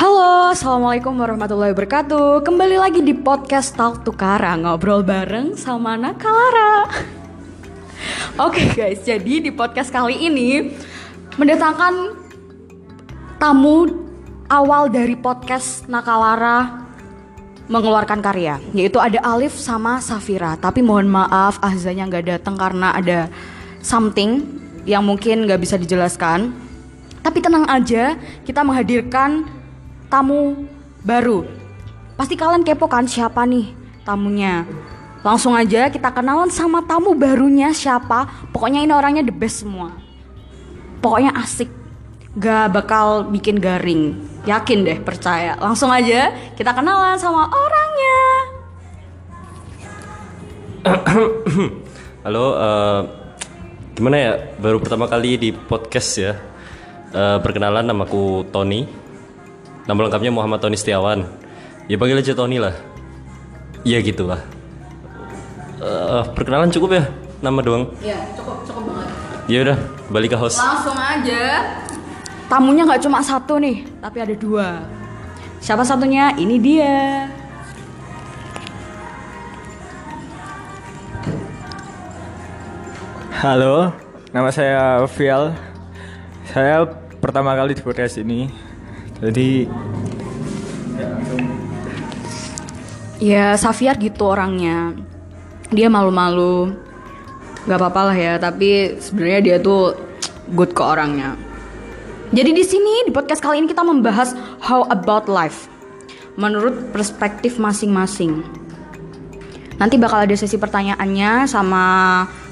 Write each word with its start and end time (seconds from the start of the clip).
Halo, 0.00 0.56
Assalamualaikum 0.56 1.12
warahmatullahi 1.12 1.76
wabarakatuh. 1.76 2.40
Kembali 2.40 2.80
lagi 2.80 3.04
di 3.04 3.12
podcast 3.12 3.76
Talk 3.76 4.00
to 4.00 4.16
Ngobrol 4.16 5.04
bareng 5.04 5.60
sama 5.60 5.92
Nakalara 6.00 6.88
Oke 8.48 8.72
guys, 8.72 9.04
jadi 9.04 9.44
di 9.44 9.52
podcast 9.52 9.92
kali 9.92 10.24
ini 10.24 10.72
Mendatangkan 11.36 12.16
tamu 13.36 13.92
awal 14.48 14.88
dari 14.88 15.20
podcast 15.20 15.84
Nakalara 15.84 16.80
mengeluarkan 17.68 18.24
karya 18.24 18.56
yaitu 18.72 18.96
ada 18.96 19.20
Alif 19.20 19.52
sama 19.52 20.00
Safira. 20.00 20.56
Tapi 20.56 20.80
mohon 20.80 21.12
maaf 21.12 21.60
Ahzanya 21.60 22.08
nggak 22.08 22.24
datang 22.24 22.56
karena 22.56 22.96
ada 22.96 23.28
something 23.84 24.48
yang 24.88 25.04
mungkin 25.04 25.44
nggak 25.44 25.60
bisa 25.60 25.76
dijelaskan. 25.76 26.56
Tapi 27.20 27.44
tenang 27.44 27.68
aja 27.68 28.16
kita 28.48 28.64
menghadirkan 28.64 29.59
tamu 30.10 30.66
baru. 31.06 31.46
Pasti 32.18 32.34
kalian 32.36 32.66
kepo 32.66 32.90
kan 32.90 33.06
siapa 33.06 33.46
nih 33.46 33.72
tamunya? 34.04 34.66
Langsung 35.22 35.54
aja 35.54 35.88
kita 35.88 36.10
kenalan 36.10 36.50
sama 36.50 36.82
tamu 36.84 37.14
barunya 37.14 37.70
siapa. 37.70 38.26
Pokoknya 38.50 38.82
ini 38.82 38.92
orangnya 38.92 39.24
the 39.24 39.32
best 39.32 39.64
semua. 39.64 39.94
Pokoknya 41.00 41.32
asik. 41.38 41.70
Gak 42.36 42.74
bakal 42.74 43.30
bikin 43.30 43.62
garing. 43.62 44.18
Yakin 44.44 44.84
deh 44.84 44.98
percaya. 45.00 45.56
Langsung 45.60 45.88
aja 45.92 46.34
kita 46.56 46.74
kenalan 46.74 47.16
sama 47.16 47.46
orangnya. 47.48 48.20
Halo, 52.24 52.44
eh, 52.56 53.00
gimana 53.96 54.16
ya? 54.16 54.32
Baru 54.56 54.80
pertama 54.80 55.04
kali 55.04 55.36
di 55.36 55.50
podcast 55.52 56.10
ya. 56.16 56.32
Eh, 57.12 57.38
perkenalan 57.44 57.84
namaku 57.84 58.48
Tony. 58.48 58.99
Nama 59.84 59.98
lengkapnya 59.98 60.30
Muhammad 60.30 60.60
Tony 60.60 60.76
Setiawan. 60.76 61.24
Ya 61.86 61.96
panggil 61.96 62.18
aja 62.18 62.32
Tony 62.32 62.56
lah. 62.56 62.74
Iya 63.82 63.98
gitulah. 64.00 64.40
Eh, 65.80 66.22
perkenalan 66.34 66.68
cukup 66.70 66.90
ya? 66.94 67.04
Nama 67.40 67.58
doang. 67.64 67.84
ya 68.04 68.20
cukup 68.36 68.68
cukup 68.68 68.84
banget 68.84 69.08
Ya 69.48 69.58
udah, 69.64 69.78
balik 70.12 70.30
ke 70.30 70.38
host. 70.38 70.60
langsung 70.60 70.92
aja 70.92 71.72
tamunya 72.46 72.84
nggak 72.84 73.00
cuma 73.00 73.24
satu 73.24 73.56
nih 73.56 73.88
tapi 73.96 74.20
ada 74.20 74.36
dua 74.36 74.84
siapa 75.56 75.80
satunya 75.80 76.36
ini 76.36 76.60
dia 76.60 77.24
Halo, 83.40 83.94
nama 84.34 84.50
saya 84.52 85.00
Vial. 85.16 85.56
Saya 86.44 86.84
pertama 87.22 87.56
kali 87.56 87.72
di 87.72 87.82
podcast 87.82 88.20
ini. 88.20 88.50
Jadi 89.20 89.68
ya 93.20 93.52
Safiar 93.60 94.00
gitu 94.00 94.24
orangnya. 94.24 94.96
Dia 95.68 95.92
malu-malu. 95.92 96.72
Nggak 97.68 97.78
apa-apa 97.78 98.00
lah 98.10 98.16
ya 98.16 98.34
tapi 98.40 98.96
sebenarnya 98.96 99.40
dia 99.44 99.56
tuh 99.60 99.92
good 100.56 100.72
ke 100.72 100.80
orangnya. 100.80 101.36
Jadi 102.30 102.50
di 102.54 102.64
sini 102.64 103.04
di 103.04 103.12
podcast 103.12 103.42
kali 103.42 103.60
ini 103.60 103.68
kita 103.68 103.84
membahas 103.84 104.32
how 104.64 104.88
about 104.88 105.28
life. 105.28 105.68
Menurut 106.40 106.94
perspektif 106.94 107.60
masing-masing. 107.60 108.40
Nanti 109.76 109.96
bakal 109.96 110.28
ada 110.28 110.36
sesi 110.36 110.60
pertanyaannya 110.60 111.48
sama 111.48 111.84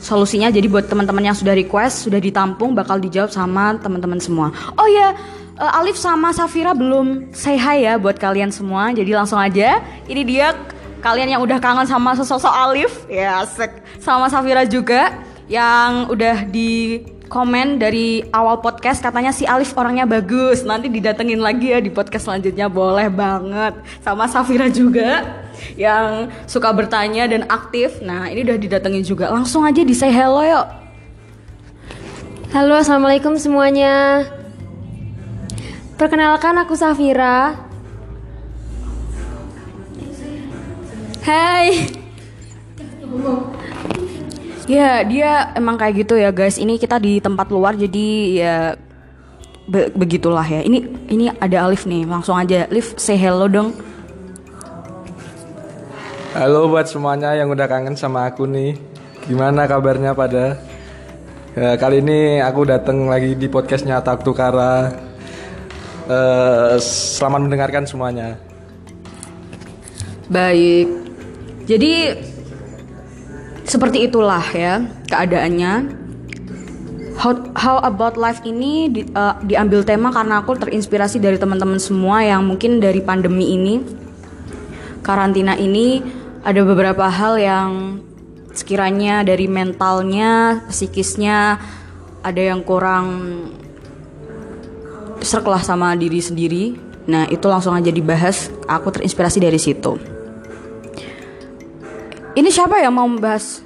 solusinya. 0.00 0.48
Jadi 0.48 0.64
buat 0.68 0.88
teman-teman 0.88 1.32
yang 1.32 1.36
sudah 1.36 1.52
request 1.52 2.08
sudah 2.08 2.20
ditampung 2.20 2.72
bakal 2.72 2.96
dijawab 3.00 3.28
sama 3.32 3.76
teman-teman 3.80 4.16
semua. 4.20 4.48
Oh 4.80 4.88
ya 4.88 5.12
eh, 5.58 5.78
Alif 5.78 5.98
sama 5.98 6.30
Safira 6.30 6.72
belum 6.72 7.34
say 7.34 7.58
hi 7.58 7.84
ya 7.84 7.98
buat 7.98 8.16
kalian 8.16 8.54
semua. 8.54 8.94
Jadi 8.94 9.10
langsung 9.12 9.36
aja. 9.36 9.82
Ini 10.06 10.22
dia 10.22 10.54
kalian 11.02 11.38
yang 11.38 11.42
udah 11.42 11.58
kangen 11.58 11.86
sama 11.86 12.14
sosok 12.14 12.50
Alif. 12.50 13.04
Ya 13.10 13.42
asik. 13.42 13.70
Sama 13.98 14.30
Safira 14.30 14.62
juga 14.64 15.18
yang 15.50 16.06
udah 16.08 16.46
di 16.46 17.02
komen 17.28 17.76
dari 17.76 18.24
awal 18.32 18.58
podcast. 18.64 19.04
Katanya 19.04 19.30
si 19.30 19.44
Alif 19.44 19.76
orangnya 19.76 20.08
bagus. 20.08 20.64
Nanti 20.64 20.88
didatengin 20.88 21.38
lagi 21.38 21.70
ya 21.74 21.78
di 21.78 21.92
podcast 21.92 22.30
selanjutnya. 22.30 22.66
Boleh 22.72 23.12
banget. 23.12 23.76
Sama 24.00 24.26
Safira 24.26 24.66
juga 24.72 25.26
yang 25.74 26.32
suka 26.48 26.72
bertanya 26.72 27.28
dan 27.28 27.44
aktif. 27.46 28.00
Nah 28.00 28.30
ini 28.32 28.42
udah 28.42 28.58
didatengin 28.58 29.04
juga. 29.04 29.28
Langsung 29.28 29.62
aja 29.62 29.84
di 29.84 29.94
say 29.94 30.10
hello 30.10 30.42
yuk. 30.42 30.66
Halo, 32.48 32.80
assalamualaikum 32.80 33.36
semuanya. 33.36 34.24
Perkenalkan 35.98 36.54
aku 36.62 36.78
Safira. 36.78 37.58
Hai. 41.26 41.92
ya 44.68 45.00
dia 45.04 45.52
emang 45.56 45.80
kayak 45.80 46.04
gitu 46.04 46.14
ya 46.16 46.28
guys 46.28 46.60
ini 46.60 46.76
kita 46.76 47.00
di 47.00 47.20
tempat 47.24 47.48
luar 47.48 47.72
jadi 47.72 48.08
ya 48.36 48.56
be- 49.64 49.88
begitulah 49.96 50.44
ya 50.44 50.60
ini 50.60 50.84
ini 51.08 51.32
ada 51.40 51.64
Alif 51.64 51.88
nih 51.88 52.04
langsung 52.04 52.36
aja 52.36 52.68
Alif 52.68 52.92
say 53.00 53.16
hello 53.16 53.48
dong 53.48 53.72
halo 56.36 56.68
buat 56.68 56.84
semuanya 56.84 57.32
yang 57.32 57.48
udah 57.48 57.64
kangen 57.64 57.96
sama 57.96 58.28
aku 58.28 58.44
nih. 58.44 58.76
Gimana 59.28 59.68
kabarnya 59.68 60.16
pada? 60.16 60.56
Ya, 61.52 61.76
kali 61.76 62.00
ini 62.00 62.40
aku 62.40 62.64
datang 62.64 63.10
lagi 63.10 63.36
di 63.36 63.44
podcastnya 63.50 64.00
Tak 64.00 64.24
Tukara. 64.24 65.07
Eh, 66.08 66.74
selamat 66.80 67.40
mendengarkan 67.44 67.84
semuanya. 67.84 68.40
Baik. 70.32 70.88
Jadi 71.68 72.16
seperti 73.68 74.08
itulah 74.08 74.40
ya 74.56 74.88
keadaannya. 75.04 76.00
How, 77.20 77.52
how 77.52 77.76
about 77.84 78.16
life 78.16 78.40
ini 78.48 78.88
di- 78.88 79.04
eh, 79.04 79.34
diambil 79.44 79.84
tema 79.84 80.08
karena 80.08 80.40
aku 80.40 80.56
terinspirasi 80.56 81.20
dari 81.20 81.36
teman-teman 81.36 81.76
semua 81.76 82.24
yang 82.24 82.40
mungkin 82.40 82.80
dari 82.80 83.04
pandemi 83.04 83.52
ini, 83.52 83.84
karantina 85.04 85.60
ini 85.60 86.00
ada 86.40 86.64
beberapa 86.64 87.04
hal 87.04 87.36
yang 87.36 88.00
sekiranya 88.56 89.28
dari 89.28 89.44
mentalnya, 89.44 90.64
psikisnya 90.72 91.60
ada 92.24 92.40
yang 92.40 92.64
kurang 92.64 93.06
serk 95.22 95.46
lah 95.46 95.62
sama 95.62 95.94
diri 95.94 96.22
sendiri. 96.22 96.76
Nah 97.08 97.24
itu 97.28 97.46
langsung 97.48 97.72
aja 97.72 97.88
dibahas. 97.88 98.52
Aku 98.68 98.92
terinspirasi 98.92 99.38
dari 99.40 99.56
situ. 99.56 99.96
Ini 102.38 102.48
siapa 102.54 102.78
yang 102.78 102.94
mau 102.94 103.08
membahas 103.10 103.64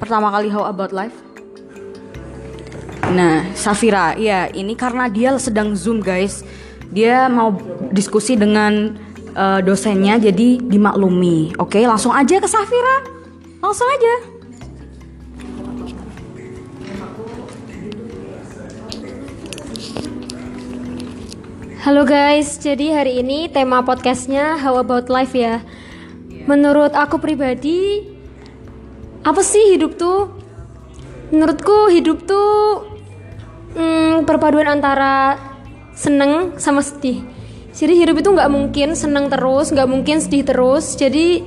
pertama 0.00 0.32
kali 0.32 0.48
How 0.48 0.64
About 0.70 0.96
Life? 0.96 1.12
Nah, 3.12 3.44
Safira, 3.52 4.16
ya 4.16 4.48
ini 4.48 4.72
karena 4.72 5.12
dia 5.12 5.36
sedang 5.36 5.76
zoom 5.76 6.00
guys. 6.00 6.40
Dia 6.88 7.28
mau 7.28 7.52
diskusi 7.92 8.32
dengan 8.32 8.96
eh, 9.36 9.60
dosennya, 9.60 10.16
jadi 10.16 10.56
dimaklumi. 10.56 11.52
Oke, 11.60 11.84
langsung 11.84 12.16
aja 12.16 12.40
ke 12.40 12.48
Safira. 12.48 13.04
Langsung 13.60 13.88
aja. 13.92 14.33
Halo 21.84 22.08
guys, 22.08 22.56
jadi 22.64 22.96
hari 22.96 23.20
ini 23.20 23.44
tema 23.52 23.84
podcastnya 23.84 24.56
How 24.56 24.80
About 24.80 25.12
Life 25.12 25.36
ya. 25.36 25.60
Menurut 26.48 26.96
aku 26.96 27.20
pribadi, 27.20 28.00
apa 29.20 29.44
sih 29.44 29.76
hidup 29.76 30.00
tuh? 30.00 30.32
Menurutku 31.28 31.92
hidup 31.92 32.24
tuh 32.24 32.88
hmm, 33.76 34.24
perpaduan 34.24 34.80
antara 34.80 35.36
seneng 35.92 36.56
sama 36.56 36.80
sedih. 36.80 37.20
Jadi 37.76 38.00
hidup 38.00 38.16
itu 38.16 38.32
nggak 38.32 38.48
mungkin 38.48 38.96
seneng 38.96 39.28
terus, 39.28 39.68
nggak 39.68 39.84
mungkin 39.84 40.24
sedih 40.24 40.40
terus. 40.40 40.96
Jadi 40.96 41.44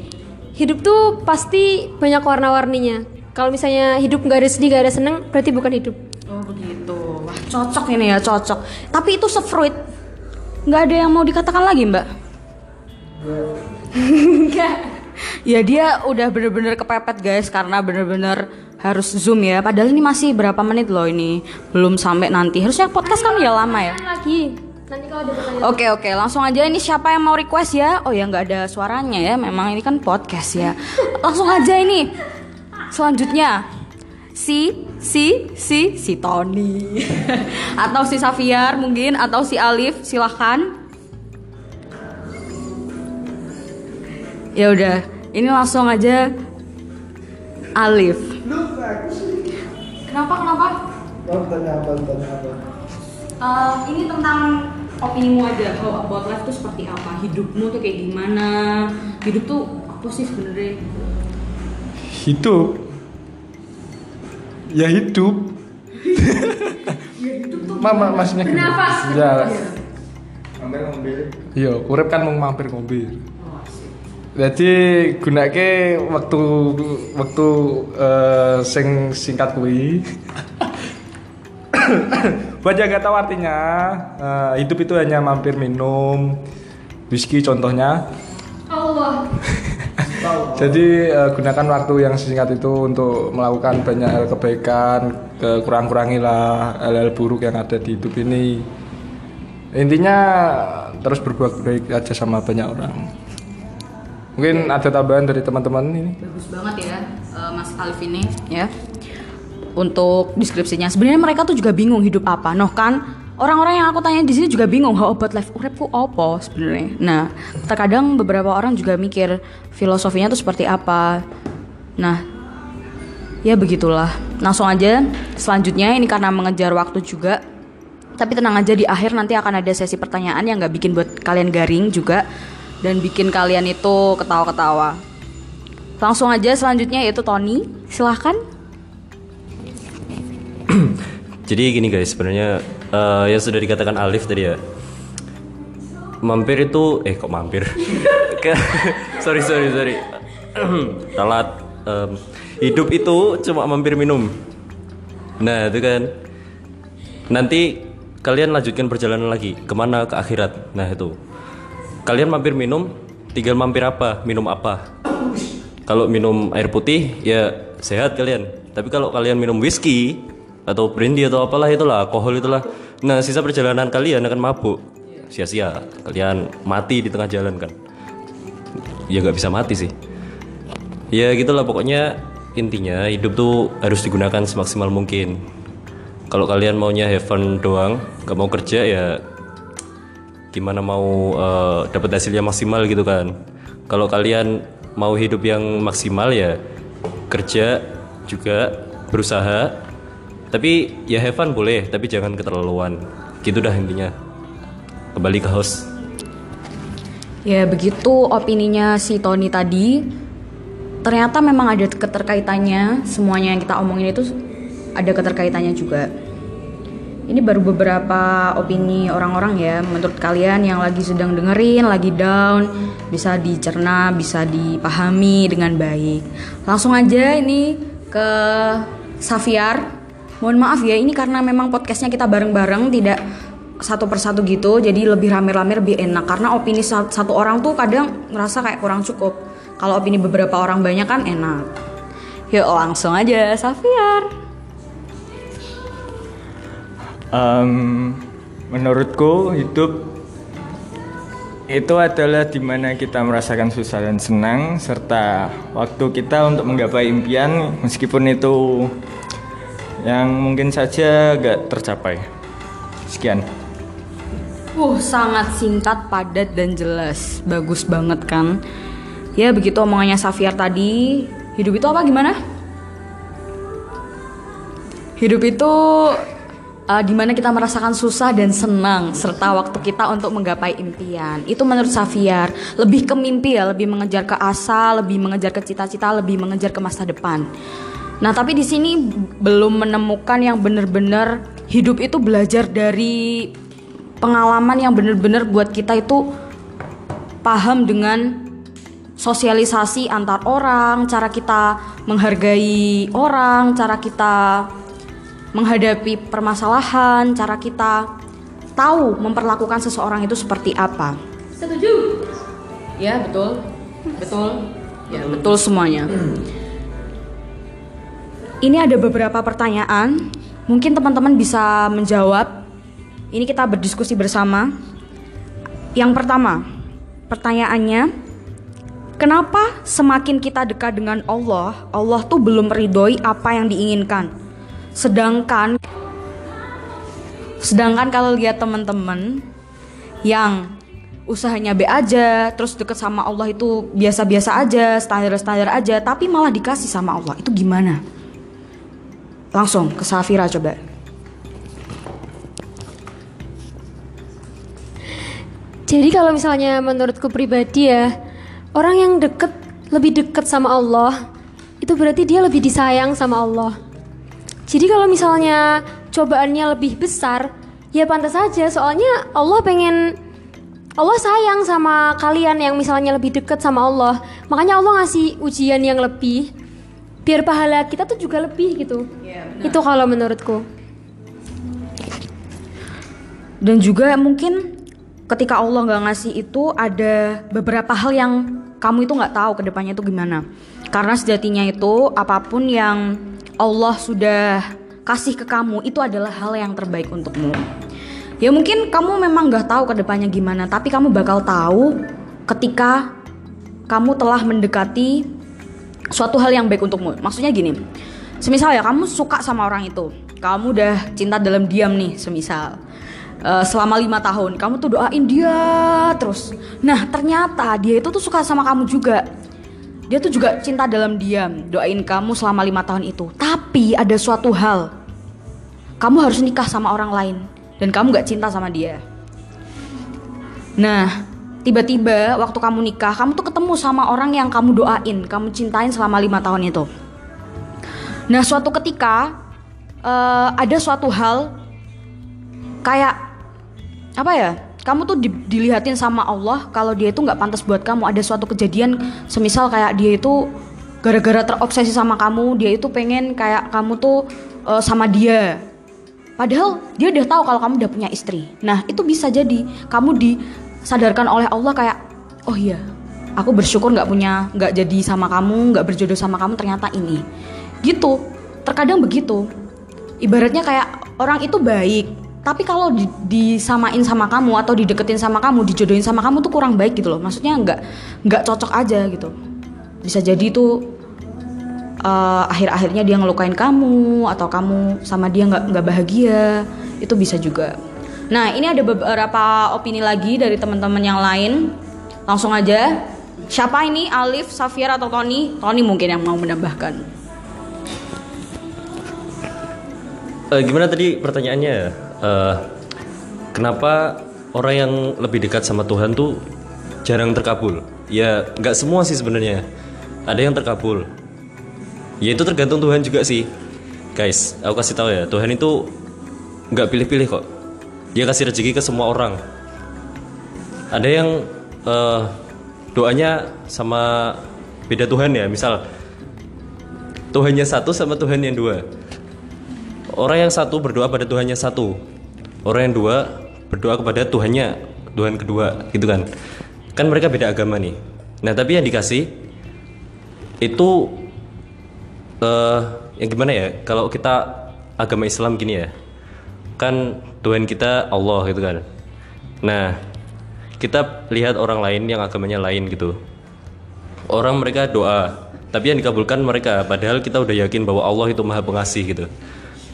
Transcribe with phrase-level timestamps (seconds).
[0.54, 3.10] hidup tuh pasti banyak warna-warninya.
[3.34, 5.98] Kalau misalnya hidup nggak ada sedih, nggak ada seneng, berarti bukan hidup.
[6.30, 7.26] Oh begitu.
[7.26, 8.62] Wah cocok ini ya cocok.
[8.94, 9.97] Tapi itu sefruit.
[10.68, 12.06] Nggak ada yang mau dikatakan lagi mbak?
[13.96, 14.76] Enggak.
[15.52, 18.52] ya dia udah bener-bener kepepet guys karena bener-bener
[18.84, 19.64] harus zoom ya.
[19.64, 21.40] Padahal ini masih berapa menit loh ini
[21.72, 22.60] belum sampai nanti.
[22.60, 23.96] Harusnya podcast kan ya lama ya.
[23.96, 24.60] Lagi.
[24.92, 25.64] Nanti kalau ada pertanyaan.
[25.72, 28.04] Oke oke langsung aja ini siapa yang mau request ya?
[28.04, 29.40] Oh ya nggak ada suaranya ya.
[29.40, 30.76] Memang ini kan podcast ya.
[31.24, 32.12] Langsung aja ini.
[32.92, 33.77] Selanjutnya
[34.38, 37.02] si si si si Tony
[37.90, 40.86] atau si Safiar mungkin atau si Alif silahkan
[44.58, 45.06] Ya udah,
[45.38, 46.34] ini langsung aja
[47.78, 48.18] Alif.
[50.10, 50.68] Kenapa kenapa?
[53.38, 54.66] Eh, ini tentang
[54.98, 58.48] opinimu aja how about life tuh seperti apa hidupmu tuh kayak gimana
[59.22, 60.82] hidup tuh apa sih sebenarnya
[62.26, 62.87] Hidup.
[64.74, 65.36] Ya hidup.
[67.78, 68.46] Mama maksudnya.
[68.48, 69.32] Bernafas, Ya.
[70.58, 71.18] Mampir mobil.
[71.54, 73.22] Iya, urip kan mau mampir mobil.
[74.38, 74.70] Jadi
[75.18, 76.42] gunake waktu
[77.18, 77.48] waktu
[77.98, 80.06] eh, sing singkat kuwi.
[82.62, 83.58] Buat yang gak tahu artinya,
[84.20, 86.38] eh, hidup itu hanya mampir minum
[87.10, 88.06] whisky contohnya.
[88.68, 89.26] Allah
[90.58, 95.02] Jadi eh, gunakan waktu yang singkat itu untuk melakukan banyak hal kebaikan,
[95.38, 98.62] ke kurang-kurangilah hal-hal buruk yang ada di hidup ini.
[99.78, 100.18] Intinya
[101.06, 102.96] terus berbuat baik aja sama banyak orang.
[104.38, 106.12] Mungkin ada tambahan dari teman-teman ini.
[106.18, 106.98] bagus banget ya
[107.38, 108.66] eh, Mas Alif ini ya
[109.78, 114.22] untuk deskripsinya sebenarnya mereka tuh juga bingung hidup apa noh kan orang-orang yang aku tanya
[114.26, 116.98] di sini juga bingung how about life uripku apa sebenarnya?
[116.98, 117.24] Nah
[117.70, 119.40] terkadang beberapa orang juga mikir
[119.72, 121.22] filosofinya tuh seperti apa.
[121.96, 122.26] Nah
[123.46, 124.10] ya begitulah.
[124.42, 125.06] Langsung aja
[125.38, 127.40] selanjutnya ini karena mengejar waktu juga.
[128.18, 131.54] Tapi tenang aja di akhir nanti akan ada sesi pertanyaan yang nggak bikin buat kalian
[131.54, 132.26] garing juga
[132.82, 134.98] dan bikin kalian itu ketawa-ketawa.
[136.02, 137.70] Langsung aja selanjutnya yaitu Tony.
[137.90, 138.57] Silahkan.
[141.48, 142.60] Jadi gini guys, sebenarnya
[142.92, 144.60] eh, yang sudah dikatakan Alif tadi ya.
[146.20, 147.64] Mampir itu eh kok mampir?
[149.24, 149.96] Sorry sorry sorry.
[151.18, 151.48] Telat.
[151.88, 152.16] Em,
[152.64, 154.32] hidup itu cuma mampir minum.
[155.40, 156.02] Nah itu kan.
[157.28, 157.84] Nanti
[158.24, 160.72] kalian lanjutkan perjalanan lagi ke mana ke akhirat.
[160.72, 161.16] Nah itu.
[162.08, 162.92] Kalian mampir minum,
[163.36, 164.24] tinggal mampir apa?
[164.24, 164.96] Minum apa?
[165.84, 167.52] Kalau minum air putih ya
[167.84, 168.48] sehat kalian.
[168.72, 170.24] Tapi kalau kalian minum whisky
[170.68, 172.62] atau brandy atau apalah itulah alkohol itulah.
[173.02, 174.78] Nah sisa perjalanan kalian akan mabuk.
[175.32, 175.88] Sia-sia.
[176.04, 177.72] Kalian mati di tengah jalan kan.
[179.08, 179.92] Ya nggak bisa mati sih.
[181.08, 182.20] Ya gitulah pokoknya
[182.60, 185.40] intinya hidup tuh harus digunakan semaksimal mungkin.
[186.28, 189.06] Kalau kalian maunya have fun doang, nggak mau kerja ya
[190.58, 193.38] gimana mau eh, dapat hasilnya maksimal gitu kan
[193.86, 194.66] kalau kalian
[194.98, 196.58] mau hidup yang maksimal ya
[197.30, 197.84] kerja
[198.26, 198.74] juga
[199.14, 199.87] berusaha
[200.54, 203.00] tapi ya have fun boleh tapi jangan keterlaluan
[203.44, 204.12] gitu dah intinya
[205.16, 205.98] kembali ke host
[207.48, 210.04] Ya begitu opininya si Tony tadi.
[211.00, 213.08] Ternyata memang ada keterkaitannya.
[213.08, 214.36] Semuanya yang kita omongin itu
[214.92, 216.12] ada keterkaitannya juga.
[217.24, 219.80] Ini baru beberapa opini orang-orang ya.
[219.80, 222.68] Menurut kalian yang lagi sedang dengerin, lagi down,
[223.08, 226.28] bisa dicerna, bisa dipahami dengan baik.
[226.68, 227.80] Langsung aja ini
[228.12, 228.30] ke
[229.24, 229.97] Safiar.
[230.38, 233.18] Mohon maaf ya, ini karena memang podcastnya kita bareng-bareng, tidak
[233.82, 236.30] satu persatu gitu, jadi lebih rame-rame lebih enak.
[236.30, 239.34] Karena opini sa- satu orang tuh kadang ngerasa kayak kurang cukup.
[239.82, 241.66] Kalau opini beberapa orang banyak kan enak.
[242.54, 244.30] Yuk langsung aja, Safiar.
[247.28, 248.14] Em,
[248.70, 250.06] menurutku hidup
[251.68, 257.76] itu adalah di mana kita merasakan susah dan senang serta waktu kita untuk menggapai impian
[257.84, 258.88] meskipun itu
[260.06, 262.22] yang mungkin saja gak tercapai.
[263.08, 263.42] Sekian.
[264.78, 267.42] Uh, sangat singkat, padat dan jelas.
[267.48, 268.62] Bagus banget kan?
[269.34, 271.26] Ya begitu omongannya Safiar tadi.
[271.58, 272.38] Hidup itu apa gimana?
[275.18, 275.74] Hidup itu
[276.88, 281.42] uh, di mana kita merasakan susah dan senang serta waktu kita untuk menggapai impian.
[281.50, 286.14] Itu menurut Safiar lebih ke mimpi ya, lebih mengejar ke asa, lebih mengejar ke cita-cita,
[286.16, 287.50] lebih mengejar ke masa depan.
[288.18, 288.98] Nah tapi di sini
[289.38, 293.54] belum menemukan yang benar-benar hidup itu belajar dari
[294.18, 296.34] pengalaman yang benar-benar buat kita itu
[297.46, 298.48] paham dengan
[299.18, 304.66] sosialisasi antar orang, cara kita menghargai orang, cara kita
[305.54, 308.06] menghadapi permasalahan, cara kita
[308.78, 311.18] tahu memperlakukan seseorang itu seperti apa.
[311.58, 312.22] Setuju?
[313.02, 313.62] Ya, betul.
[314.22, 314.50] Betul.
[315.10, 316.06] Ya, betul semuanya.
[318.58, 320.34] Ini ada beberapa pertanyaan,
[320.66, 322.66] mungkin teman-teman bisa menjawab.
[323.30, 324.74] Ini kita berdiskusi bersama.
[325.94, 326.66] Yang pertama,
[327.30, 328.10] pertanyaannya,
[329.22, 334.34] kenapa semakin kita dekat dengan Allah, Allah tuh belum ridhoi apa yang diinginkan?
[334.90, 335.78] Sedangkan
[337.62, 339.46] sedangkan kalau lihat teman-teman
[340.26, 340.74] yang
[341.30, 346.90] usahanya B aja, terus deket sama Allah itu biasa-biasa aja, standar-standar aja, tapi malah dikasih
[346.90, 347.38] sama Allah.
[347.38, 348.17] Itu gimana?
[349.52, 350.76] Langsung ke Safira coba.
[355.88, 358.12] Jadi kalau misalnya menurutku pribadi ya,
[358.76, 359.56] orang yang deket
[359.88, 361.32] lebih deket sama Allah,
[361.80, 363.72] itu berarti dia lebih disayang sama Allah.
[364.68, 365.80] Jadi kalau misalnya
[366.12, 367.56] cobaannya lebih besar,
[367.96, 368.68] ya pantas saja.
[368.68, 370.20] Soalnya Allah pengen
[371.00, 374.20] Allah sayang sama kalian yang misalnya lebih deket sama Allah.
[374.52, 376.52] Makanya Allah ngasih ujian yang lebih
[377.28, 379.04] biar pahala kita tuh juga lebih gitu.
[379.60, 380.64] itu kalau menurutku.
[383.60, 384.80] Dan juga mungkin
[385.28, 388.32] ketika Allah nggak ngasih itu ada beberapa hal yang
[388.80, 390.48] kamu itu nggak tahu ke depannya itu gimana.
[390.88, 393.20] Karena sejatinya itu apa pun yang
[393.60, 394.64] Allah sudah
[395.04, 397.52] kasih ke kamu itu adalah hal yang terbaik untukmu.
[398.40, 401.98] Ya mungkin kamu memang nggak tahu ke depannya gimana, tapi kamu bakal tahu
[402.46, 403.12] ketika
[403.90, 405.37] kamu telah mendekati
[406.10, 407.16] suatu hal yang baik untukmu.
[407.20, 407.76] Maksudnya gini,
[408.38, 412.80] semisal ya kamu suka sama orang itu, kamu udah cinta dalam diam nih, semisal.
[413.38, 415.54] Uh, selama lima tahun kamu tuh doain dia
[416.18, 416.58] terus.
[416.82, 419.30] Nah ternyata dia itu tuh suka sama kamu juga.
[420.10, 423.30] Dia tuh juga cinta dalam diam doain kamu selama lima tahun itu.
[423.38, 424.90] Tapi ada suatu hal.
[426.02, 427.38] Kamu harus nikah sama orang lain.
[427.78, 428.98] Dan kamu gak cinta sama dia.
[430.74, 431.37] Nah
[431.68, 436.24] tiba-tiba waktu kamu nikah kamu tuh ketemu sama orang yang kamu doain kamu cintain selama
[436.24, 436.88] lima tahun itu.
[438.32, 439.36] Nah suatu ketika
[440.00, 441.52] uh, ada suatu hal
[442.88, 443.20] kayak
[444.16, 444.52] apa ya
[444.88, 448.08] kamu tuh di, dilihatin sama Allah kalau dia itu nggak pantas buat kamu.
[448.16, 448.96] Ada suatu kejadian
[449.28, 450.48] semisal kayak dia itu
[451.04, 454.24] gara-gara terobsesi sama kamu dia itu pengen kayak kamu tuh
[454.64, 455.60] uh, sama dia.
[456.40, 458.48] Padahal dia udah tahu kalau kamu udah punya istri.
[458.64, 460.16] Nah itu bisa jadi kamu
[460.88, 461.98] disadarkan oleh Allah kayak
[462.48, 462.80] oh iya
[463.36, 467.20] aku bersyukur nggak punya nggak jadi sama kamu nggak berjodoh sama kamu ternyata ini.
[467.84, 468.24] Gitu.
[468.64, 469.52] Terkadang begitu.
[470.24, 470.88] Ibaratnya kayak
[471.20, 472.08] orang itu baik
[472.40, 476.80] tapi kalau di, disamain sama kamu atau dideketin sama kamu dijodohin sama kamu tuh kurang
[476.80, 477.20] baik gitu loh.
[477.20, 477.80] Maksudnya nggak
[478.24, 479.28] nggak cocok aja gitu.
[480.00, 480.88] Bisa jadi tuh
[482.00, 486.64] uh, akhir-akhirnya dia ngelukain kamu atau kamu sama dia nggak nggak bahagia.
[487.04, 487.76] Itu bisa juga
[488.28, 491.72] nah ini ada beberapa opini lagi dari teman-teman yang lain
[492.28, 493.08] langsung aja
[493.48, 497.18] siapa ini Alif Safir atau Tony Tony mungkin yang mau menambahkan
[500.52, 501.76] uh, gimana tadi pertanyaannya
[502.24, 502.56] uh,
[503.52, 504.22] kenapa
[504.56, 506.40] orang yang lebih dekat sama Tuhan tuh
[507.04, 507.84] jarang terkabul?
[508.08, 509.64] Ya nggak semua sih sebenarnya.
[510.28, 511.08] Ada yang terkabul.
[512.20, 513.48] Ya itu tergantung Tuhan juga sih.
[514.18, 515.86] Guys, aku kasih tahu ya, Tuhan itu
[516.74, 517.44] nggak pilih-pilih kok.
[518.18, 519.38] Dia kasih rezeki ke semua orang.
[520.90, 521.46] Ada yang
[521.86, 522.26] uh,
[522.98, 524.34] doanya sama
[524.90, 525.86] beda Tuhan ya, misal
[527.30, 528.82] Tuhannya satu sama Tuhan yang dua
[530.18, 531.94] Orang yang satu berdoa pada Tuhannya satu.
[532.66, 533.16] Orang yang dua
[533.70, 534.82] berdoa kepada Tuhannya
[535.14, 536.26] Tuhan kedua, gitu kan?
[536.98, 537.94] Kan mereka beda agama nih.
[538.42, 539.30] Nah tapi yang dikasih
[540.58, 540.90] itu
[542.42, 542.82] uh,
[543.22, 543.68] yang gimana ya?
[543.86, 544.66] Kalau kita
[544.98, 545.94] agama Islam gini ya,
[546.78, 548.76] kan Tuhan kita Allah gitu kan.
[549.66, 549.98] Nah
[550.78, 553.18] kita lihat orang lain yang agamanya lain gitu.
[554.30, 556.86] Orang mereka doa, tapi yang dikabulkan mereka.
[556.86, 559.26] Padahal kita udah yakin bahwa Allah itu maha pengasih gitu.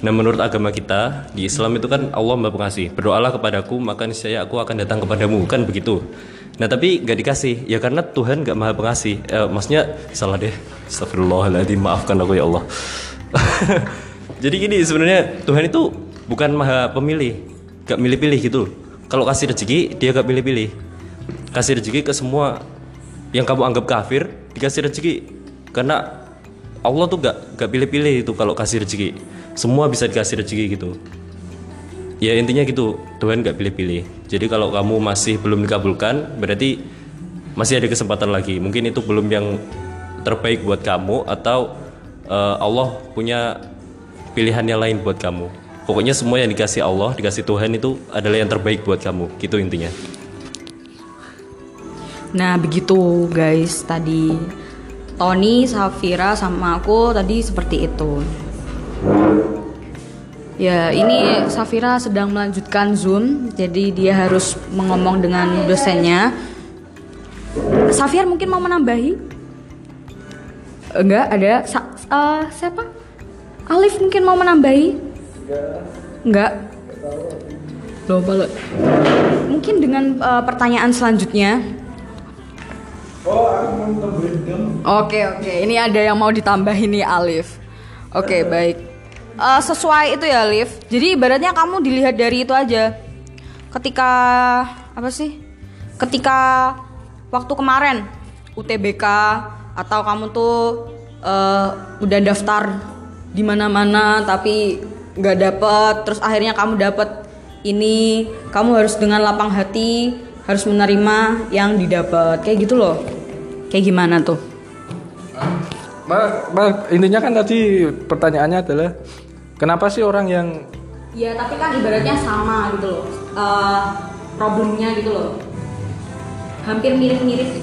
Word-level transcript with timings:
Nah 0.04 0.12
menurut 0.12 0.36
agama 0.44 0.68
kita 0.68 1.32
di 1.32 1.48
Islam 1.48 1.80
itu 1.80 1.88
kan 1.88 2.12
Allah 2.12 2.36
maha 2.36 2.52
pengasih. 2.52 2.92
Berdoalah 2.92 3.32
kepadaku 3.32 3.80
maka 3.80 4.04
niscaya 4.04 4.44
aku 4.44 4.60
akan 4.60 4.84
datang 4.84 5.00
kepadamu 5.00 5.48
kan 5.48 5.64
begitu. 5.64 6.04
Nah 6.60 6.68
tapi 6.70 7.02
gak 7.02 7.18
dikasih 7.18 7.66
ya 7.66 7.80
karena 7.80 8.04
Tuhan 8.04 8.44
gak 8.44 8.58
maha 8.60 8.76
pengasih. 8.76 9.24
Eh, 9.32 9.48
maksudnya 9.48 9.96
salah 10.12 10.36
deh. 10.36 10.52
Astagfirullahaladzim 10.92 11.80
maafkan 11.80 12.20
aku 12.20 12.36
ya 12.36 12.44
Allah. 12.44 12.64
Jadi 14.44 14.56
gini 14.60 14.78
sebenarnya 14.84 15.48
Tuhan 15.48 15.72
itu 15.72 15.90
bukan 16.28 16.56
maha 16.56 16.92
pemilih, 16.92 17.40
gak 17.88 18.00
milih-pilih 18.00 18.40
gitu. 18.40 18.64
Kalau 19.12 19.28
kasih 19.28 19.52
rezeki 19.52 20.00
dia 20.00 20.16
gak 20.16 20.26
pilih-pilih. 20.26 20.72
Kasih 21.54 21.78
rezeki 21.78 22.02
ke 22.02 22.14
semua 22.16 22.64
yang 23.36 23.46
kamu 23.46 23.62
anggap 23.74 23.86
kafir 23.86 24.32
dikasih 24.56 24.90
rezeki. 24.90 25.14
Karena 25.74 26.26
Allah 26.82 27.06
tuh 27.08 27.20
gak 27.22 27.60
gak 27.60 27.70
pilih-pilih 27.70 28.26
itu 28.26 28.32
kalau 28.34 28.56
kasih 28.58 28.82
rezeki. 28.84 29.16
Semua 29.54 29.86
bisa 29.92 30.10
dikasih 30.10 30.42
rezeki 30.42 30.66
gitu. 30.80 30.98
Ya 32.24 32.40
intinya 32.40 32.64
gitu 32.64 32.98
Tuhan 33.20 33.44
gak 33.44 33.60
pilih-pilih. 33.60 34.08
Jadi 34.32 34.46
kalau 34.48 34.72
kamu 34.72 34.98
masih 34.98 35.38
belum 35.38 35.68
dikabulkan 35.68 36.40
berarti 36.40 36.82
masih 37.54 37.84
ada 37.84 37.88
kesempatan 37.92 38.34
lagi. 38.34 38.58
Mungkin 38.58 38.90
itu 38.90 39.04
belum 39.04 39.30
yang 39.30 39.60
terbaik 40.24 40.64
buat 40.64 40.82
kamu 40.82 41.28
atau 41.28 41.76
uh, 42.32 42.56
Allah 42.58 42.96
punya 43.12 43.60
pilihan 44.34 44.66
yang 44.66 44.82
lain 44.82 45.04
buat 45.04 45.20
kamu 45.20 45.63
pokoknya 45.84 46.16
semua 46.16 46.40
yang 46.40 46.50
dikasih 46.52 46.84
Allah 46.84 47.16
dikasih 47.16 47.44
Tuhan 47.44 47.76
itu 47.76 48.00
adalah 48.12 48.38
yang 48.40 48.50
terbaik 48.52 48.84
buat 48.88 49.04
kamu 49.04 49.28
gitu 49.40 49.60
intinya 49.60 49.92
nah 52.34 52.58
begitu 52.58 53.30
guys 53.30 53.84
tadi 53.86 54.36
Tony, 55.14 55.70
Safira 55.70 56.34
sama 56.34 56.82
aku 56.82 57.14
tadi 57.14 57.38
seperti 57.40 57.86
itu 57.86 58.26
Ya, 60.54 60.94
ini 60.94 61.50
Safira 61.50 61.98
sedang 61.98 62.30
melanjutkan 62.30 62.94
Zoom, 62.94 63.50
jadi 63.58 63.90
dia 63.90 64.14
harus 64.14 64.54
mengomong 64.70 65.18
dengan 65.18 65.66
dosennya. 65.66 66.30
Safir 67.90 68.30
mungkin 68.30 68.54
mau 68.54 68.62
menambahi? 68.62 69.18
Enggak, 70.94 71.26
ada 71.34 71.66
Sa 71.66 71.82
uh, 72.06 72.46
siapa? 72.54 72.86
Alif 73.66 73.98
mungkin 73.98 74.22
mau 74.22 74.38
menambahi? 74.38 75.13
Enggak. 76.24 76.52
Loh, 78.08 78.20
balik. 78.20 78.52
Mungkin 79.48 79.76
dengan 79.80 80.04
eh, 80.20 80.42
pertanyaan 80.44 80.92
selanjutnya. 80.92 81.64
Oke 84.84 85.24
oke, 85.24 85.54
ini 85.64 85.80
ada 85.80 85.96
yang 85.96 86.20
mau 86.20 86.28
ditambahin 86.28 86.92
nih 86.92 87.08
Alif. 87.08 87.56
Oke 88.12 88.44
baik. 88.44 88.78
Eh, 89.40 89.62
sesuai 89.64 90.20
itu 90.20 90.26
ya 90.28 90.44
Alif. 90.44 90.84
Jadi 90.92 91.16
ibaratnya 91.16 91.56
kamu 91.56 91.80
dilihat 91.80 92.20
dari 92.20 92.44
itu 92.44 92.52
aja. 92.52 93.00
Ketika 93.72 94.12
apa 94.92 95.08
sih? 95.08 95.40
Ketika 95.96 96.74
waktu 97.32 97.54
kemarin 97.56 97.98
UTBK 98.60 99.06
atau 99.80 100.00
kamu 100.04 100.26
tuh 100.36 100.56
eh, 101.24 101.68
udah 102.04 102.20
daftar 102.20 102.76
di 103.34 103.42
mana-mana 103.42 104.22
tapi 104.28 104.78
nggak 105.14 105.38
dapet, 105.38 105.96
terus 106.10 106.20
akhirnya 106.22 106.58
kamu 106.58 106.74
dapet 106.82 107.10
ini, 107.64 108.28
kamu 108.50 108.76
harus 108.76 108.98
dengan 109.00 109.24
lapang 109.24 109.54
hati 109.54 110.18
harus 110.44 110.68
menerima 110.68 111.50
yang 111.56 111.80
didapat 111.80 112.44
kayak 112.44 112.68
gitu 112.68 112.76
loh. 112.76 113.00
Kayak 113.72 113.84
gimana 113.90 114.20
tuh? 114.20 114.38
Mbak, 116.04 116.52
Mbak, 116.52 116.70
intinya 116.92 117.20
kan 117.24 117.32
tadi 117.32 117.88
pertanyaannya 117.88 118.60
adalah 118.60 118.90
kenapa 119.56 119.88
sih 119.88 120.04
orang 120.04 120.28
yang 120.28 120.48
Ya 121.14 121.38
tapi 121.38 121.62
kan 121.62 121.78
ibaratnya 121.78 122.18
sama 122.18 122.74
gitu 122.76 122.90
loh. 122.90 123.04
Eh, 123.38 123.82
Problemnya 124.34 124.98
gitu 124.98 125.14
loh. 125.14 125.38
Hampir 126.66 126.98
mirip-mirip. 126.98 127.54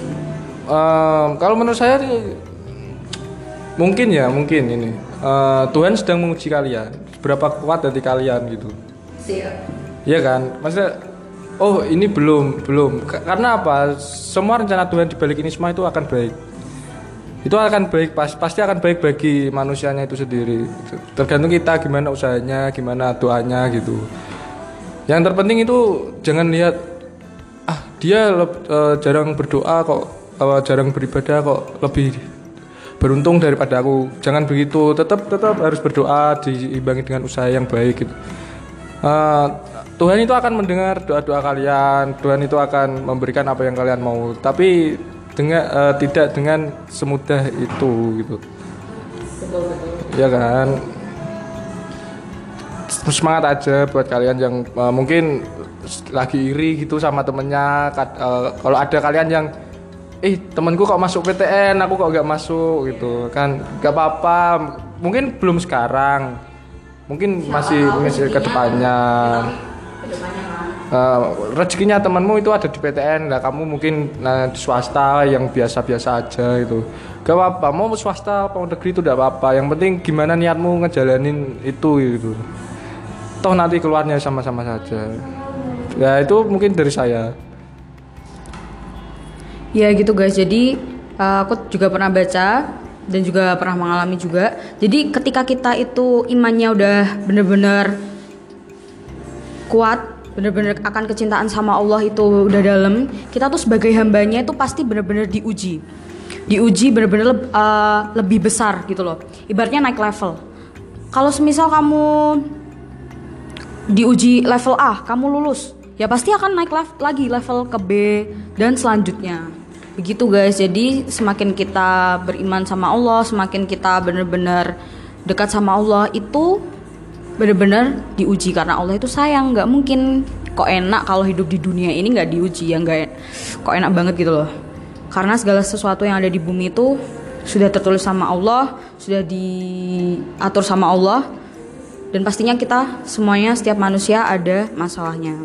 Em, 0.71 1.29
kalau 1.35 1.59
menurut 1.59 1.75
saya 1.75 1.99
mungkin 3.75 4.07
ya 4.15 4.31
mungkin 4.31 4.71
ini. 4.71 4.91
Eh, 5.21 5.65
Tuhan 5.75 5.99
sedang 5.99 6.23
menguji 6.23 6.47
kalian 6.47 7.10
berapa 7.21 7.47
kuat 7.61 7.85
hati 7.85 8.01
kalian 8.01 8.49
gitu. 8.53 8.69
Iya 10.09 10.19
kan? 10.25 10.41
Maksudnya 10.65 10.91
oh 11.61 11.85
ini 11.85 12.09
belum 12.09 12.65
belum. 12.65 13.05
Karena 13.07 13.61
apa? 13.61 13.95
Semua 14.01 14.59
rencana 14.59 14.89
Tuhan 14.89 15.13
di 15.13 15.17
balik 15.17 15.39
ini 15.45 15.53
semua 15.53 15.71
itu 15.71 15.85
akan 15.85 16.05
baik. 16.09 16.33
Itu 17.41 17.57
akan 17.57 17.89
baik 17.89 18.13
pas 18.13 18.33
pasti 18.37 18.61
akan 18.61 18.81
baik 18.85 19.01
bagi 19.01 19.49
manusianya 19.49 20.05
itu 20.05 20.17
sendiri. 20.17 20.65
Tergantung 21.17 21.53
kita 21.53 21.81
gimana 21.81 22.13
usahanya 22.13 22.69
gimana 22.73 23.17
doanya 23.17 23.69
gitu. 23.73 23.97
Yang 25.09 25.33
terpenting 25.33 25.65
itu 25.65 25.79
jangan 26.21 26.49
lihat 26.53 26.77
ah 27.69 27.81
dia 28.01 28.33
eh, 28.37 28.95
jarang 29.01 29.37
berdoa 29.37 29.85
kok 29.85 30.03
eh, 30.41 30.61
jarang 30.65 30.93
beribadah 30.93 31.39
kok 31.45 31.61
lebih 31.81 32.40
beruntung 33.01 33.41
daripada 33.41 33.81
aku. 33.81 34.13
Jangan 34.21 34.45
begitu 34.45 34.93
tetap 34.93 35.27
tetap 35.27 35.57
harus 35.57 35.81
berdoa 35.81 36.37
diimbangi 36.45 37.03
dengan 37.03 37.25
usaha 37.25 37.49
yang 37.49 37.65
baik 37.65 38.05
gitu. 38.05 38.15
Eh, 39.01 39.47
Tuhan 39.97 40.21
itu 40.21 40.33
akan 40.33 40.61
mendengar 40.61 41.05
doa-doa 41.05 41.41
kalian 41.45 42.17
Tuhan 42.21 42.41
itu 42.45 42.57
akan 42.57 43.05
memberikan 43.05 43.45
apa 43.49 43.69
yang 43.69 43.77
kalian 43.77 44.01
mau 44.01 44.33
tapi 44.37 44.97
dengan 45.33 45.65
eh, 45.65 45.95
tidak 45.97 46.37
dengan 46.37 46.69
semudah 46.93 47.49
itu 47.49 48.21
gitu. 48.21 48.37
Ya 50.21 50.29
kan? 50.29 50.77
Semangat 52.91 53.45
aja 53.59 53.89
buat 53.89 54.05
kalian 54.09 54.37
yang 54.37 54.55
eh, 54.69 54.93
mungkin 54.93 55.49
lagi 56.13 56.53
iri 56.53 56.85
gitu 56.85 57.01
sama 57.01 57.25
temennya 57.25 57.89
eh, 57.97 58.49
kalau 58.61 58.77
ada 58.77 58.99
kalian 59.01 59.29
yang 59.33 59.47
eh 60.21 60.37
temanku 60.53 60.85
kok 60.85 61.01
masuk 61.01 61.25
PTN 61.27 61.81
aku 61.81 61.97
kok 61.97 62.11
nggak 62.13 62.29
masuk 62.29 62.93
gitu 62.93 63.29
kan. 63.33 63.61
Nggak 63.81 63.93
apa-apa 63.93 64.39
mungkin 65.01 65.37
belum 65.41 65.57
sekarang 65.61 66.37
mungkin 67.11 67.43
masih 67.51 67.91
masih 67.99 68.31
ke 68.31 68.39
depannya. 68.39 68.99
Eh, 70.91 71.21
rezekinya 71.55 72.03
temanmu 72.03 72.43
itu 72.43 72.51
ada 72.51 72.67
di 72.67 72.75
PTN 72.75 73.31
lah 73.31 73.39
kamu 73.39 73.63
mungkin 73.63 74.11
nah, 74.19 74.51
di 74.51 74.59
swasta 74.59 75.23
yang 75.23 75.47
biasa-biasa 75.47 76.19
aja 76.19 76.59
itu 76.59 76.83
gak 77.23 77.31
apa-apa 77.31 77.71
mau 77.71 77.95
swasta 77.95 78.51
mau 78.51 78.67
negeri 78.67 78.91
itu 78.91 78.99
tidak 78.99 79.15
apa-apa 79.15 79.55
yang 79.55 79.71
penting 79.71 80.03
gimana 80.03 80.35
niatmu 80.35 80.83
ngejalanin 80.83 81.63
itu 81.63 81.91
gitu. 82.19 82.35
Toh 83.39 83.55
nanti 83.55 83.79
keluarnya 83.79 84.19
sama-sama 84.19 84.67
saja. 84.67 85.15
Ya 85.95 86.19
itu 86.19 86.43
mungkin 86.51 86.75
dari 86.75 86.91
saya 86.91 87.31
Ya 89.71 89.87
gitu 89.95 90.11
guys, 90.11 90.35
jadi 90.35 90.75
uh, 91.15 91.47
aku 91.47 91.71
juga 91.71 91.87
pernah 91.87 92.11
baca 92.11 92.75
dan 93.07 93.21
juga 93.23 93.55
pernah 93.55 93.79
mengalami 93.79 94.19
juga. 94.19 94.59
Jadi 94.83 95.15
ketika 95.15 95.47
kita 95.47 95.79
itu 95.79 96.27
imannya 96.27 96.69
udah 96.75 96.99
bener-bener 97.23 97.95
kuat, 99.71 100.03
bener-bener 100.35 100.75
akan 100.83 101.07
kecintaan 101.07 101.47
sama 101.47 101.79
Allah 101.79 102.03
itu 102.03 102.51
udah 102.51 102.59
dalam, 102.59 103.07
kita 103.31 103.47
tuh 103.47 103.63
sebagai 103.63 103.95
hambanya 103.95 104.43
itu 104.43 104.51
pasti 104.59 104.83
bener-bener 104.83 105.31
diuji. 105.31 105.79
Diuji 106.51 106.91
bener-bener 106.91 107.31
leb- 107.31 107.51
uh, 107.55 108.11
lebih 108.19 108.51
besar 108.51 108.83
gitu 108.91 109.07
loh. 109.07 109.23
Ibaratnya 109.47 109.87
naik 109.87 110.03
level. 110.03 110.35
Kalau 111.15 111.31
semisal 111.31 111.71
kamu 111.71 112.07
diuji 113.87 114.43
level 114.43 114.75
A, 114.79 115.07
kamu 115.07 115.31
lulus, 115.31 115.79
ya 115.95 116.11
pasti 116.11 116.35
akan 116.35 116.59
naik 116.59 116.75
lagi 116.99 117.31
level 117.31 117.71
ke 117.71 117.79
B 117.79 117.91
dan 118.59 118.75
selanjutnya. 118.75 119.60
Begitu 120.01 120.25
guys. 120.33 120.57
Jadi 120.57 121.05
semakin 121.13 121.53
kita 121.53 122.25
beriman 122.25 122.65
sama 122.65 122.89
Allah, 122.89 123.21
semakin 123.21 123.69
kita 123.69 124.01
benar-benar 124.01 124.81
dekat 125.29 125.53
sama 125.53 125.77
Allah 125.77 126.09
itu 126.17 126.57
benar-benar 127.37 128.01
diuji 128.17 128.57
karena 128.57 128.81
Allah 128.81 128.97
itu 128.97 129.05
sayang. 129.05 129.53
nggak 129.53 129.69
mungkin 129.69 130.25
kok 130.57 130.65
enak 130.65 131.05
kalau 131.05 131.21
hidup 131.29 131.53
di 131.53 131.61
dunia 131.61 131.93
ini 131.93 132.17
nggak 132.17 132.33
diuji 132.33 132.73
ya 132.73 132.81
nggak 132.81 133.13
kok 133.61 133.77
enak 133.77 133.93
banget 133.93 134.25
gitu 134.25 134.33
loh. 134.41 134.49
Karena 135.13 135.37
segala 135.37 135.61
sesuatu 135.61 136.09
yang 136.09 136.17
ada 136.17 136.33
di 136.33 136.41
bumi 136.41 136.73
itu 136.73 136.97
sudah 137.45 137.69
tertulis 137.69 138.01
sama 138.01 138.33
Allah, 138.33 138.81
sudah 138.97 139.21
diatur 139.21 140.65
sama 140.65 140.89
Allah 140.97 141.29
dan 142.09 142.25
pastinya 142.25 142.57
kita 142.57 143.05
semuanya 143.05 143.53
setiap 143.53 143.77
manusia 143.77 144.25
ada 144.25 144.65
masalahnya. 144.73 145.37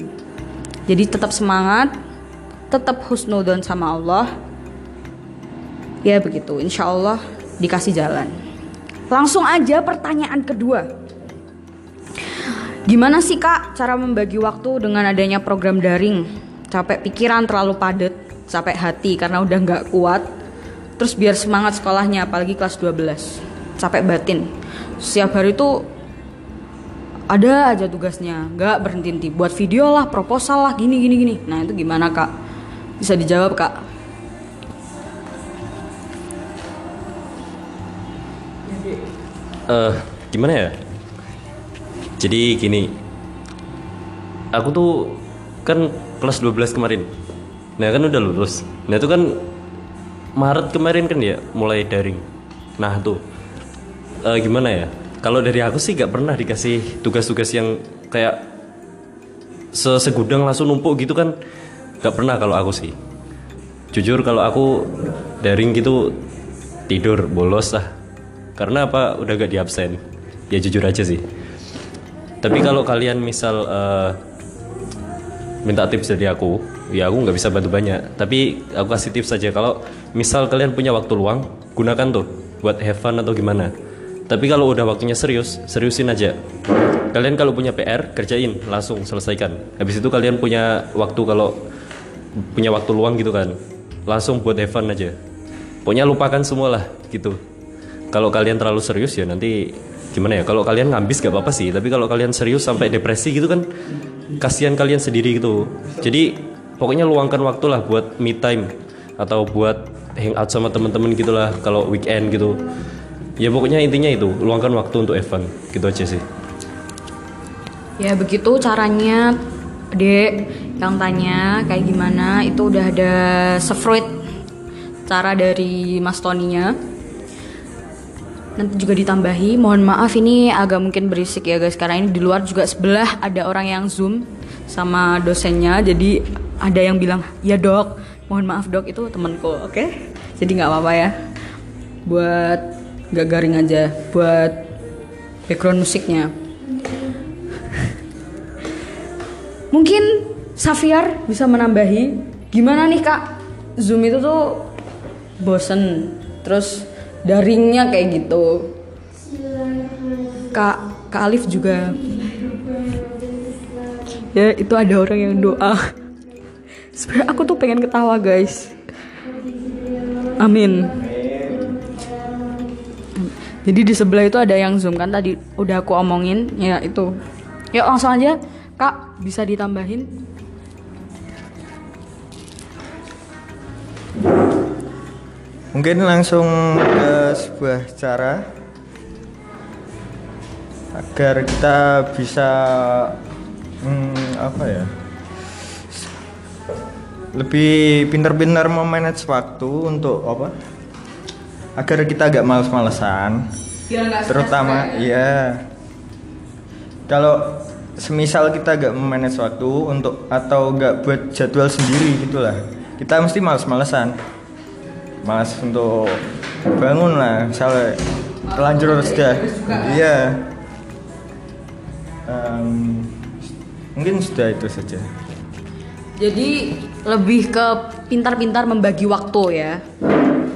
Jadi 0.87 1.11
tetap 1.11 1.35
semangat, 1.35 1.91
tetap 2.71 3.03
husnudon 3.11 3.59
sama 3.59 3.99
Allah. 3.99 4.44
Ya 6.05 6.21
begitu, 6.21 6.61
insya 6.61 6.85
Allah 6.85 7.17
dikasih 7.57 7.97
jalan. 7.97 8.29
Langsung 9.09 9.41
aja 9.41 9.81
pertanyaan 9.81 10.45
kedua. 10.45 10.85
Gimana 12.85 13.17
sih 13.25 13.41
kak 13.41 13.73
cara 13.73 13.97
membagi 13.97 14.37
waktu 14.37 14.85
dengan 14.85 15.09
adanya 15.09 15.41
program 15.41 15.81
daring? 15.81 16.29
Capek 16.69 17.01
pikiran 17.09 17.49
terlalu 17.49 17.73
padat, 17.81 18.13
capek 18.45 18.77
hati 18.77 19.17
karena 19.17 19.41
udah 19.41 19.57
nggak 19.57 19.83
kuat. 19.89 20.21
Terus 21.01 21.17
biar 21.17 21.33
semangat 21.33 21.81
sekolahnya, 21.81 22.29
apalagi 22.29 22.53
kelas 22.53 22.77
12. 22.77 23.41
Capek 23.81 24.05
batin. 24.05 24.45
Setiap 25.01 25.33
hari 25.33 25.57
tuh 25.57 25.81
ada 27.25 27.73
aja 27.73 27.89
tugasnya 27.89 28.45
nggak 28.53 28.85
berhenti 28.85 29.09
henti 29.09 29.29
buat 29.33 29.49
video 29.49 29.89
lah 29.89 30.05
proposal 30.05 30.69
lah 30.69 30.73
gini 30.77 31.01
gini 31.01 31.15
gini 31.17 31.35
nah 31.49 31.65
itu 31.65 31.73
gimana 31.73 32.13
kak 32.13 32.29
bisa 33.01 33.17
dijawab 33.17 33.57
kak 33.57 33.73
eh 39.65 39.93
gimana 40.29 40.53
ya? 40.53 40.69
Jadi 42.21 42.57
gini, 42.57 42.87
aku 44.53 44.69
tuh 44.71 44.89
kan 45.67 45.91
kelas 46.21 46.39
12 46.41 46.75
kemarin. 46.75 47.01
Nah 47.75 47.89
kan 47.91 48.01
udah 48.07 48.21
lulus. 48.21 48.63
Nah 48.87 48.95
itu 48.95 49.07
kan 49.09 49.35
Maret 50.35 50.71
kemarin 50.75 51.07
kan 51.07 51.19
ya 51.19 51.39
mulai 51.55 51.83
daring. 51.87 52.19
Nah 52.79 52.99
tuh 52.99 53.19
eh, 54.23 54.37
gimana 54.39 54.69
ya? 54.71 54.85
Kalau 55.19 55.41
dari 55.41 55.57
aku 55.63 55.81
sih 55.81 55.97
gak 55.97 56.13
pernah 56.13 56.37
dikasih 56.37 57.01
tugas-tugas 57.01 57.49
yang 57.49 57.81
kayak 58.13 58.45
se- 59.73 59.97
segudang 59.97 60.45
langsung 60.45 60.69
numpuk 60.69 61.01
gitu 61.01 61.17
kan 61.17 61.33
gak 61.99 62.13
pernah 62.13 62.37
kalau 62.37 62.53
aku 62.53 62.71
sih. 62.71 62.93
Jujur 63.89 64.21
kalau 64.21 64.43
aku 64.45 64.85
daring 65.41 65.73
gitu 65.73 66.13
tidur 66.85 67.25
bolos 67.25 67.73
lah. 67.73 68.04
Karena 68.55 68.87
apa 68.87 69.19
udah 69.19 69.33
gak 69.35 69.51
di 69.51 69.59
absen. 69.59 69.99
Ya 70.47 70.57
jujur 70.63 70.81
aja 70.81 71.03
sih. 71.03 71.19
Tapi 72.39 72.61
kalau 72.63 72.87
kalian 72.87 73.19
misal 73.19 73.65
eh, 73.67 74.09
minta 75.65 75.89
tips 75.89 76.13
dari 76.13 76.29
aku, 76.29 76.61
ya 76.93 77.09
aku 77.09 77.25
nggak 77.25 77.35
bisa 77.35 77.49
bantu 77.49 77.73
banyak. 77.73 78.15
Tapi 78.15 78.61
aku 78.77 78.87
kasih 78.93 79.11
tips 79.11 79.33
saja 79.33 79.49
kalau 79.49 79.81
misal 80.13 80.45
kalian 80.45 80.77
punya 80.77 80.93
waktu 80.93 81.17
luang, 81.17 81.49
gunakan 81.73 82.07
tuh 82.13 82.25
buat 82.61 82.77
have 82.79 83.01
fun 83.01 83.17
atau 83.17 83.33
gimana. 83.33 83.73
Tapi 84.25 84.45
kalau 84.45 84.73
udah 84.73 84.85
waktunya 84.85 85.17
serius, 85.17 85.61
seriusin 85.65 86.09
aja. 86.09 86.37
Kalian 87.13 87.37
kalau 87.37 87.53
punya 87.53 87.73
PR, 87.73 88.13
kerjain 88.13 88.61
langsung 88.69 89.01
selesaikan. 89.05 89.77
Habis 89.81 90.01
itu 90.01 90.07
kalian 90.09 90.37
punya 90.37 90.89
waktu 90.93 91.21
kalau 91.25 91.53
punya 92.53 92.69
waktu 92.73 92.91
luang 92.93 93.17
gitu 93.17 93.33
kan, 93.33 93.53
langsung 94.05 94.41
buat 94.41 94.57
have 94.57 94.69
fun 94.69 94.89
aja. 94.89 95.13
Pokoknya 95.81 96.05
lupakan 96.05 96.41
semua 96.41 96.67
lah 96.77 96.83
gitu. 97.09 97.37
Kalau 98.13 98.29
kalian 98.31 98.55
terlalu 98.55 98.81
serius 98.81 99.15
ya 99.17 99.25
nanti 99.27 99.69
gimana 100.15 100.39
ya? 100.39 100.43
Kalau 100.47 100.63
kalian 100.63 100.93
ngambis 100.93 101.19
gak 101.19 101.33
apa-apa 101.33 101.51
sih, 101.51 101.69
tapi 101.73 101.91
kalau 101.91 102.07
kalian 102.07 102.31
serius 102.31 102.63
sampai 102.63 102.87
depresi 102.87 103.35
gitu 103.35 103.51
kan 103.51 103.67
kasihan 104.39 104.73
kalian 104.73 105.01
sendiri 105.01 105.37
gitu. 105.37 105.67
Jadi 105.99 106.37
pokoknya 106.79 107.03
luangkan 107.03 107.41
waktu 107.43 107.65
lah 107.67 107.83
buat 107.83 108.19
me 108.19 108.35
time 108.35 108.71
atau 109.19 109.43
buat 109.47 109.87
hangout 110.15 110.49
sama 110.51 110.71
teman-teman 110.71 111.11
gitulah 111.15 111.51
kalau 111.59 111.87
weekend 111.91 112.31
gitu. 112.31 112.55
Ya 113.35 113.51
pokoknya 113.51 113.83
intinya 113.83 114.07
itu 114.07 114.31
luangkan 114.31 114.71
waktu 114.79 114.95
untuk 115.03 115.15
Evan 115.19 115.43
gitu 115.75 115.83
aja 115.83 116.07
sih. 116.07 116.21
Ya 117.99 118.15
begitu 118.15 118.59
caranya 118.59 119.35
Dek 119.95 120.31
yang 120.75 120.99
tanya 120.99 121.63
kayak 121.63 121.83
gimana 121.87 122.43
itu 122.43 122.67
udah 122.67 122.91
ada 122.91 123.13
sefruit 123.63 124.03
cara 125.07 125.31
dari 125.37 126.03
Mas 126.03 126.19
Toninya 126.19 126.75
nanti 128.55 128.79
juga 128.79 128.95
ditambahi. 128.95 129.59
Mohon 129.59 129.81
maaf 129.87 130.15
ini 130.15 130.51
agak 130.51 130.79
mungkin 130.79 131.11
berisik 131.11 131.47
ya 131.47 131.59
guys. 131.59 131.75
Karena 131.75 131.99
ini 131.99 132.11
di 132.11 132.19
luar 132.23 132.43
juga 132.43 132.63
sebelah 132.63 133.19
ada 133.19 133.47
orang 133.47 133.67
yang 133.67 133.83
zoom 133.91 134.23
sama 134.65 135.19
dosennya. 135.21 135.83
Jadi 135.83 136.23
ada 136.59 136.81
yang 136.81 136.95
bilang 136.95 137.21
ya 137.43 137.59
dok 137.59 137.99
mohon 138.31 138.47
maaf 138.47 138.71
dok 138.71 138.87
itu 138.89 139.07
temanku. 139.11 139.51
Oke? 139.67 140.11
Jadi 140.39 140.51
nggak 140.57 140.69
apa-apa 140.71 140.91
ya. 140.95 141.09
Buat 142.05 142.59
gak 143.13 143.27
garing 143.27 143.55
aja. 143.59 143.91
Buat 144.11 144.65
background 145.47 145.85
musiknya. 145.85 146.31
Mungkin 149.69 150.03
Safiar 150.55 151.27
bisa 151.27 151.43
menambahi 151.43 152.15
gimana 152.47 152.87
nih 152.87 153.03
kak? 153.03 153.21
Zoom 153.75 154.07
itu 154.07 154.23
tuh 154.23 154.63
bosen. 155.43 156.15
Terus 156.47 156.87
daringnya 157.25 157.89
kayak 157.89 158.21
gitu. 158.21 158.71
Kak 160.55 160.77
Kak 161.11 161.27
Alif 161.27 161.49
juga 161.51 161.91
ya 164.31 164.55
itu 164.55 164.73
ada 164.77 164.95
orang 164.95 165.19
yang 165.19 165.35
doa. 165.41 165.75
Sebenarnya 166.95 167.27
aku 167.27 167.41
tuh 167.43 167.57
pengen 167.59 167.83
ketawa 167.83 168.15
guys. 168.15 168.71
Amin. 170.39 170.87
Jadi 173.65 173.81
di 173.81 173.93
sebelah 173.97 174.29
itu 174.29 174.37
ada 174.37 174.53
yang 174.53 174.77
zoom 174.77 174.93
kan 174.93 175.09
tadi 175.09 175.35
udah 175.57 175.81
aku 175.81 175.97
omongin 175.97 176.53
ya 176.55 176.77
itu. 176.79 177.11
Yuk 177.73 177.85
langsung 177.89 178.13
aja 178.13 178.37
Kak, 178.75 179.23
bisa 179.23 179.47
ditambahin? 179.47 180.05
Mungkin 185.75 185.95
langsung 186.07 186.47
ke 186.79 187.14
sebuah 187.35 187.79
cara 187.99 188.33
agar 190.95 191.43
kita 191.43 191.77
bisa 192.15 192.49
hmm, 193.83 194.39
apa 194.39 194.63
ya 194.63 194.85
lebih 197.35 198.07
pintar-pintar 198.07 198.71
memanage 198.71 199.27
waktu 199.27 199.67
untuk 199.67 200.23
apa? 200.23 200.55
Agar 201.75 202.07
kita 202.07 202.31
agak 202.31 202.47
males-malesan. 202.47 203.51
Terutama 204.23 204.95
iya. 204.95 205.67
Kalau 207.11 207.59
semisal 207.99 208.51
kita 208.51 208.75
gak 208.75 208.93
memanage 208.95 209.39
waktu 209.39 209.67
untuk 209.67 210.27
atau 210.27 210.75
gak 210.75 211.03
buat 211.03 211.31
jadwal 211.31 211.71
sendiri 211.71 212.27
gitulah 212.27 212.55
kita 212.99 213.23
mesti 213.23 213.39
males-malesan 213.39 214.15
malas 215.25 215.57
untuk 215.59 216.07
bangun 216.63 217.17
lah 217.17 217.49
misalnya 217.49 217.97
terlanjur 218.53 219.01
sudah 219.01 219.33
iya 219.97 220.37
Em, 222.25 223.05
mungkin 223.93 224.17
sudah 224.17 224.49
itu 224.49 224.65
saja 224.65 224.97
Jadi 226.17 226.73
lebih 227.05 227.53
ke 227.53 227.65
pintar-pintar 228.09 228.65
membagi 228.65 229.05
waktu 229.05 229.43
ya 229.61 229.73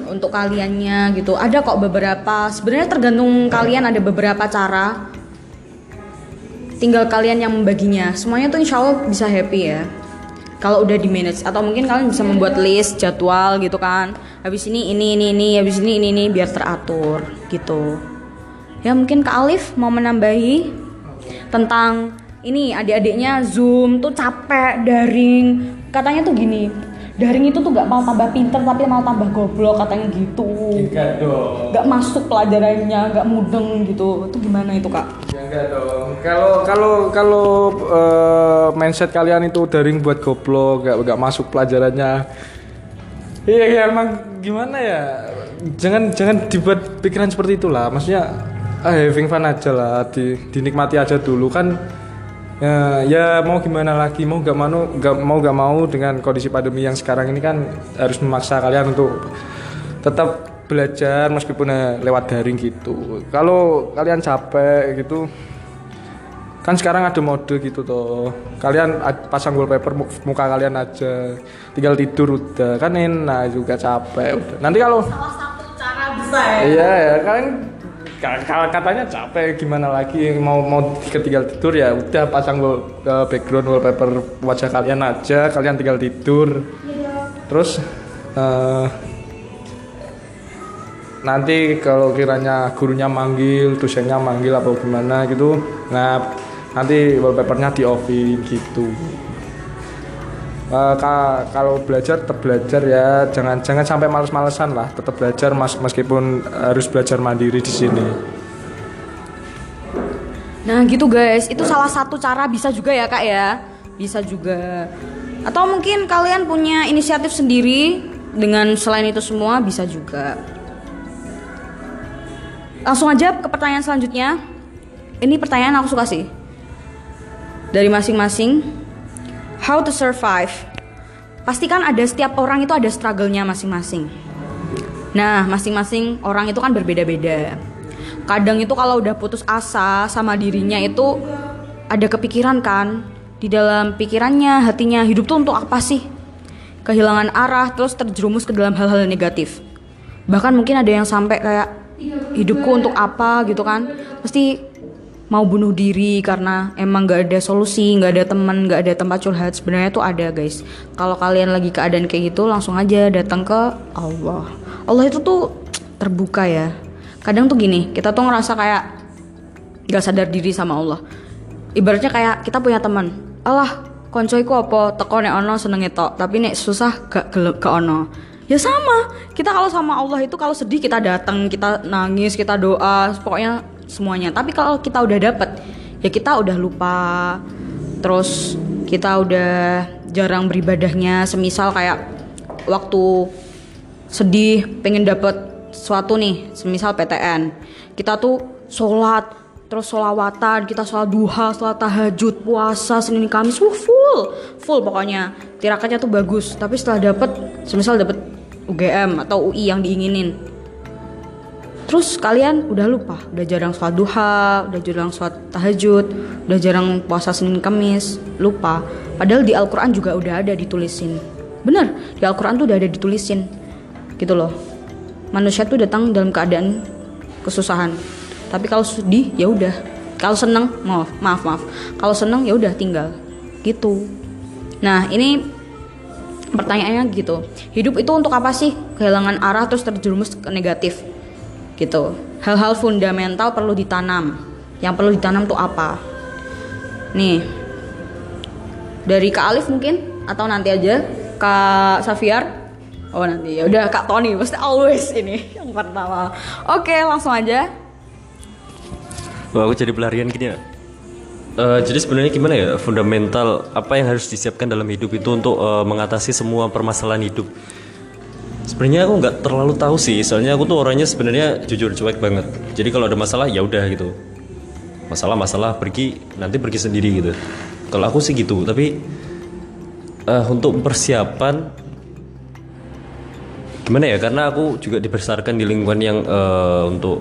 untuk 0.09 0.31
kaliannya 0.31 1.13
gitu. 1.19 1.35
Ada 1.35 1.61
kok 1.61 1.83
beberapa. 1.83 2.47
Sebenarnya 2.49 2.87
tergantung 2.89 3.51
kalian 3.51 3.85
ada 3.85 3.99
beberapa 3.99 4.47
cara. 4.47 5.11
Tinggal 6.79 7.11
kalian 7.11 7.43
yang 7.43 7.51
membaginya. 7.51 8.15
Semuanya 8.15 8.47
tuh 8.47 8.63
insya 8.63 8.79
Allah 8.79 9.03
bisa 9.03 9.27
happy 9.27 9.61
ya. 9.67 9.83
Kalau 10.59 10.83
udah 10.83 10.99
di 10.99 11.07
manage 11.07 11.47
atau 11.47 11.63
mungkin 11.63 11.87
kalian 11.87 12.11
bisa 12.11 12.19
membuat 12.19 12.59
list 12.59 12.99
jadwal 12.99 13.55
gitu 13.63 13.79
kan. 13.79 14.11
Habis 14.43 14.67
ini 14.67 14.91
ini 14.91 15.15
ini 15.15 15.31
ini, 15.31 15.49
habis 15.55 15.79
ini 15.79 15.95
ini 15.95 16.07
ini 16.11 16.23
biar 16.27 16.51
teratur 16.51 17.23
gitu. 17.47 17.95
Ya 18.83 18.91
mungkin 18.91 19.23
Kak 19.23 19.35
Alif 19.47 19.75
mau 19.79 19.87
menambahi 19.87 20.67
tentang 21.47 22.15
ini 22.43 22.75
adik-adiknya 22.75 23.43
Zoom 23.47 24.03
tuh 24.03 24.11
capek 24.11 24.83
daring. 24.83 25.47
Katanya 25.95 26.27
tuh 26.27 26.35
gini 26.35 26.67
daring 27.19 27.51
itu 27.51 27.59
tuh 27.59 27.75
gak 27.75 27.83
mau 27.91 27.99
tambah 27.99 28.31
pinter 28.31 28.63
tapi 28.63 28.87
mau 28.87 29.03
tambah 29.03 29.27
goblok 29.35 29.83
katanya 29.83 30.07
gitu. 30.15 30.47
Gak 31.75 31.85
masuk 31.85 32.31
pelajarannya 32.31 33.11
gak 33.11 33.27
mudeng 33.27 33.83
gitu. 33.83 34.31
Itu 34.31 34.37
gimana 34.39 34.71
itu 34.71 34.87
kak 34.87 35.28
enggak 35.49 35.65
dong. 35.73 36.07
Kalau 36.21 36.51
kalau 36.61 36.93
kalau 37.09 37.47
eh, 37.89 38.67
mindset 38.77 39.09
kalian 39.09 39.49
itu 39.49 39.65
daring 39.65 39.97
buat 39.99 40.21
goblok, 40.21 40.85
gak 40.85 40.97
gak 41.01 41.19
masuk 41.19 41.49
pelajarannya. 41.49 42.29
Iya 43.49 43.65
ya 43.65 43.81
emang 43.89 44.39
gimana 44.45 44.77
ya? 44.77 45.01
Jangan 45.75 46.13
jangan 46.13 46.45
dibuat 46.47 47.01
pikiran 47.01 47.33
seperti 47.33 47.57
itulah. 47.57 47.89
Maksudnya 47.89 48.29
ah, 48.85 48.93
having 48.93 49.25
fun 49.25 49.43
aja 49.43 49.73
lah, 49.73 50.05
di, 50.13 50.37
dinikmati 50.53 51.01
aja 51.01 51.17
dulu 51.17 51.49
kan. 51.49 51.73
Ya, 52.59 53.07
ya 53.07 53.25
mau 53.39 53.63
gimana 53.63 53.95
lagi 53.95 54.27
mau 54.27 54.43
gak 54.43 54.51
mau 54.51 54.83
gak 54.99 55.15
mau 55.23 55.37
gak 55.39 55.55
mau 55.55 55.77
dengan 55.87 56.19
kondisi 56.19 56.51
pandemi 56.51 56.83
yang 56.83 56.91
sekarang 56.91 57.31
ini 57.31 57.39
kan 57.39 57.63
harus 57.95 58.19
memaksa 58.19 58.59
kalian 58.59 58.91
untuk 58.91 59.31
tetap 60.03 60.48
belajar 60.69 61.27
meskipun 61.27 61.67
eh, 61.67 61.97
lewat 61.99 62.29
daring 62.29 62.53
gitu. 62.55 63.25
Kalau 63.27 63.89
kalian 63.91 64.21
capek 64.21 64.93
gitu, 64.95 65.25
kan 66.61 66.77
sekarang 66.77 67.03
ada 67.03 67.17
mode 67.19 67.57
gitu 67.57 67.81
toh. 67.81 68.29
Kalian 68.55 69.01
pasang 69.27 69.57
wallpaper 69.57 69.97
mu- 69.97 70.11
muka 70.23 70.45
kalian 70.45 70.77
aja, 70.77 71.33
tinggal 71.73 71.97
tidur 71.97 72.37
udah. 72.37 72.77
Kan 72.77 72.93
enak 72.93 73.49
juga 73.51 73.73
capek 73.73 74.37
udah. 74.37 74.57
Nanti 74.59 74.77
kalau 74.77 75.01
Iya 76.61 76.89
ya 76.93 77.15
kan 77.19 77.43
ka- 78.19 78.41
ka- 78.43 78.69
katanya 78.69 79.03
capek 79.03 79.57
gimana 79.57 79.89
lagi 79.89 80.37
mau 80.37 80.61
mau 80.61 80.81
tinggal 81.01 81.47
tidur 81.47 81.73
ya 81.73 81.89
udah 81.91 82.29
pasang 82.29 82.59
wall- 82.59 82.85
background 83.25 83.65
wallpaper 83.65 84.09
wajah 84.39 84.69
kalian 84.69 85.01
aja 85.01 85.49
kalian 85.49 85.73
tinggal 85.73 85.97
tidur 85.97 86.61
terus 87.47 87.81
eh, 88.35 88.85
nanti 91.19 91.83
kalau 91.83 92.15
kiranya 92.15 92.71
gurunya 92.71 93.11
manggil 93.11 93.75
dosennya 93.75 94.15
manggil 94.15 94.55
apa 94.55 94.71
gimana 94.79 95.27
gitu 95.27 95.59
nah 95.91 96.31
nanti 96.71 97.17
wallpapernya 97.17 97.73
di 97.73 97.83
offin 97.83 98.39
gitu. 98.45 98.87
Ka- 100.69 101.49
kalau 101.49 101.81
belajar 101.81 102.21
tetap 102.21 102.45
belajar 102.45 102.81
ya 102.85 103.25
jangan 103.33 103.57
jangan 103.65 103.81
sampai 103.81 104.05
males-malesan 104.05 104.77
lah 104.77 104.85
tetap 104.93 105.17
belajar 105.17 105.49
mas 105.57 105.73
meskipun 105.81 106.45
harus 106.45 106.85
belajar 106.85 107.17
mandiri 107.17 107.57
di 107.57 107.73
sini. 107.73 108.05
Nah 110.69 110.85
gitu 110.85 111.09
guys 111.09 111.49
itu 111.49 111.65
salah 111.65 111.89
satu 111.89 112.21
cara 112.21 112.45
bisa 112.45 112.69
juga 112.69 112.93
ya 112.93 113.09
kak 113.09 113.23
ya. 113.25 113.65
Bisa 113.97 114.21
juga. 114.21 114.85
Atau 115.41 115.65
mungkin 115.65 116.05
kalian 116.05 116.45
punya 116.45 116.85
inisiatif 116.85 117.33
sendiri 117.33 118.05
dengan 118.37 118.77
selain 118.77 119.09
itu 119.09 119.25
semua 119.25 119.57
bisa 119.65 119.89
juga 119.89 120.37
langsung 122.83 123.11
aja 123.11 123.35
ke 123.35 123.47
pertanyaan 123.47 123.83
selanjutnya. 123.83 124.39
Ini 125.19 125.35
pertanyaan 125.35 125.79
aku 125.83 125.91
suka 125.91 126.07
sih. 126.07 126.23
Dari 127.75 127.91
masing-masing. 127.91 128.63
How 129.59 129.83
to 129.83 129.91
survive. 129.91 130.51
Pastikan 131.43 131.83
ada 131.83 132.03
setiap 132.07 132.39
orang 132.39 132.63
itu 132.63 132.71
ada 132.71 132.87
struggle-nya 132.87 133.43
masing-masing. 133.43 134.07
Nah 135.11 135.43
masing-masing 135.49 136.21
orang 136.23 136.47
itu 136.47 136.61
kan 136.61 136.71
berbeda-beda. 136.71 137.57
Kadang 138.29 138.61
itu 138.61 138.71
kalau 138.77 139.01
udah 139.01 139.17
putus 139.17 139.41
asa 139.49 140.05
sama 140.05 140.37
dirinya 140.37 140.77
itu 140.77 141.17
ada 141.89 142.05
kepikiran 142.05 142.61
kan? 142.61 143.01
Di 143.41 143.49
dalam 143.49 143.97
pikirannya 143.97 144.67
hatinya 144.67 145.01
hidup 145.01 145.25
tuh 145.25 145.41
untuk 145.41 145.57
apa 145.57 145.81
sih? 145.81 146.05
Kehilangan 146.85 147.33
arah 147.33 147.73
terus 147.73 147.97
terjerumus 147.97 148.45
ke 148.45 148.53
dalam 148.53 148.77
hal-hal 148.77 149.09
negatif. 149.09 149.59
Bahkan 150.29 150.53
mungkin 150.53 150.77
ada 150.77 150.91
yang 150.91 151.07
sampai 151.09 151.41
kayak 151.41 151.67
hidupku 152.33 152.69
untuk 152.71 152.93
apa 152.95 153.43
gitu 153.45 153.61
kan 153.61 153.91
pasti 154.23 154.59
mau 155.29 155.45
bunuh 155.45 155.69
diri 155.69 156.25
karena 156.25 156.73
emang 156.73 157.05
gak 157.05 157.29
ada 157.29 157.37
solusi, 157.37 157.93
gak 158.01 158.17
ada 158.17 158.23
teman, 158.33 158.65
gak 158.65 158.81
ada 158.81 158.97
tempat 158.97 159.21
curhat. 159.21 159.53
Sebenarnya 159.53 159.93
tuh 159.93 160.01
ada 160.01 160.33
guys. 160.33 160.65
Kalau 160.97 161.13
kalian 161.21 161.53
lagi 161.53 161.69
keadaan 161.69 162.09
kayak 162.09 162.33
gitu, 162.33 162.49
langsung 162.49 162.73
aja 162.73 163.13
datang 163.13 163.45
ke 163.45 163.59
Allah. 163.93 164.49
Allah 164.89 165.05
itu 165.05 165.21
tuh 165.21 165.53
terbuka 166.01 166.49
ya. 166.49 166.73
Kadang 167.21 167.45
tuh 167.45 167.61
gini, 167.61 167.93
kita 167.93 168.09
tuh 168.09 168.25
ngerasa 168.25 168.57
kayak 168.57 168.83
gak 169.93 170.01
sadar 170.01 170.33
diri 170.33 170.49
sama 170.49 170.81
Allah. 170.81 170.99
Ibaratnya 171.77 172.09
kayak 172.09 172.35
kita 172.49 172.57
punya 172.57 172.81
teman, 172.81 173.13
alah 173.45 173.85
konco 174.09 174.35
iku 174.41 174.57
apa 174.57 174.97
teko 174.97 175.21
nek 175.21 175.33
ono 175.37 175.53
senenge 175.55 175.93
tok 175.93 176.17
tapi 176.17 176.41
nek 176.41 176.57
susah 176.57 177.05
gak 177.07 177.29
gak 177.61 177.73
ono 177.73 178.09
ya 178.49 178.57
sama. 178.57 179.13
Kita 179.37 179.53
kalau 179.53 179.69
sama 179.69 179.95
Allah 179.95 180.25
itu 180.25 180.35
kalau 180.35 180.57
sedih 180.57 180.81
kita 180.81 180.97
datang 180.97 181.47
kita 181.47 181.85
nangis 181.85 182.33
kita 182.33 182.57
doa 182.57 183.13
pokoknya 183.21 183.63
semuanya. 183.85 184.33
Tapi 184.33 184.51
kalau 184.51 184.81
kita 184.81 184.99
udah 185.05 185.17
dapet 185.21 185.49
ya 186.01 186.09
kita 186.09 186.41
udah 186.41 186.57
lupa. 186.57 187.37
Terus 188.01 188.57
kita 188.89 189.21
udah 189.21 189.85
jarang 190.09 190.49
beribadahnya. 190.49 191.29
Semisal 191.29 191.69
kayak 191.71 192.01
waktu 192.65 193.29
sedih 194.09 194.65
pengen 194.81 195.05
dapet 195.05 195.37
sesuatu 195.69 196.17
nih. 196.17 196.49
Semisal 196.57 196.97
PTN 196.97 197.53
kita 197.93 198.17
tuh 198.17 198.41
sholat 198.71 199.37
terus 199.69 199.85
sholawatan 199.85 200.65
kita 200.65 200.81
sholat 200.81 201.13
duha 201.13 201.53
sholat 201.53 201.77
tahajud 201.77 202.41
puasa 202.41 202.97
senin 203.03 203.29
kamis. 203.29 203.61
Full. 203.61 204.19
Full 204.57 204.79
pokoknya. 204.81 205.37
Tirakannya 205.61 206.01
tuh 206.01 206.09
bagus. 206.09 206.57
Tapi 206.57 206.79
setelah 206.79 207.13
dapet 207.13 207.29
semisal 207.67 207.99
dapet 207.99 208.17
UGM 208.69 209.25
atau 209.25 209.49
UI 209.49 209.73
yang 209.73 209.81
diinginin. 209.81 210.37
Terus 211.89 212.21
kalian 212.21 212.69
udah 212.69 212.85
lupa 212.85 213.17
udah 213.33 213.45
jarang 213.49 213.73
sholat 213.73 213.97
duha 213.97 214.61
udah 214.69 214.77
jarang 214.77 215.09
sholat 215.09 215.33
tahajud 215.49 216.05
udah 216.45 216.57
jarang 216.61 217.01
puasa 217.01 217.33
senin 217.33 217.57
kamis 217.57 218.21
lupa. 218.37 218.85
Padahal 219.17 219.41
di 219.41 219.57
Al-Quran 219.57 219.89
juga 219.89 220.13
udah 220.13 220.45
ada 220.45 220.53
ditulisin. 220.53 221.17
Bener 221.65 221.89
di 222.13 222.23
Al-Quran 222.23 222.61
tuh 222.61 222.69
udah 222.69 222.77
ada 222.77 222.85
ditulisin 222.85 223.49
gitu 224.21 224.37
loh. 224.37 224.53
Manusia 225.33 225.65
tuh 225.65 225.81
datang 225.81 226.13
dalam 226.13 226.29
keadaan 226.29 226.85
kesusahan. 227.41 227.89
Tapi 228.53 228.69
kalau 228.69 228.85
sedih 228.85 229.33
ya 229.33 229.49
udah. 229.49 229.73
Kalau 230.21 230.37
seneng 230.37 230.69
maaf 230.85 231.09
maaf 231.25 231.41
maaf. 231.41 231.61
Kalau 231.97 232.13
seneng 232.13 232.45
ya 232.45 232.53
udah 232.53 232.69
tinggal. 232.77 233.09
Gitu. 233.65 234.05
Nah 234.85 235.09
ini 235.09 235.41
pertanyaannya 236.53 237.13
gitu. 237.13 237.45
Hidup 237.73 238.01
itu 238.01 238.11
untuk 238.13 238.33
apa 238.33 238.49
sih? 238.53 238.73
Kehilangan 238.97 239.41
arah 239.41 239.65
terus 239.69 239.85
terjerumus 239.85 240.33
ke 240.35 240.49
negatif 240.49 241.01
gitu. 241.79 242.15
Hal-hal 242.43 242.75
fundamental 242.75 243.55
perlu 243.55 243.71
ditanam. 243.75 244.35
Yang 244.79 244.93
perlu 244.95 245.11
ditanam 245.15 245.43
tuh 245.47 245.59
apa? 245.59 245.99
Nih. 247.15 247.43
Dari 249.03 249.29
Kak 249.33 249.45
Alif 249.55 249.65
mungkin 249.71 250.23
atau 250.29 250.45
nanti 250.45 250.69
aja 250.69 251.01
Kak 251.41 252.05
Safiar? 252.05 252.45
Oh 253.09 253.25
nanti. 253.25 253.57
Ya 253.57 253.65
udah 253.65 253.89
Kak 253.89 254.05
Tony 254.05 254.37
pasti 254.37 254.55
always 254.59 255.09
ini 255.15 255.55
yang 255.57 255.73
pertama. 255.73 256.35
Oke 256.67 256.93
langsung 256.93 257.33
aja. 257.33 257.71
Wah, 259.49 259.65
aku 259.65 259.73
jadi 259.73 259.89
pelarian 259.89 260.29
gini 260.29 260.53
ya. 260.53 260.68
Eh, 261.59 261.79
jadi 261.83 261.99
sebenarnya 261.99 262.31
gimana 262.31 262.55
ya 262.55 262.69
fundamental 262.79 263.67
apa 263.75 263.99
yang 263.99 264.07
harus 264.15 264.31
disiapkan 264.31 264.71
dalam 264.71 264.87
hidup 264.87 265.11
itu 265.11 265.27
untuk 265.35 265.59
eh, 265.59 265.83
mengatasi 265.83 266.31
semua 266.31 266.71
permasalahan 266.71 267.27
hidup. 267.27 267.51
Sebenarnya 268.63 269.03
aku 269.03 269.13
nggak 269.19 269.35
terlalu 269.43 269.73
tahu 269.75 269.99
sih, 269.99 270.23
soalnya 270.23 270.55
aku 270.55 270.63
tuh 270.63 270.79
orangnya 270.79 271.03
sebenarnya 271.03 271.59
jujur 271.67 271.91
cuek 271.91 272.23
banget. 272.23 272.47
Jadi 272.79 272.95
kalau 272.95 273.11
ada 273.11 273.19
masalah 273.19 273.51
ya 273.51 273.59
udah 273.59 273.83
gitu. 273.91 274.15
Masalah 275.11 275.35
masalah 275.35 275.75
pergi 275.75 276.15
nanti 276.39 276.63
pergi 276.63 276.79
sendiri 276.79 277.09
gitu. 277.19 277.31
Kalau 277.91 278.07
aku 278.07 278.23
sih 278.23 278.31
gitu, 278.39 278.63
tapi 278.63 278.95
eh, 280.31 280.45
untuk 280.47 280.79
persiapan 280.79 281.75
gimana 283.83 284.15
ya? 284.15 284.15
Karena 284.15 284.47
aku 284.47 284.79
juga 284.79 285.03
dibesarkan 285.03 285.59
di 285.59 285.67
lingkungan 285.67 285.99
yang 285.99 286.23
eh, 286.23 286.83
untuk 286.87 287.19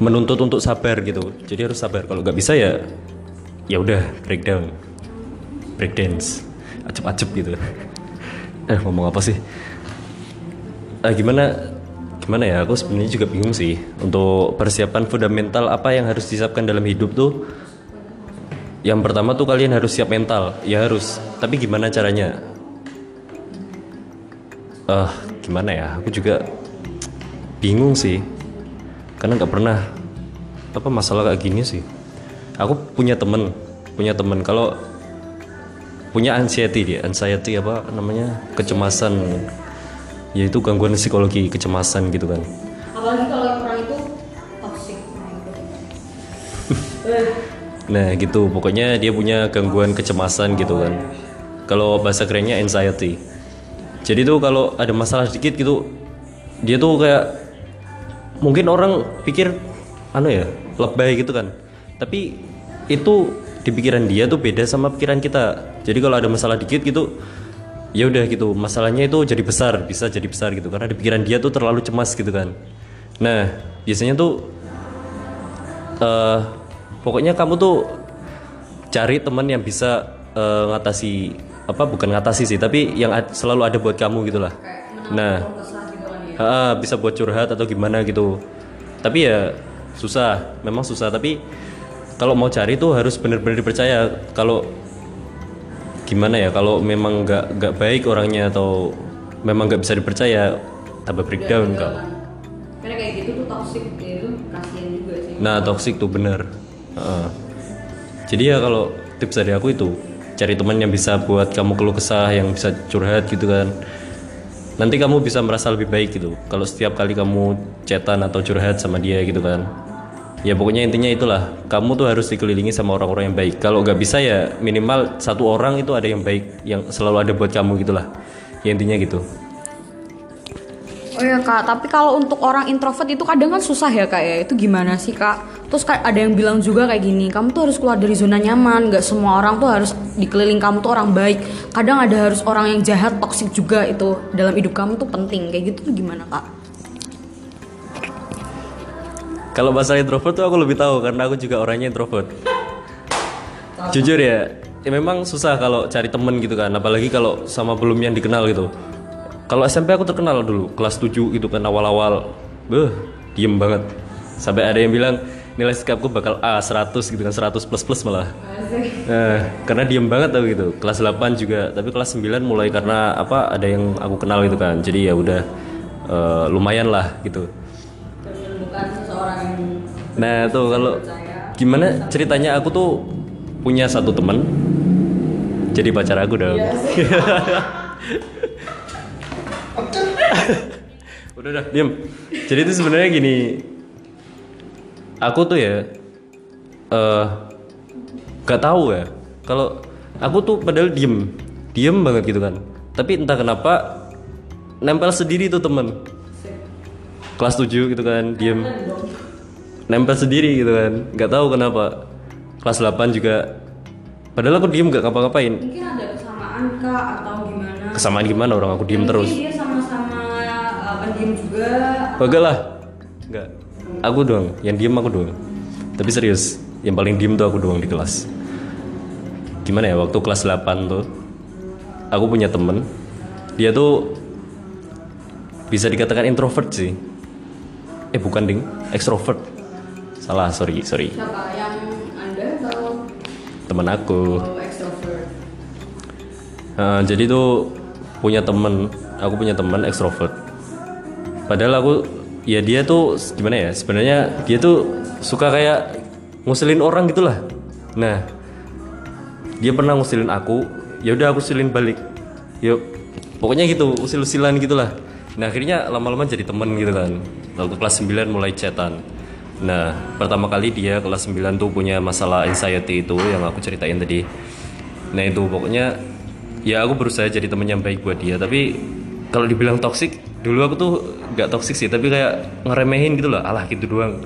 menuntut 0.00 0.36
untuk 0.40 0.60
sabar 0.60 1.00
gitu. 1.00 1.32
Jadi 1.48 1.72
harus 1.72 1.78
sabar. 1.80 2.04
Kalau 2.04 2.20
nggak 2.20 2.36
bisa 2.36 2.52
ya 2.52 2.80
ya 3.66 3.82
udah 3.82 3.98
breakdown 4.22 4.70
breakdance 5.76 6.44
acep-acep 6.86 7.28
gitu. 7.36 7.50
Eh 8.66 8.82
ngomong 8.82 9.06
apa 9.06 9.22
sih? 9.22 9.38
Eh, 11.06 11.12
gimana 11.14 11.54
gimana 12.18 12.42
ya? 12.50 12.56
Aku 12.66 12.74
sebenarnya 12.74 13.14
juga 13.14 13.26
bingung 13.30 13.54
sih. 13.54 13.78
Untuk 14.02 14.58
persiapan 14.58 15.06
fundamental 15.06 15.70
apa 15.70 15.94
yang 15.94 16.10
harus 16.10 16.26
disiapkan 16.26 16.66
dalam 16.66 16.82
hidup 16.82 17.14
tuh? 17.14 17.46
Yang 18.82 19.06
pertama 19.06 19.38
tuh 19.38 19.46
kalian 19.46 19.70
harus 19.70 19.94
siap 19.94 20.10
mental. 20.10 20.58
Ya 20.66 20.82
harus. 20.82 21.22
Tapi 21.38 21.62
gimana 21.62 21.86
caranya? 21.94 22.42
Eh 24.90 25.10
gimana 25.46 25.70
ya? 25.70 25.86
Aku 26.02 26.10
juga 26.10 26.42
bingung 27.62 27.94
sih 27.94 28.18
karena 29.16 29.40
nggak 29.40 29.52
pernah 29.52 29.78
apa 30.76 30.88
masalah 30.92 31.32
kayak 31.32 31.40
gini 31.40 31.62
sih. 31.64 31.80
Aku 32.60 32.76
punya 32.96 33.16
temen 33.16 33.52
punya 33.96 34.12
temen. 34.12 34.44
Kalau 34.44 34.76
punya 36.12 36.36
anxiety 36.36 36.84
dia 36.84 36.98
anxiety 37.02 37.56
apa 37.56 37.88
namanya? 37.90 38.44
Kecemasan. 38.54 39.16
Yaitu 40.36 40.60
gangguan 40.60 40.92
psikologi 40.92 41.48
kecemasan 41.48 42.12
gitu 42.12 42.28
kan. 42.28 42.44
Apalagi 42.92 43.24
kalau 43.32 43.44
yang 43.48 43.60
orang 43.64 43.78
itu 43.80 43.96
toxic. 44.60 44.98
nah 47.92 48.12
gitu. 48.12 48.52
Pokoknya 48.52 49.00
dia 49.00 49.16
punya 49.16 49.48
gangguan 49.48 49.96
kecemasan 49.96 50.60
gitu 50.60 50.76
kan. 50.76 50.92
Kalau 51.64 52.04
bahasa 52.04 52.28
kerennya 52.28 52.60
anxiety. 52.60 53.16
Jadi 54.04 54.22
tuh 54.22 54.38
kalau 54.38 54.76
ada 54.76 54.92
masalah 54.92 55.26
sedikit 55.26 55.56
gitu 55.56 55.88
dia 56.62 56.80
tuh 56.80 56.96
kayak 57.00 57.45
mungkin 58.40 58.68
orang 58.68 59.22
pikir 59.24 59.52
anu 60.12 60.28
ya 60.32 60.44
lebay 60.76 61.16
gitu 61.20 61.32
kan. 61.32 61.52
Tapi 61.96 62.36
itu 62.86 63.14
di 63.66 63.70
pikiran 63.74 64.06
dia 64.06 64.28
tuh 64.30 64.38
beda 64.38 64.62
sama 64.68 64.92
pikiran 64.92 65.18
kita. 65.18 65.74
Jadi 65.82 65.98
kalau 65.98 66.16
ada 66.18 66.28
masalah 66.30 66.56
dikit 66.60 66.84
gitu 66.84 67.18
ya 67.96 68.06
udah 68.06 68.24
gitu. 68.28 68.52
Masalahnya 68.52 69.08
itu 69.08 69.24
jadi 69.24 69.42
besar 69.42 69.84
bisa 69.88 70.06
jadi 70.12 70.26
besar 70.28 70.52
gitu. 70.52 70.68
Karena 70.68 70.86
di 70.88 70.96
pikiran 70.96 71.22
dia 71.24 71.40
tuh 71.40 71.50
terlalu 71.50 71.80
cemas 71.82 72.12
gitu 72.12 72.28
kan. 72.30 72.52
Nah 73.18 73.52
biasanya 73.88 74.14
tuh 74.16 74.32
eh 75.96 76.40
pokoknya 77.00 77.32
kamu 77.32 77.56
tuh 77.56 77.88
cari 78.92 79.20
teman 79.20 79.46
yang 79.48 79.64
bisa 79.64 80.12
eh, 80.36 80.64
ngatasi 80.72 81.12
apa 81.66 81.82
bukan 81.82 82.14
ngatasi 82.14 82.46
sih 82.46 82.58
tapi 82.62 82.94
yang 82.94 83.10
selalu 83.34 83.62
ada 83.66 83.78
buat 83.80 83.96
kamu 83.98 84.28
gitulah. 84.30 84.54
Nah 85.10 85.42
Ha, 86.36 86.76
bisa 86.76 87.00
buat 87.00 87.16
curhat 87.16 87.52
atau 87.52 87.64
gimana 87.64 88.04
gitu. 88.04 88.40
Tapi 89.00 89.24
ya 89.24 89.56
susah 89.96 90.60
memang 90.60 90.84
susah. 90.84 91.08
Tapi 91.08 91.40
kalau 92.20 92.36
mau 92.36 92.52
cari 92.52 92.76
tuh 92.76 92.92
harus 92.92 93.16
benar-benar 93.16 93.56
dipercaya. 93.60 94.20
Kalau 94.36 94.64
gimana 96.06 96.38
ya 96.38 96.54
kalau 96.54 96.78
memang 96.78 97.26
nggak 97.26 97.58
nggak 97.58 97.72
baik 97.82 98.06
orangnya 98.06 98.46
atau 98.48 98.94
memang 99.42 99.66
nggak 99.66 99.82
bisa 99.82 99.98
dipercaya 99.98 100.54
tambah 101.02 101.26
breakdown 101.26 101.74
kak. 101.74 101.94
Karena 102.80 102.94
kayak 102.94 103.12
gitu 103.22 103.30
tuh 103.42 103.46
toxic 103.50 103.82
itu 103.98 104.28
kasihan 104.54 104.88
juga 104.94 105.14
sih. 105.18 105.34
nah 105.42 105.58
toxic 105.58 105.98
tuh 105.98 106.06
bener. 106.06 106.46
Heeh. 106.96 107.28
jadi 108.30 108.42
ya 108.54 108.56
kalau 108.58 108.88
tips 109.20 109.36
dari 109.36 109.52
aku 109.52 109.76
itu 109.76 109.92
cari 110.36 110.56
teman 110.56 110.80
yang 110.80 110.88
bisa 110.88 111.20
buat 111.20 111.52
kamu 111.52 111.76
keluh 111.76 111.92
kesah 111.92 112.32
yang 112.32 112.56
bisa 112.56 112.72
curhat 112.88 113.28
gitu 113.28 113.44
kan 113.44 113.68
nanti 114.76 114.96
kamu 115.00 115.24
bisa 115.24 115.40
merasa 115.40 115.72
lebih 115.72 115.88
baik 115.88 116.20
gitu. 116.20 116.36
Kalau 116.52 116.64
setiap 116.68 116.96
kali 116.96 117.16
kamu 117.16 117.56
chatan 117.88 118.24
atau 118.24 118.40
curhat 118.44 118.80
sama 118.80 119.00
dia 119.00 119.20
gitu 119.24 119.40
kan. 119.40 119.64
Ya 120.44 120.54
pokoknya 120.54 120.86
intinya 120.86 121.10
itulah. 121.10 121.42
Kamu 121.66 121.96
tuh 121.96 122.06
harus 122.12 122.28
dikelilingi 122.30 122.70
sama 122.70 122.94
orang-orang 122.94 123.32
yang 123.32 123.36
baik. 123.36 123.54
Kalau 123.58 123.82
nggak 123.82 123.98
bisa 123.98 124.20
ya 124.22 124.52
minimal 124.60 125.18
satu 125.18 125.48
orang 125.48 125.80
itu 125.80 125.96
ada 125.96 126.06
yang 126.06 126.20
baik 126.20 126.62
yang 126.62 126.86
selalu 126.92 127.26
ada 127.26 127.32
buat 127.32 127.50
kamu 127.50 127.82
gitulah. 127.82 128.06
Ya 128.62 128.74
intinya 128.74 128.94
gitu 129.00 129.45
Oh 131.16 131.24
iya 131.24 131.40
kak, 131.40 131.64
tapi 131.64 131.88
kalau 131.88 132.20
untuk 132.20 132.36
orang 132.44 132.68
introvert 132.68 133.08
itu 133.08 133.24
kadang 133.24 133.48
kan 133.48 133.64
susah 133.64 133.88
ya 133.88 134.04
kak 134.04 134.20
ya. 134.20 134.44
Itu 134.44 134.52
gimana 134.52 135.00
sih 135.00 135.16
kak? 135.16 135.64
Terus 135.72 135.80
kayak 135.80 136.04
ada 136.04 136.18
yang 136.20 136.36
bilang 136.36 136.60
juga 136.60 136.84
kayak 136.84 137.00
gini, 137.00 137.32
kamu 137.32 137.56
tuh 137.56 137.64
harus 137.64 137.80
keluar 137.80 137.96
dari 137.96 138.12
zona 138.12 138.36
nyaman. 138.36 138.92
Gak 138.92 139.00
semua 139.00 139.40
orang 139.40 139.56
tuh 139.56 139.64
harus 139.64 139.96
dikeliling 140.20 140.60
kamu 140.60 140.84
tuh 140.84 140.92
orang 140.92 141.16
baik. 141.16 141.40
Kadang 141.72 142.04
ada 142.04 142.28
harus 142.28 142.44
orang 142.44 142.68
yang 142.68 142.80
jahat, 142.84 143.16
toksik 143.16 143.48
juga 143.56 143.88
itu 143.88 144.12
dalam 144.36 144.52
hidup 144.60 144.76
kamu 144.76 145.00
tuh 145.00 145.08
penting. 145.08 145.48
Kayak 145.48 145.72
gitu 145.72 145.88
tuh 145.88 145.94
gimana 145.96 146.28
kak? 146.28 146.44
Kalau 149.56 149.72
masalah 149.72 150.04
introvert 150.04 150.36
tuh 150.36 150.44
aku 150.44 150.56
lebih 150.60 150.76
tahu 150.76 151.00
karena 151.00 151.32
aku 151.32 151.40
juga 151.40 151.64
orangnya 151.64 151.88
introvert. 151.88 152.28
Jujur 153.88 154.20
ya, 154.20 154.52
ya 154.84 154.90
memang 154.92 155.24
susah 155.24 155.56
kalau 155.56 155.88
cari 155.88 156.12
temen 156.12 156.44
gitu 156.44 156.60
kan, 156.60 156.68
apalagi 156.76 157.08
kalau 157.08 157.48
sama 157.48 157.72
belum 157.72 158.04
yang 158.04 158.12
dikenal 158.12 158.44
gitu. 158.52 158.68
Kalau 159.46 159.62
SMP 159.62 159.94
aku 159.94 160.02
terkenal 160.02 160.42
dulu, 160.42 160.74
kelas 160.74 160.98
7 160.98 161.30
gitu 161.30 161.46
kan 161.46 161.62
awal-awal. 161.62 162.34
Beh, 162.66 162.90
diem 163.38 163.54
banget. 163.54 163.86
Sampai 164.42 164.66
ada 164.66 164.82
yang 164.82 164.90
bilang 164.90 165.22
nilai 165.54 165.72
sikapku 165.72 166.10
bakal 166.10 166.42
A 166.42 166.58
100 166.58 166.90
gitu 166.98 167.22
kan, 167.22 167.30
100 167.30 167.62
plus 167.62 167.82
plus 167.86 168.00
malah. 168.02 168.34
Nah, 169.06 169.46
karena 169.62 169.86
diem 169.86 170.02
banget 170.10 170.34
tau 170.34 170.42
gitu. 170.42 170.74
Kelas 170.82 170.98
8 170.98 171.38
juga, 171.38 171.70
tapi 171.70 171.94
kelas 171.94 172.18
9 172.18 172.42
mulai 172.42 172.74
karena 172.74 173.14
apa 173.14 173.54
ada 173.54 173.66
yang 173.70 173.94
aku 174.02 174.18
kenal 174.18 174.42
gitu 174.42 174.58
kan. 174.58 174.82
Jadi 174.82 175.06
ya 175.06 175.14
udah 175.14 175.40
eh, 176.10 176.46
lumayan 176.50 176.90
lah 176.90 177.22
gitu. 177.22 177.46
Bukan 177.46 178.84
seseorang 178.98 179.38
yang 179.46 179.86
Nah 180.16 180.48
tuh 180.48 180.72
kalau 180.72 180.92
gimana 181.56 182.08
ceritanya 182.08 182.56
aku 182.56 182.68
tuh 182.72 182.88
punya 183.60 183.84
satu 183.88 184.12
teman 184.12 184.44
jadi 185.76 185.92
pacar 185.92 186.16
aku 186.24 186.40
dong 186.40 186.56
udah 191.36 191.50
udah 191.52 191.64
diam 191.68 191.88
jadi 192.48 192.60
itu 192.64 192.72
sebenarnya 192.80 193.08
gini. 193.12 193.36
Aku 195.20 195.48
tuh 195.48 195.56
ya 195.56 195.84
eh 196.92 197.24
gak 198.46 198.60
tahu 198.62 198.94
ya. 198.94 199.04
Kalau 199.44 199.80
aku 200.20 200.38
tuh 200.44 200.56
padahal 200.60 200.92
diem. 200.92 201.32
Diem 201.76 202.04
banget 202.04 202.32
gitu 202.32 202.40
kan. 202.40 202.60
Tapi 202.96 203.20
entah 203.20 203.36
kenapa 203.36 203.72
nempel 204.80 205.10
sendiri 205.12 205.48
tuh 205.52 205.60
temen. 205.60 206.04
Kelas 207.36 207.60
7 207.60 207.92
gitu 207.92 208.02
kan 208.04 208.32
diem. 208.36 208.64
Nempel 209.88 210.16
sendiri 210.16 210.56
gitu 210.56 210.72
kan. 210.72 210.92
Nggak 211.16 211.30
tahu 211.32 211.46
kenapa. 211.52 211.84
Kelas 212.64 212.78
8 212.80 213.16
juga. 213.16 213.60
Padahal 214.36 214.60
aku 214.60 214.68
diem 214.68 214.92
gak 214.92 215.04
ngapa-ngapain. 215.04 215.52
Mungkin 215.52 215.84
ada 215.84 216.04
kesamaan 216.12 216.64
kak 216.80 217.04
atau 217.24 217.36
gimana? 217.48 217.76
kesamaan 217.96 218.28
gimana 218.28 218.52
orang 218.52 218.76
aku 218.76 218.84
diem 218.84 219.08
terus? 219.08 219.32
Dia 219.32 219.55
uh, 221.16 221.18
pendiam 221.18 221.32
juga. 221.32 221.68
Enggak 222.20 222.42
lah. 222.44 222.56
Enggak 223.26 223.46
Aku 224.04 224.20
doang. 224.22 224.46
Yang 224.60 224.76
diem 224.84 224.94
aku 225.00 225.08
doang. 225.08 225.30
Tapi 225.96 226.10
serius 226.12 226.60
Yang 226.84 226.94
paling 227.00 227.14
diem 227.16 227.32
tuh 227.40 227.46
aku 227.48 227.56
doang 227.56 227.80
di 227.80 227.88
kelas. 227.88 228.28
Gimana 229.64 229.90
ya 229.90 229.96
Waktu 229.96 230.18
kelas 230.20 230.44
8 230.44 230.92
tuh 230.92 231.02
Aku 232.12 232.24
punya 232.28 232.52
temen. 232.52 232.84
Dia 233.56 233.72
tuh 233.72 234.12
Bisa 235.72 235.88
dikatakan 235.88 236.28
introvert 236.28 236.68
sih. 236.70 236.92
Eh 238.14 238.20
bukan 238.20 238.46
ding. 238.46 238.60
Extrovert. 238.94 239.40
Salah 240.22 240.52
sorry 240.54 240.84
sorry. 240.86 241.10
Siapa? 241.10 241.42
Yang 241.58 241.74
anda 242.14 242.44
atau 242.62 243.02
Temen 243.66 243.86
aku. 243.90 244.38
Oh, 244.38 244.62
extrovert? 244.62 245.26
Nah, 246.76 247.00
jadi 247.02 247.24
tuh 247.26 247.72
punya 248.20 248.44
temen, 248.44 248.92
aku 249.18 249.34
punya 249.34 249.56
temen 249.56 249.82
ekstrovert. 249.82 250.45
Padahal 251.46 251.82
aku, 251.82 251.94
ya 252.46 252.62
dia 252.62 252.82
tuh 252.82 253.18
gimana 253.34 253.70
ya? 253.70 253.70
Sebenarnya 253.74 254.44
dia 254.46 254.58
tuh 254.58 255.02
suka 255.22 255.50
kayak 255.50 255.98
ngusilin 256.46 256.82
orang 256.82 257.10
gitulah. 257.10 257.42
Nah, 257.98 258.22
dia 259.62 259.72
pernah 259.72 259.96
ngusilin 259.96 260.30
aku, 260.30 260.66
ya 261.02 261.14
udah 261.14 261.32
aku 261.32 261.40
usilin 261.40 261.70
balik. 261.72 261.98
Yuk, 262.60 262.82
pokoknya 263.38 263.66
gitu, 263.70 263.94
usil-usilan 263.98 264.58
gitulah. 264.58 264.92
Nah 265.36 265.52
akhirnya 265.52 265.92
lama-lama 265.92 266.24
jadi 266.24 266.48
temen 266.48 266.80
gitu 266.80 266.92
kan. 266.96 267.20
Waktu 267.60 267.76
kelas 267.76 267.94
9 268.00 268.32
mulai 268.32 268.56
chatan. 268.56 269.04
Nah 269.60 269.92
pertama 270.16 270.48
kali 270.48 270.72
dia 270.72 271.00
kelas 271.04 271.28
9 271.28 271.60
tuh 271.60 271.68
punya 271.68 272.00
masalah 272.00 272.48
anxiety 272.48 273.04
itu 273.04 273.16
yang 273.20 273.44
aku 273.44 273.60
ceritain 273.60 274.00
tadi. 274.00 274.24
Nah 275.12 275.24
itu 275.28 275.44
pokoknya 275.44 276.00
ya 276.66 276.82
aku 276.82 276.98
berusaha 276.98 277.30
jadi 277.30 277.46
temen 277.46 277.68
yang 277.68 277.78
baik 277.78 278.02
buat 278.02 278.18
dia 278.18 278.34
tapi 278.42 278.74
kalau 279.30 279.46
dibilang 279.46 279.78
toksik 279.78 280.18
dulu 280.42 280.66
aku 280.66 280.74
tuh 280.74 280.92
nggak 281.36 281.52
toksik 281.52 281.76
sih 281.76 281.88
tapi 281.92 282.08
kayak 282.08 282.64
ngeremehin 282.64 283.20
gitu 283.20 283.28
loh. 283.28 283.44
Alah 283.44 283.68
gitu 283.68 283.84
doang. 283.84 284.24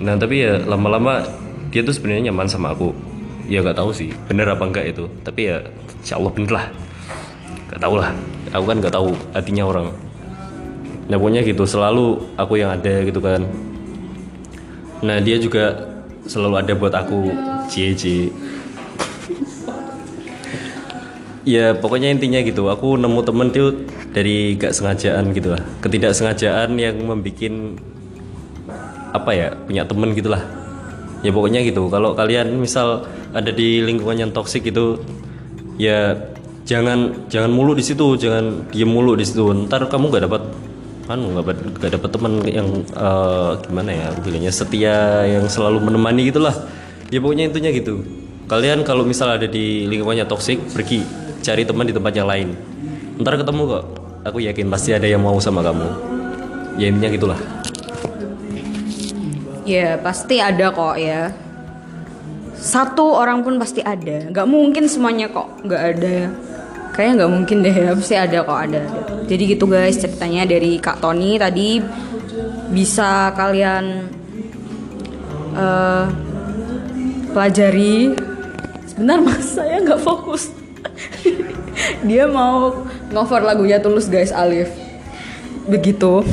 Nah 0.00 0.16
tapi 0.16 0.40
ya 0.40 0.58
lama-lama 0.64 1.20
dia 1.68 1.84
tuh 1.84 1.92
sebenarnya 1.92 2.32
nyaman 2.32 2.48
sama 2.48 2.72
aku. 2.72 2.96
Ya 3.46 3.60
nggak 3.60 3.76
tahu 3.76 3.92
sih 3.92 4.08
bener 4.26 4.48
apa 4.48 4.64
enggak 4.64 4.96
itu. 4.96 5.04
Tapi 5.20 5.40
ya 5.52 5.60
insya 6.00 6.16
Allah 6.16 6.32
bener 6.32 6.50
lah. 6.50 6.66
Nggak 7.68 7.80
tahu 7.84 7.94
lah. 8.00 8.10
Aku 8.56 8.64
kan 8.64 8.76
nggak 8.80 8.94
tahu 8.96 9.10
hatinya 9.36 9.64
orang. 9.68 9.88
Nah 11.12 11.16
pokoknya 11.20 11.44
gitu 11.44 11.68
selalu 11.68 12.16
aku 12.40 12.56
yang 12.56 12.72
ada 12.72 13.04
gitu 13.04 13.20
kan. 13.20 13.44
Nah 15.04 15.20
dia 15.20 15.36
juga 15.36 15.76
selalu 16.24 16.54
ada 16.64 16.72
buat 16.72 16.94
aku. 16.96 17.28
Cie 17.68 17.92
cie 17.92 18.32
Ya 21.42 21.74
pokoknya 21.74 22.14
intinya 22.14 22.38
gitu. 22.42 22.70
Aku 22.70 22.94
nemu 22.94 23.20
temen 23.26 23.50
tuh 23.50 23.74
dari 24.14 24.54
gak 24.54 24.70
sengajaan 24.70 25.34
gitu 25.34 25.58
lah. 25.58 25.62
Ketidaksengajaan 25.82 26.78
yang 26.78 27.02
membuat 27.02 27.50
Apa 29.12 29.30
ya 29.34 29.48
Punya 29.66 29.82
temen 29.82 30.14
gitu 30.14 30.30
lah. 30.30 30.42
Ya 31.26 31.34
pokoknya 31.34 31.66
gitu. 31.66 31.90
Kalau 31.90 32.14
kalian 32.14 32.54
misal 32.62 33.06
ada 33.34 33.50
di 33.50 33.82
lingkungan 33.82 34.28
yang 34.28 34.30
toksik 34.30 34.68
gitu 34.70 35.02
Ya 35.80 36.14
jangan 36.62 37.26
jangan 37.26 37.50
mulu 37.50 37.74
di 37.74 37.82
situ. 37.82 38.14
Jangan 38.14 38.70
diem 38.70 38.86
mulu 38.86 39.18
di 39.18 39.26
situ. 39.26 39.50
Ntar 39.66 39.90
kamu 39.90 40.14
gak 40.14 40.24
dapat 40.30 40.42
Anu 41.10 41.34
gak, 41.34 41.42
dapet- 41.42 41.66
gak 41.82 41.92
dapet 41.98 42.10
temen 42.14 42.32
yang 42.46 42.68
eh, 42.86 43.50
Gimana 43.66 43.90
ya 43.90 44.08
bilangnya 44.22 44.54
Setia 44.54 45.26
yang 45.26 45.50
selalu 45.50 45.90
menemani 45.90 46.30
gitu 46.30 46.38
lah. 46.38 46.54
Ya 47.10 47.18
pokoknya 47.18 47.50
intinya 47.50 47.74
gitu. 47.74 48.06
Kalian 48.46 48.86
kalau 48.86 49.02
misal 49.02 49.34
ada 49.34 49.48
di 49.50 49.90
lingkungannya 49.90 50.28
toksik 50.30 50.70
Pergi 50.70 51.21
cari 51.42 51.66
teman 51.66 51.90
di 51.90 51.94
tempat 51.94 52.12
yang 52.14 52.30
lain 52.30 52.54
Ntar 53.18 53.36
ketemu 53.36 53.62
kok 53.66 53.84
Aku 54.22 54.38
yakin 54.38 54.70
pasti 54.70 54.94
ada 54.94 55.04
yang 55.04 55.20
mau 55.20 55.36
sama 55.42 55.60
kamu 55.60 55.88
Ya 56.78 56.88
intinya 56.88 57.10
gitulah 57.10 57.40
Ya 59.62 59.94
pasti 59.94 60.42
ada 60.42 60.74
kok 60.74 60.98
ya. 60.98 61.30
Satu 62.58 63.14
orang 63.14 63.46
pun 63.46 63.62
pasti 63.62 63.78
ada. 63.78 64.26
Gak 64.30 64.48
mungkin 64.50 64.90
semuanya 64.90 65.30
kok 65.30 65.46
nggak 65.62 65.82
ada. 65.96 66.16
Kayaknya 66.92 67.12
nggak 67.22 67.32
mungkin 67.32 67.56
deh. 67.62 67.76
Pasti 67.98 68.16
ada 68.18 68.38
kok 68.44 68.58
ada. 68.68 68.82
Jadi 69.24 69.42
gitu 69.56 69.64
guys 69.64 69.96
ceritanya 69.96 70.44
dari 70.44 70.76
Kak 70.76 71.00
Tony 71.00 71.40
tadi 71.40 71.80
bisa 72.68 73.32
kalian 73.32 74.12
eh, 75.56 76.04
pelajari. 77.32 78.12
Sebentar 78.84 79.24
mas 79.24 79.46
saya 79.56 79.80
nggak 79.80 80.02
fokus. 80.04 80.52
Dia 82.08 82.24
mau 82.28 82.86
ngover 83.10 83.42
lagunya 83.42 83.78
Tulus 83.82 84.08
guys 84.10 84.34
Alif. 84.34 84.70
Begitu. 85.66 86.26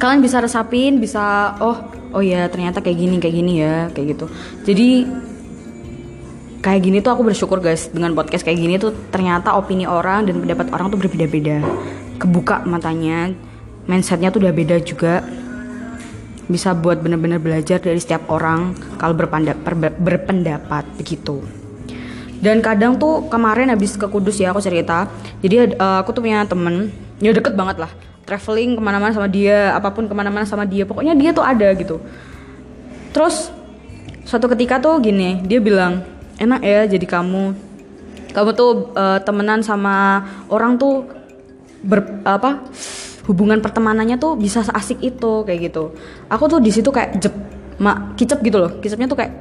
Kalian 0.00 0.20
bisa 0.20 0.42
resapin 0.42 0.98
bisa 1.00 1.54
oh 1.62 1.78
oh 2.14 2.22
ya 2.22 2.46
ternyata 2.50 2.84
kayak 2.84 2.98
gini 2.98 3.16
kayak 3.20 3.34
gini 3.34 3.52
ya 3.60 3.76
kayak 3.92 4.06
gitu. 4.16 4.26
Jadi 4.64 4.90
kayak 6.64 6.80
gini 6.80 6.98
tuh 7.04 7.12
aku 7.12 7.22
bersyukur 7.28 7.60
guys 7.60 7.92
dengan 7.92 8.16
podcast 8.16 8.44
kayak 8.44 8.58
gini 8.58 8.74
tuh 8.80 8.92
ternyata 9.12 9.52
opini 9.56 9.84
orang 9.84 10.24
dan 10.28 10.40
pendapat 10.40 10.66
orang 10.72 10.88
tuh 10.92 10.98
berbeda-beda. 11.00 11.60
Kebuka 12.20 12.64
matanya 12.64 13.32
mindsetnya 13.84 14.32
tuh 14.32 14.44
udah 14.44 14.54
beda 14.54 14.76
juga. 14.80 15.24
Bisa 16.44 16.76
buat 16.76 17.00
bener-bener 17.00 17.40
belajar 17.40 17.80
dari 17.80 17.96
setiap 17.96 18.28
orang 18.28 18.76
kalau 19.00 19.16
berpendapat 19.16 20.84
begitu 21.00 21.63
dan 22.44 22.60
kadang 22.60 23.00
tuh 23.00 23.24
kemarin 23.32 23.72
habis 23.72 23.96
ke 23.96 24.04
Kudus 24.04 24.36
ya 24.36 24.52
aku 24.52 24.60
cerita. 24.60 25.08
Jadi 25.40 25.72
eh, 25.72 25.98
aku 26.04 26.12
tuh 26.12 26.20
punya 26.20 26.44
temen. 26.44 26.92
Ya 27.24 27.32
deket 27.32 27.56
banget 27.56 27.80
lah. 27.80 27.90
Traveling 28.28 28.76
ke 28.76 28.80
mana-mana 28.84 29.16
sama 29.16 29.28
dia 29.32 29.72
apa 29.72 29.88
pun 29.88 30.04
ke 30.04 30.12
mana-mana 30.12 30.44
sama 30.44 30.68
dia. 30.68 30.84
Pokoknya 30.84 31.16
dia 31.16 31.32
tuh 31.32 31.40
ada 31.40 31.72
gitu. 31.72 32.04
Terus 33.16 33.48
suatu 34.28 34.44
ketika 34.52 34.76
tuh 34.76 35.00
gini 35.00 35.40
dia 35.48 35.56
bilang 35.56 36.04
enak 36.36 36.60
ya 36.60 36.84
jadi 36.84 37.06
kamu. 37.08 37.56
Kamu 38.36 38.50
tuh 38.52 38.92
eh, 38.92 39.18
temenan 39.24 39.64
sama 39.64 40.28
orang 40.52 40.76
tuh 40.76 41.08
ber 41.80 42.04
apa 42.28 42.60
hubungan 43.24 43.60
pertemanannya 43.64 44.20
tuh 44.20 44.36
bisa 44.36 44.60
seasik 44.60 45.00
itu 45.00 45.48
kayak 45.48 45.72
gitu. 45.72 45.96
Aku 46.28 46.44
tuh 46.44 46.60
di 46.60 46.68
situ 46.68 46.92
kayak 46.92 47.24
jep 47.24 47.32
mak 47.80 48.20
kicep 48.20 48.44
gitu 48.44 48.60
loh. 48.60 48.70
Kicepnya 48.84 49.08
tuh 49.08 49.16
kayak 49.16 49.32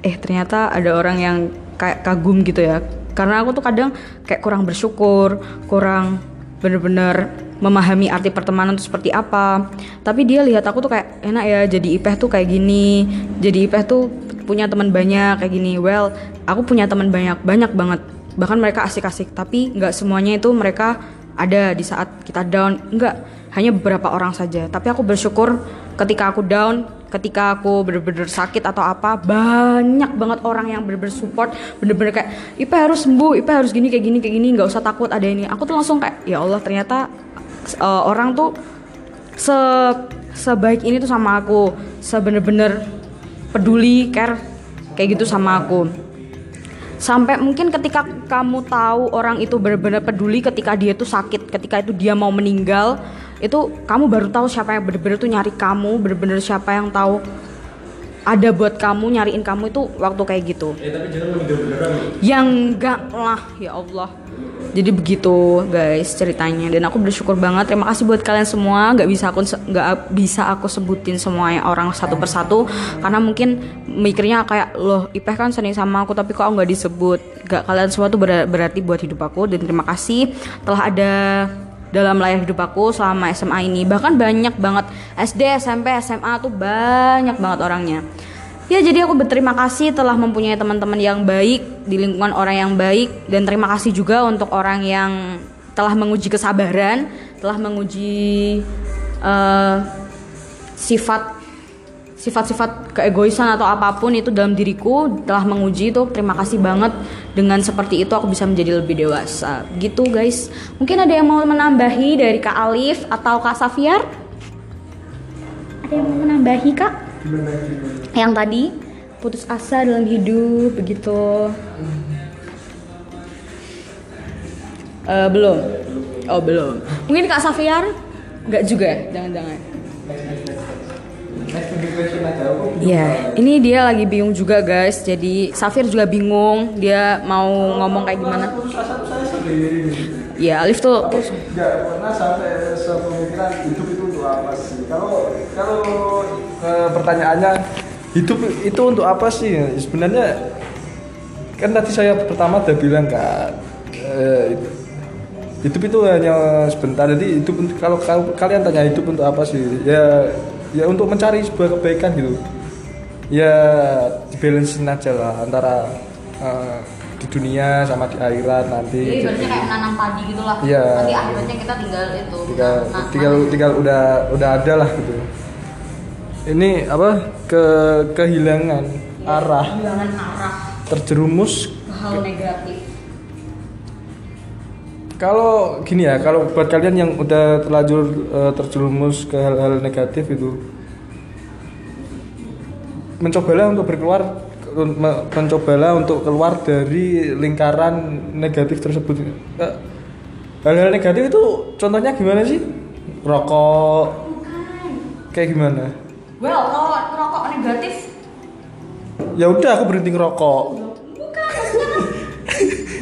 eh 0.00 0.16
ternyata 0.16 0.72
ada 0.72 0.96
orang 0.96 1.16
yang 1.20 1.36
kayak 1.76 2.02
kagum 2.02 2.42
gitu 2.42 2.64
ya. 2.64 2.82
Karena 3.16 3.40
aku 3.40 3.56
tuh 3.56 3.64
kadang 3.64 3.96
kayak 4.28 4.44
kurang 4.44 4.68
bersyukur 4.68 5.40
kurang 5.70 6.20
bener-bener 6.60 7.32
memahami 7.56 8.12
arti 8.12 8.28
pertemanan 8.28 8.76
itu 8.76 8.88
seperti 8.88 9.08
apa. 9.12 9.68
Tapi 10.04 10.28
dia 10.28 10.44
lihat 10.44 10.64
aku 10.68 10.84
tuh 10.84 10.92
kayak 10.92 11.24
enak 11.24 11.44
ya 11.44 11.60
jadi 11.78 11.88
ipeh 11.96 12.14
tuh 12.20 12.28
kayak 12.28 12.48
gini 12.48 13.08
jadi 13.40 13.68
ipeh 13.68 13.82
tuh 13.88 14.12
punya 14.44 14.68
teman 14.68 14.92
banyak 14.92 15.40
kayak 15.40 15.52
gini. 15.52 15.80
Well 15.80 16.12
aku 16.44 16.64
punya 16.64 16.84
teman 16.84 17.08
banyak 17.08 17.40
banyak 17.40 17.72
banget. 17.72 18.00
Bahkan 18.36 18.58
mereka 18.60 18.84
asik-asik 18.84 19.32
tapi 19.32 19.72
nggak 19.72 19.96
semuanya 19.96 20.36
itu 20.36 20.52
mereka 20.52 21.00
ada 21.36 21.72
di 21.72 21.84
saat 21.84 22.08
kita 22.24 22.44
down. 22.44 22.92
Nggak 22.92 23.14
hanya 23.56 23.72
beberapa 23.72 24.12
orang 24.12 24.36
saja. 24.36 24.68
Tapi 24.68 24.92
aku 24.92 25.00
bersyukur 25.00 25.56
ketika 25.96 26.28
aku 26.28 26.44
down 26.44 26.84
ketika 27.16 27.56
aku 27.56 27.80
bener-bener 27.82 28.28
sakit 28.28 28.60
atau 28.60 28.84
apa 28.84 29.16
banyak 29.16 30.12
banget 30.14 30.38
orang 30.44 30.68
yang 30.68 30.84
bener-bener 30.84 31.12
support 31.12 31.56
bener-bener 31.80 32.12
kayak 32.12 32.28
Ipe 32.60 32.76
harus 32.76 33.08
sembuh 33.08 33.40
Ipe 33.40 33.50
harus 33.50 33.72
gini 33.72 33.88
kayak 33.88 34.04
gini 34.04 34.18
kayak 34.20 34.34
gini 34.36 34.48
nggak 34.52 34.68
usah 34.68 34.84
takut 34.84 35.08
ada 35.08 35.24
ini. 35.24 35.48
Aku 35.48 35.64
tuh 35.64 35.74
langsung 35.74 35.96
kayak 35.96 36.28
ya 36.28 36.44
Allah 36.44 36.60
ternyata 36.60 37.08
uh, 37.80 38.02
orang 38.04 38.36
tuh 38.36 38.52
se 39.36 39.56
sebaik 40.36 40.84
ini 40.84 41.00
tuh 41.00 41.08
sama 41.08 41.40
aku 41.40 41.72
sebener-bener 42.04 42.84
peduli 43.50 44.12
care 44.12 44.36
kayak 44.92 45.16
gitu 45.16 45.24
sama 45.24 45.64
aku 45.64 46.05
sampai 46.96 47.36
mungkin 47.36 47.68
ketika 47.68 48.04
kamu 48.28 48.64
tahu 48.66 49.12
orang 49.12 49.36
itu 49.40 49.60
benar-benar 49.60 50.00
peduli 50.00 50.40
ketika 50.40 50.72
dia 50.72 50.96
tuh 50.96 51.08
sakit 51.08 51.52
ketika 51.52 51.84
itu 51.84 51.92
dia 51.92 52.16
mau 52.16 52.32
meninggal 52.32 52.96
itu 53.36 53.68
kamu 53.84 54.08
baru 54.08 54.28
tahu 54.32 54.48
siapa 54.48 54.72
yang 54.76 54.84
benar-benar 54.88 55.16
tuh 55.20 55.28
nyari 55.28 55.52
kamu 55.52 55.92
benar-benar 56.00 56.40
siapa 56.40 56.72
yang 56.72 56.88
tahu 56.88 57.20
ada 58.26 58.48
buat 58.50 58.74
kamu 58.80 59.06
nyariin 59.20 59.44
kamu 59.44 59.70
itu 59.70 59.86
waktu 60.02 60.22
kayak 60.26 60.42
gitu 60.56 60.74
Eh 60.82 60.90
tapi 60.90 61.06
jangan 61.14 61.38
beneran. 61.46 61.92
yang 62.24 62.46
enggak 62.74 63.00
lah 63.12 63.40
ya 63.60 63.70
Allah 63.76 64.08
jadi 64.76 64.92
begitu 64.92 65.64
guys 65.72 66.12
ceritanya. 66.12 66.68
Dan 66.68 66.84
aku 66.84 67.00
bersyukur 67.00 67.32
banget. 67.32 67.72
Terima 67.72 67.88
kasih 67.88 68.04
buat 68.04 68.20
kalian 68.20 68.44
semua. 68.44 68.92
Nggak 68.92 69.08
bisa 69.08 69.24
aku 69.32 69.40
nggak 69.40 69.88
bisa 70.12 70.42
aku 70.52 70.68
sebutin 70.68 71.16
semuanya 71.16 71.64
orang 71.64 71.88
satu 71.96 72.20
persatu. 72.20 72.68
Karena 73.00 73.16
mungkin 73.16 73.64
mikirnya 73.88 74.44
kayak 74.44 74.76
loh 74.76 75.08
Ipeh 75.16 75.32
kan 75.32 75.48
sering 75.48 75.72
sama 75.72 76.04
aku 76.04 76.12
tapi 76.12 76.36
kok 76.36 76.44
nggak 76.44 76.68
disebut? 76.68 77.48
Nggak 77.48 77.62
kalian 77.64 77.88
semua 77.88 78.12
tuh 78.12 78.20
ber- 78.20 78.44
berarti 78.44 78.84
buat 78.84 79.00
hidup 79.00 79.24
aku. 79.24 79.48
Dan 79.48 79.64
terima 79.64 79.88
kasih 79.88 80.36
telah 80.68 80.92
ada 80.92 81.12
dalam 81.88 82.20
layar 82.20 82.44
hidup 82.44 82.60
aku 82.60 82.92
selama 82.92 83.32
SMA 83.32 83.64
ini. 83.64 83.88
Bahkan 83.88 84.20
banyak 84.20 84.60
banget. 84.60 84.92
SD 85.16 85.40
SMP 85.56 85.88
SMA 86.04 86.36
tuh 86.44 86.52
banyak 86.52 87.40
banget 87.40 87.58
orangnya 87.64 88.04
Ya 88.66 88.82
jadi 88.82 89.06
aku 89.06 89.14
berterima 89.14 89.54
kasih 89.54 89.94
telah 89.94 90.18
mempunyai 90.18 90.58
teman-teman 90.58 90.98
yang 90.98 91.22
baik 91.22 91.86
di 91.86 92.02
lingkungan 92.02 92.34
orang 92.34 92.66
yang 92.66 92.72
baik 92.74 93.30
dan 93.30 93.46
terima 93.46 93.70
kasih 93.70 93.94
juga 93.94 94.26
untuk 94.26 94.50
orang 94.50 94.82
yang 94.82 95.38
telah 95.78 95.94
menguji 95.94 96.26
kesabaran, 96.26 97.06
telah 97.38 97.62
menguji 97.62 98.58
eh, 99.22 99.76
sifat 100.74 101.38
sifat-sifat 102.16 102.90
keegoisan 102.90 103.54
atau 103.54 103.62
apa 103.62 104.02
pun 104.02 104.10
itu 104.10 104.34
dalam 104.34 104.58
diriku 104.58 105.22
telah 105.22 105.46
menguji 105.46 105.94
itu 105.94 106.02
terima 106.10 106.34
kasih 106.34 106.58
banget. 106.58 106.90
Dengan 107.38 107.62
seperti 107.62 108.02
itu 108.02 108.10
aku 108.18 108.34
bisa 108.34 108.50
menjadi 108.50 108.82
lebih 108.82 108.98
dewasa. 108.98 109.62
Gitu 109.78 110.10
guys. 110.10 110.50
Mungkin 110.82 111.06
ada 111.06 111.14
yang 111.14 111.30
mau 111.30 111.38
menambahi 111.38 112.18
dari 112.18 112.42
Kak 112.42 112.56
Alif 112.56 113.06
atau 113.06 113.38
Kak 113.38 113.54
Safiar? 113.62 114.02
Ada 115.86 115.92
yang 115.94 116.02
mau 116.02 116.18
menambahi 116.26 116.70
Kak 116.74 117.05
yang 118.16 118.32
tadi 118.32 118.72
putus 119.20 119.44
asa 119.48 119.82
dalam 119.82 120.06
hidup 120.06 120.76
begitu. 120.76 121.50
Eh, 125.06 125.28
belum? 125.30 125.58
Oh 126.26 126.42
belum. 126.42 126.82
Mungkin 127.06 127.30
kak 127.30 127.38
Safiar? 127.38 127.86
Nggak 128.46 128.62
juga 128.66 128.90
jangan-jangan. 129.14 129.58
Ya, 132.82 133.32
ini 133.38 133.62
dia 133.62 133.86
lagi 133.86 134.04
bingung 134.04 134.34
juga 134.34 134.60
guys. 134.60 135.00
Jadi 135.06 135.54
Safir 135.54 135.86
juga 135.86 136.04
bingung. 136.04 136.74
Dia 136.76 137.22
mau 137.22 137.48
ngomong 137.80 138.02
kayak 138.04 138.18
gimana? 138.18 138.46
Ya, 140.36 140.60
Alif 140.66 140.84
tuh 140.84 141.06
nggak 141.08 141.72
pernah 141.86 142.12
sampai 142.12 142.76
sepemikiran 142.76 143.50
hidup 143.64 143.88
itu 143.88 144.05
kalau 144.86 145.32
kalau 145.52 145.78
eh, 146.62 146.88
pertanyaannya 146.92 147.52
hidup 148.14 148.38
itu 148.62 148.82
untuk 148.82 149.04
apa 149.04 149.26
sih? 149.28 149.52
Sebenarnya 149.76 150.36
kan 151.56 151.72
tadi 151.72 151.90
saya 151.92 152.12
pertama 152.16 152.60
udah 152.60 152.76
bilang 152.76 153.06
kan 153.08 153.52
eh, 153.92 154.56
hidup 155.64 155.82
itu 155.82 155.98
hanya 156.06 156.34
sebentar. 156.70 157.08
Jadi 157.10 157.40
untuk- 157.42 157.76
kalau 157.80 157.98
kal- 157.98 158.34
kalian 158.36 158.62
tanya 158.62 158.86
hidup 158.86 159.04
untuk 159.08 159.24
apa 159.26 159.42
sih? 159.42 159.62
Ya 159.84 160.30
ya 160.74 160.84
untuk 160.86 161.08
mencari 161.08 161.40
sebuah 161.42 161.78
kebaikan 161.78 162.12
gitu. 162.14 162.36
Ya 163.26 163.52
dibalancein 164.30 164.86
aja 164.86 165.10
lah 165.10 165.34
antara 165.42 165.90
eh, 166.38 166.78
di 167.26 167.34
dunia 167.34 167.82
sama 167.82 168.06
di 168.06 168.14
akhirat 168.16 168.64
nanti 168.70 169.02
Jadi 169.02 169.18
ibaratnya 169.26 169.48
kayak 169.50 169.64
menanam 169.66 169.92
padi 169.98 170.22
gitu 170.30 170.42
lah. 170.46 170.56
Iya. 170.62 170.84
Nanti 171.02 171.14
akhirnya 171.18 171.56
kita 171.58 171.74
tinggal 171.82 172.04
itu. 172.14 172.38
tinggal 172.54 172.74
na- 172.86 173.08
tinggal 173.10 173.34
tinggal 173.50 173.70
udah 173.82 174.02
udah 174.30 174.48
ada 174.62 174.72
lah 174.78 174.88
gitu 174.94 175.14
ini 176.46 176.86
apa 176.86 177.34
ke 177.50 177.64
kehilangan 178.14 178.86
arah 179.26 179.66
kehilangan 179.74 180.10
arah 180.14 180.54
terjerumus 180.86 181.74
ke 181.74 181.90
hal 181.90 182.22
negatif. 182.22 182.78
kalau 185.18 185.82
gini 185.82 186.06
ya 186.06 186.22
kalau 186.22 186.46
buat 186.46 186.70
kalian 186.70 186.94
yang 186.94 187.10
udah 187.18 187.66
terlanjur 187.66 188.30
eh, 188.30 188.52
terjerumus 188.54 189.26
ke 189.26 189.34
hal-hal 189.34 189.82
negatif 189.82 190.30
itu 190.30 190.54
mencobalah 193.18 193.74
untuk 193.74 193.90
berkeluar 193.90 194.45
mencobalah 194.76 195.96
untuk 195.96 196.20
keluar 196.20 196.60
dari 196.60 197.32
lingkaran 197.32 197.94
negatif 198.36 198.84
tersebut. 198.84 199.24
Eh, 199.56 199.74
hal-hal 200.66 200.92
negatif 200.92 201.32
itu 201.32 201.42
contohnya 201.80 202.12
gimana 202.12 202.44
sih? 202.44 202.60
Rokok. 203.24 204.06
Kayak 205.32 205.48
gimana? 205.56 205.84
Well, 206.40 206.62
kalau 206.68 206.92
rokok 207.16 207.44
negatif? 207.56 208.12
Ya 209.40 209.48
udah 209.48 209.70
aku 209.80 209.84
berhenti 209.88 210.10
ngerokok. 210.12 210.64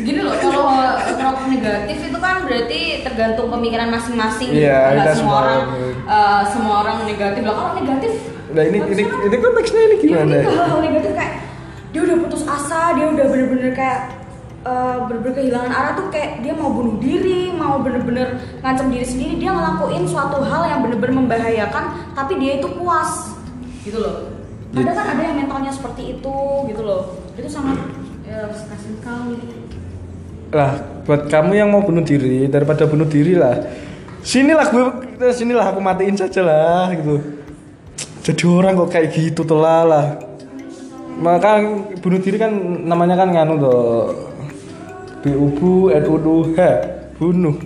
Gini 0.05 0.21
loh 0.21 0.37
kalau 0.39 0.69
rokok 1.19 1.47
negatif 1.51 1.99
itu 2.07 2.19
kan 2.23 2.47
berarti 2.47 3.03
tergantung 3.03 3.51
pemikiran 3.51 3.91
masing-masing. 3.91 4.55
Iya, 4.55 5.03
kita 5.03 5.13
semua 5.19 5.19
semua 5.19 5.37
orang 5.43 5.63
eh, 6.07 6.43
semua 6.53 6.75
orang 6.87 6.97
negatif. 7.09 7.41
Lah 7.43 7.55
kalau 7.59 7.73
negatif 7.83 8.35
nah 8.55 8.63
ini 8.63 8.79
ini 8.87 9.03
ini 9.03 9.37
konteksnya 9.43 9.81
ini 9.83 9.97
dia 9.99 10.03
gimana? 10.07 10.37
ini 10.39 10.47
hal-hal 10.47 10.79
negatif 10.79 11.13
kayak 11.19 11.33
dia 11.95 12.01
udah 12.03 12.17
putus 12.27 12.43
asa 12.43 12.91
dia 12.99 13.07
udah 13.07 13.25
bener-bener 13.31 13.71
kayak 13.71 14.11
eh, 14.67 14.97
bener-bener 15.07 15.35
kehilangan 15.39 15.71
arah 15.71 15.93
tuh 15.95 16.11
kayak 16.11 16.43
dia 16.43 16.51
mau 16.59 16.75
bunuh 16.75 16.99
diri 16.99 17.55
mau 17.55 17.79
bener-bener 17.79 18.43
ngancam 18.59 18.91
diri 18.91 19.07
sendiri. 19.07 19.35
Dia 19.39 19.55
ngelakuin 19.55 20.03
suatu 20.11 20.43
hal 20.43 20.67
yang 20.67 20.83
bener-bener 20.83 21.23
membahayakan 21.23 22.13
tapi 22.19 22.43
dia 22.43 22.59
itu 22.59 22.67
puas 22.75 23.39
gitu 23.87 24.03
loh. 24.03 24.35
Kadang 24.75 24.97
kan 24.99 25.07
ada 25.15 25.23
yang 25.23 25.39
mentalnya 25.39 25.71
seperti 25.71 26.19
itu 26.19 26.37
gitu 26.67 26.83
loh. 26.83 27.15
Itu 27.39 27.47
sangat 27.47 27.79
ya 28.27 28.51
kasihan 28.51 28.99
sekali. 28.99 29.39
Lah 30.51 30.75
buat 31.07 31.31
kamu 31.31 31.53
yang 31.55 31.71
mau 31.71 31.87
bunuh 31.87 32.03
diri 32.03 32.51
daripada 32.51 32.91
bunuh 32.91 33.07
diri 33.07 33.39
lah. 33.39 33.55
Sinilah 34.27 34.67
gue 34.67 35.31
sinilah 35.31 35.71
aku 35.71 35.79
matiin 35.79 36.19
saja 36.19 36.43
lah 36.43 36.91
gitu. 36.91 37.23
Jadi 38.25 38.43
orang 38.51 38.75
kok 38.83 38.91
kayak 38.91 39.15
gitu 39.15 39.47
telah 39.47 39.85
lah 39.87 40.34
maka 41.19 41.63
bunuh 42.03 42.21
diri 42.21 42.37
kan 42.41 42.53
namanya 42.85 43.15
kan 43.15 43.29
nganu 43.31 43.55
tuh 43.61 43.85
bubu 45.25 45.89
nuh 45.91 46.59
bunuh. 47.17 47.57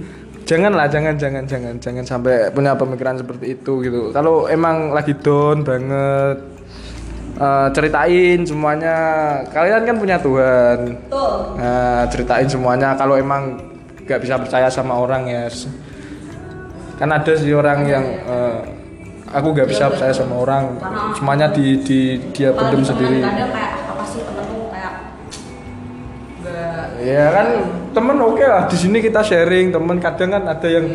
Janganlah 0.49 0.89
jangan 0.89 1.13
jangan 1.21 1.45
jangan 1.45 1.75
jangan 1.77 2.05
sampai 2.09 2.49
punya 2.57 2.73
pemikiran 2.73 3.21
seperti 3.21 3.53
itu 3.53 3.85
gitu. 3.85 4.01
Kalau 4.17 4.49
emang 4.49 4.97
lagi 4.97 5.13
down 5.21 5.61
banget 5.61 6.41
eh, 7.37 7.69
ceritain 7.77 8.41
semuanya. 8.49 8.97
Kalian 9.53 9.85
kan 9.85 9.97
punya 10.01 10.17
Tuhan. 10.17 10.79
Tuh 11.13 11.37
Nah, 11.59 12.07
ceritain 12.09 12.49
semuanya. 12.49 12.97
Kalau 12.97 13.19
emang 13.19 13.61
nggak 14.09 14.21
bisa 14.25 14.41
percaya 14.41 14.73
sama 14.73 14.97
orang 14.97 15.29
ya. 15.29 15.45
Kan 16.97 17.13
ada 17.13 17.33
sih 17.37 17.53
orang 17.53 17.85
yang 17.85 18.05
eh, 18.07 18.78
aku 19.33 19.47
nggak 19.53 19.69
bisa 19.69 19.91
percaya 19.93 20.13
sama 20.15 20.35
orang. 20.41 20.79
Semuanya 21.17 21.49
di, 21.53 21.81
di 21.83 21.99
dia 22.33 22.53
pendem 22.53 22.83
sendiri. 22.85 23.21
kadang 23.23 23.51
kayak 23.53 23.73
apa 23.89 24.05
sih 24.07 24.21
temen 24.25 24.45
tuh 24.47 24.63
kayak 24.73 24.93
nggak 26.43 26.87
Ya 27.05 27.25
kan 27.33 27.47
temen 27.95 28.17
oke 28.21 28.45
lah. 28.45 28.63
Di 28.67 28.77
sini 28.77 28.99
kita 29.01 29.21
sharing 29.25 29.73
temen. 29.73 29.97
Kadang 30.01 30.31
kan 30.35 30.43
ada 30.49 30.69
yang 30.69 30.87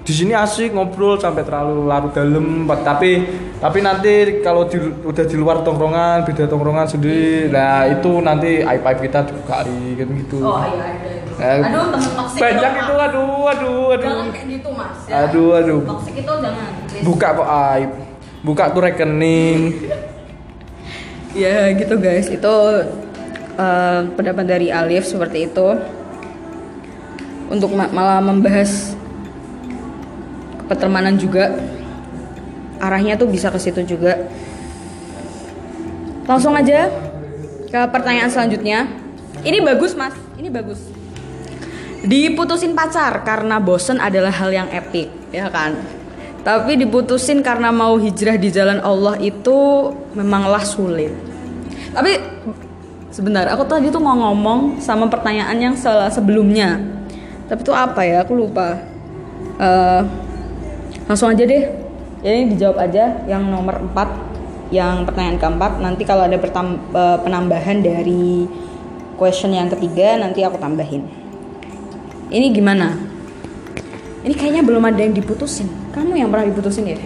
di 0.00 0.12
sini 0.16 0.32
asik 0.32 0.72
ngobrol 0.72 1.20
sampai 1.20 1.44
terlalu 1.44 1.86
larut 1.86 2.12
dalam. 2.12 2.64
Tapi 2.66 3.10
tapi 3.60 3.78
nanti 3.84 4.40
kalau 4.40 4.64
di, 4.64 4.80
udah 4.80 5.24
di 5.28 5.36
luar 5.36 5.60
tongkrongan 5.60 6.24
beda 6.24 6.48
tongkrongan 6.48 6.86
sendiri. 6.88 7.52
Nah 7.52 7.84
itu 7.88 8.10
nanti 8.24 8.64
aib 8.64 8.82
aib 8.84 8.98
kita 9.04 9.28
dibuka 9.28 9.64
kan 9.64 10.08
gitu. 10.16 10.38
oh 10.40 10.64
iya 10.64 10.84
ada 10.96 11.19
Eh, 11.19 11.19
aduh 11.40 11.84
temen 11.88 12.12
toksik 12.14 12.40
banyak 12.40 12.72
itu 12.76 12.92
Mas. 12.92 13.00
aduh 13.00 13.40
aduh 13.48 13.84
aduh. 13.88 14.04
jangan 14.04 14.28
kayak 14.28 14.46
gitu 14.52 14.68
mas 14.76 14.98
ya. 15.08 15.12
Aduh, 15.24 15.48
aduh. 15.56 15.80
toksik 15.88 16.14
itu 16.20 16.32
jangan 16.36 16.68
please. 16.86 17.04
buka 17.04 17.28
kok 17.32 17.48
aib. 17.48 17.90
Buka 18.40 18.64
tuh 18.72 18.82
rekening. 18.84 19.60
Ya 21.30 21.70
gitu 21.78 21.94
guys. 21.94 22.26
Itu 22.26 22.54
eh, 23.54 24.00
pendapat 24.18 24.50
dari 24.50 24.66
Alif 24.74 25.06
seperti 25.06 25.46
itu. 25.46 25.78
Untuk 27.46 27.70
ma- 27.70 27.86
malah 27.86 28.18
membahas 28.18 28.98
pertemanan 30.66 31.14
juga. 31.14 31.54
Arahnya 32.82 33.14
tuh 33.14 33.30
bisa 33.30 33.46
ke 33.54 33.62
situ 33.62 33.86
juga. 33.86 34.26
Langsung 36.26 36.50
aja 36.58 36.90
ke 37.70 37.80
pertanyaan 37.94 38.26
selanjutnya. 38.26 38.90
Ini 39.46 39.62
bagus 39.62 39.94
mas. 39.94 40.18
Ini 40.34 40.50
bagus 40.50 40.82
diputusin 42.00 42.72
pacar 42.72 43.20
karena 43.24 43.60
bosen 43.60 44.00
adalah 44.00 44.32
hal 44.32 44.50
yang 44.52 44.68
epic 44.72 45.12
ya 45.32 45.52
kan? 45.52 45.76
Tapi 46.40 46.80
diputusin 46.80 47.44
karena 47.44 47.68
mau 47.68 48.00
hijrah 48.00 48.40
di 48.40 48.48
jalan 48.48 48.80
Allah 48.80 49.20
itu 49.20 49.92
memanglah 50.16 50.64
sulit. 50.64 51.12
Tapi 51.92 52.16
sebentar 53.12 53.44
aku 53.52 53.68
tadi 53.68 53.92
tuh 53.92 54.00
mau 54.00 54.16
ngomong 54.16 54.80
sama 54.80 55.04
pertanyaan 55.12 55.56
yang 55.60 55.74
se- 55.76 56.08
sebelumnya. 56.08 56.80
Tapi 57.44 57.60
itu 57.60 57.74
apa 57.76 58.00
ya? 58.08 58.24
Aku 58.24 58.32
lupa. 58.32 58.80
Eh, 59.60 60.02
langsung 61.04 61.28
aja 61.28 61.44
deh. 61.44 61.68
Ini 62.24 62.56
dijawab 62.56 62.88
aja 62.88 63.20
yang 63.28 63.44
nomor 63.44 63.76
4 63.92 64.72
yang 64.72 65.04
pertanyaan 65.04 65.36
keempat. 65.36 65.72
Nanti 65.84 66.08
kalau 66.08 66.24
ada 66.24 66.40
eh, 66.40 67.18
penambahan 67.20 67.84
dari 67.84 68.48
question 69.20 69.52
yang 69.52 69.68
ketiga 69.68 70.16
nanti 70.16 70.40
aku 70.40 70.56
tambahin 70.56 71.04
ini 72.30 72.46
gimana? 72.54 72.94
Ini 74.22 74.34
kayaknya 74.36 74.62
belum 74.62 74.84
ada 74.86 75.00
yang 75.02 75.14
diputusin. 75.16 75.66
Kamu 75.90 76.14
yang 76.14 76.30
pernah 76.30 76.46
diputusin 76.46 76.86
ya? 76.86 76.98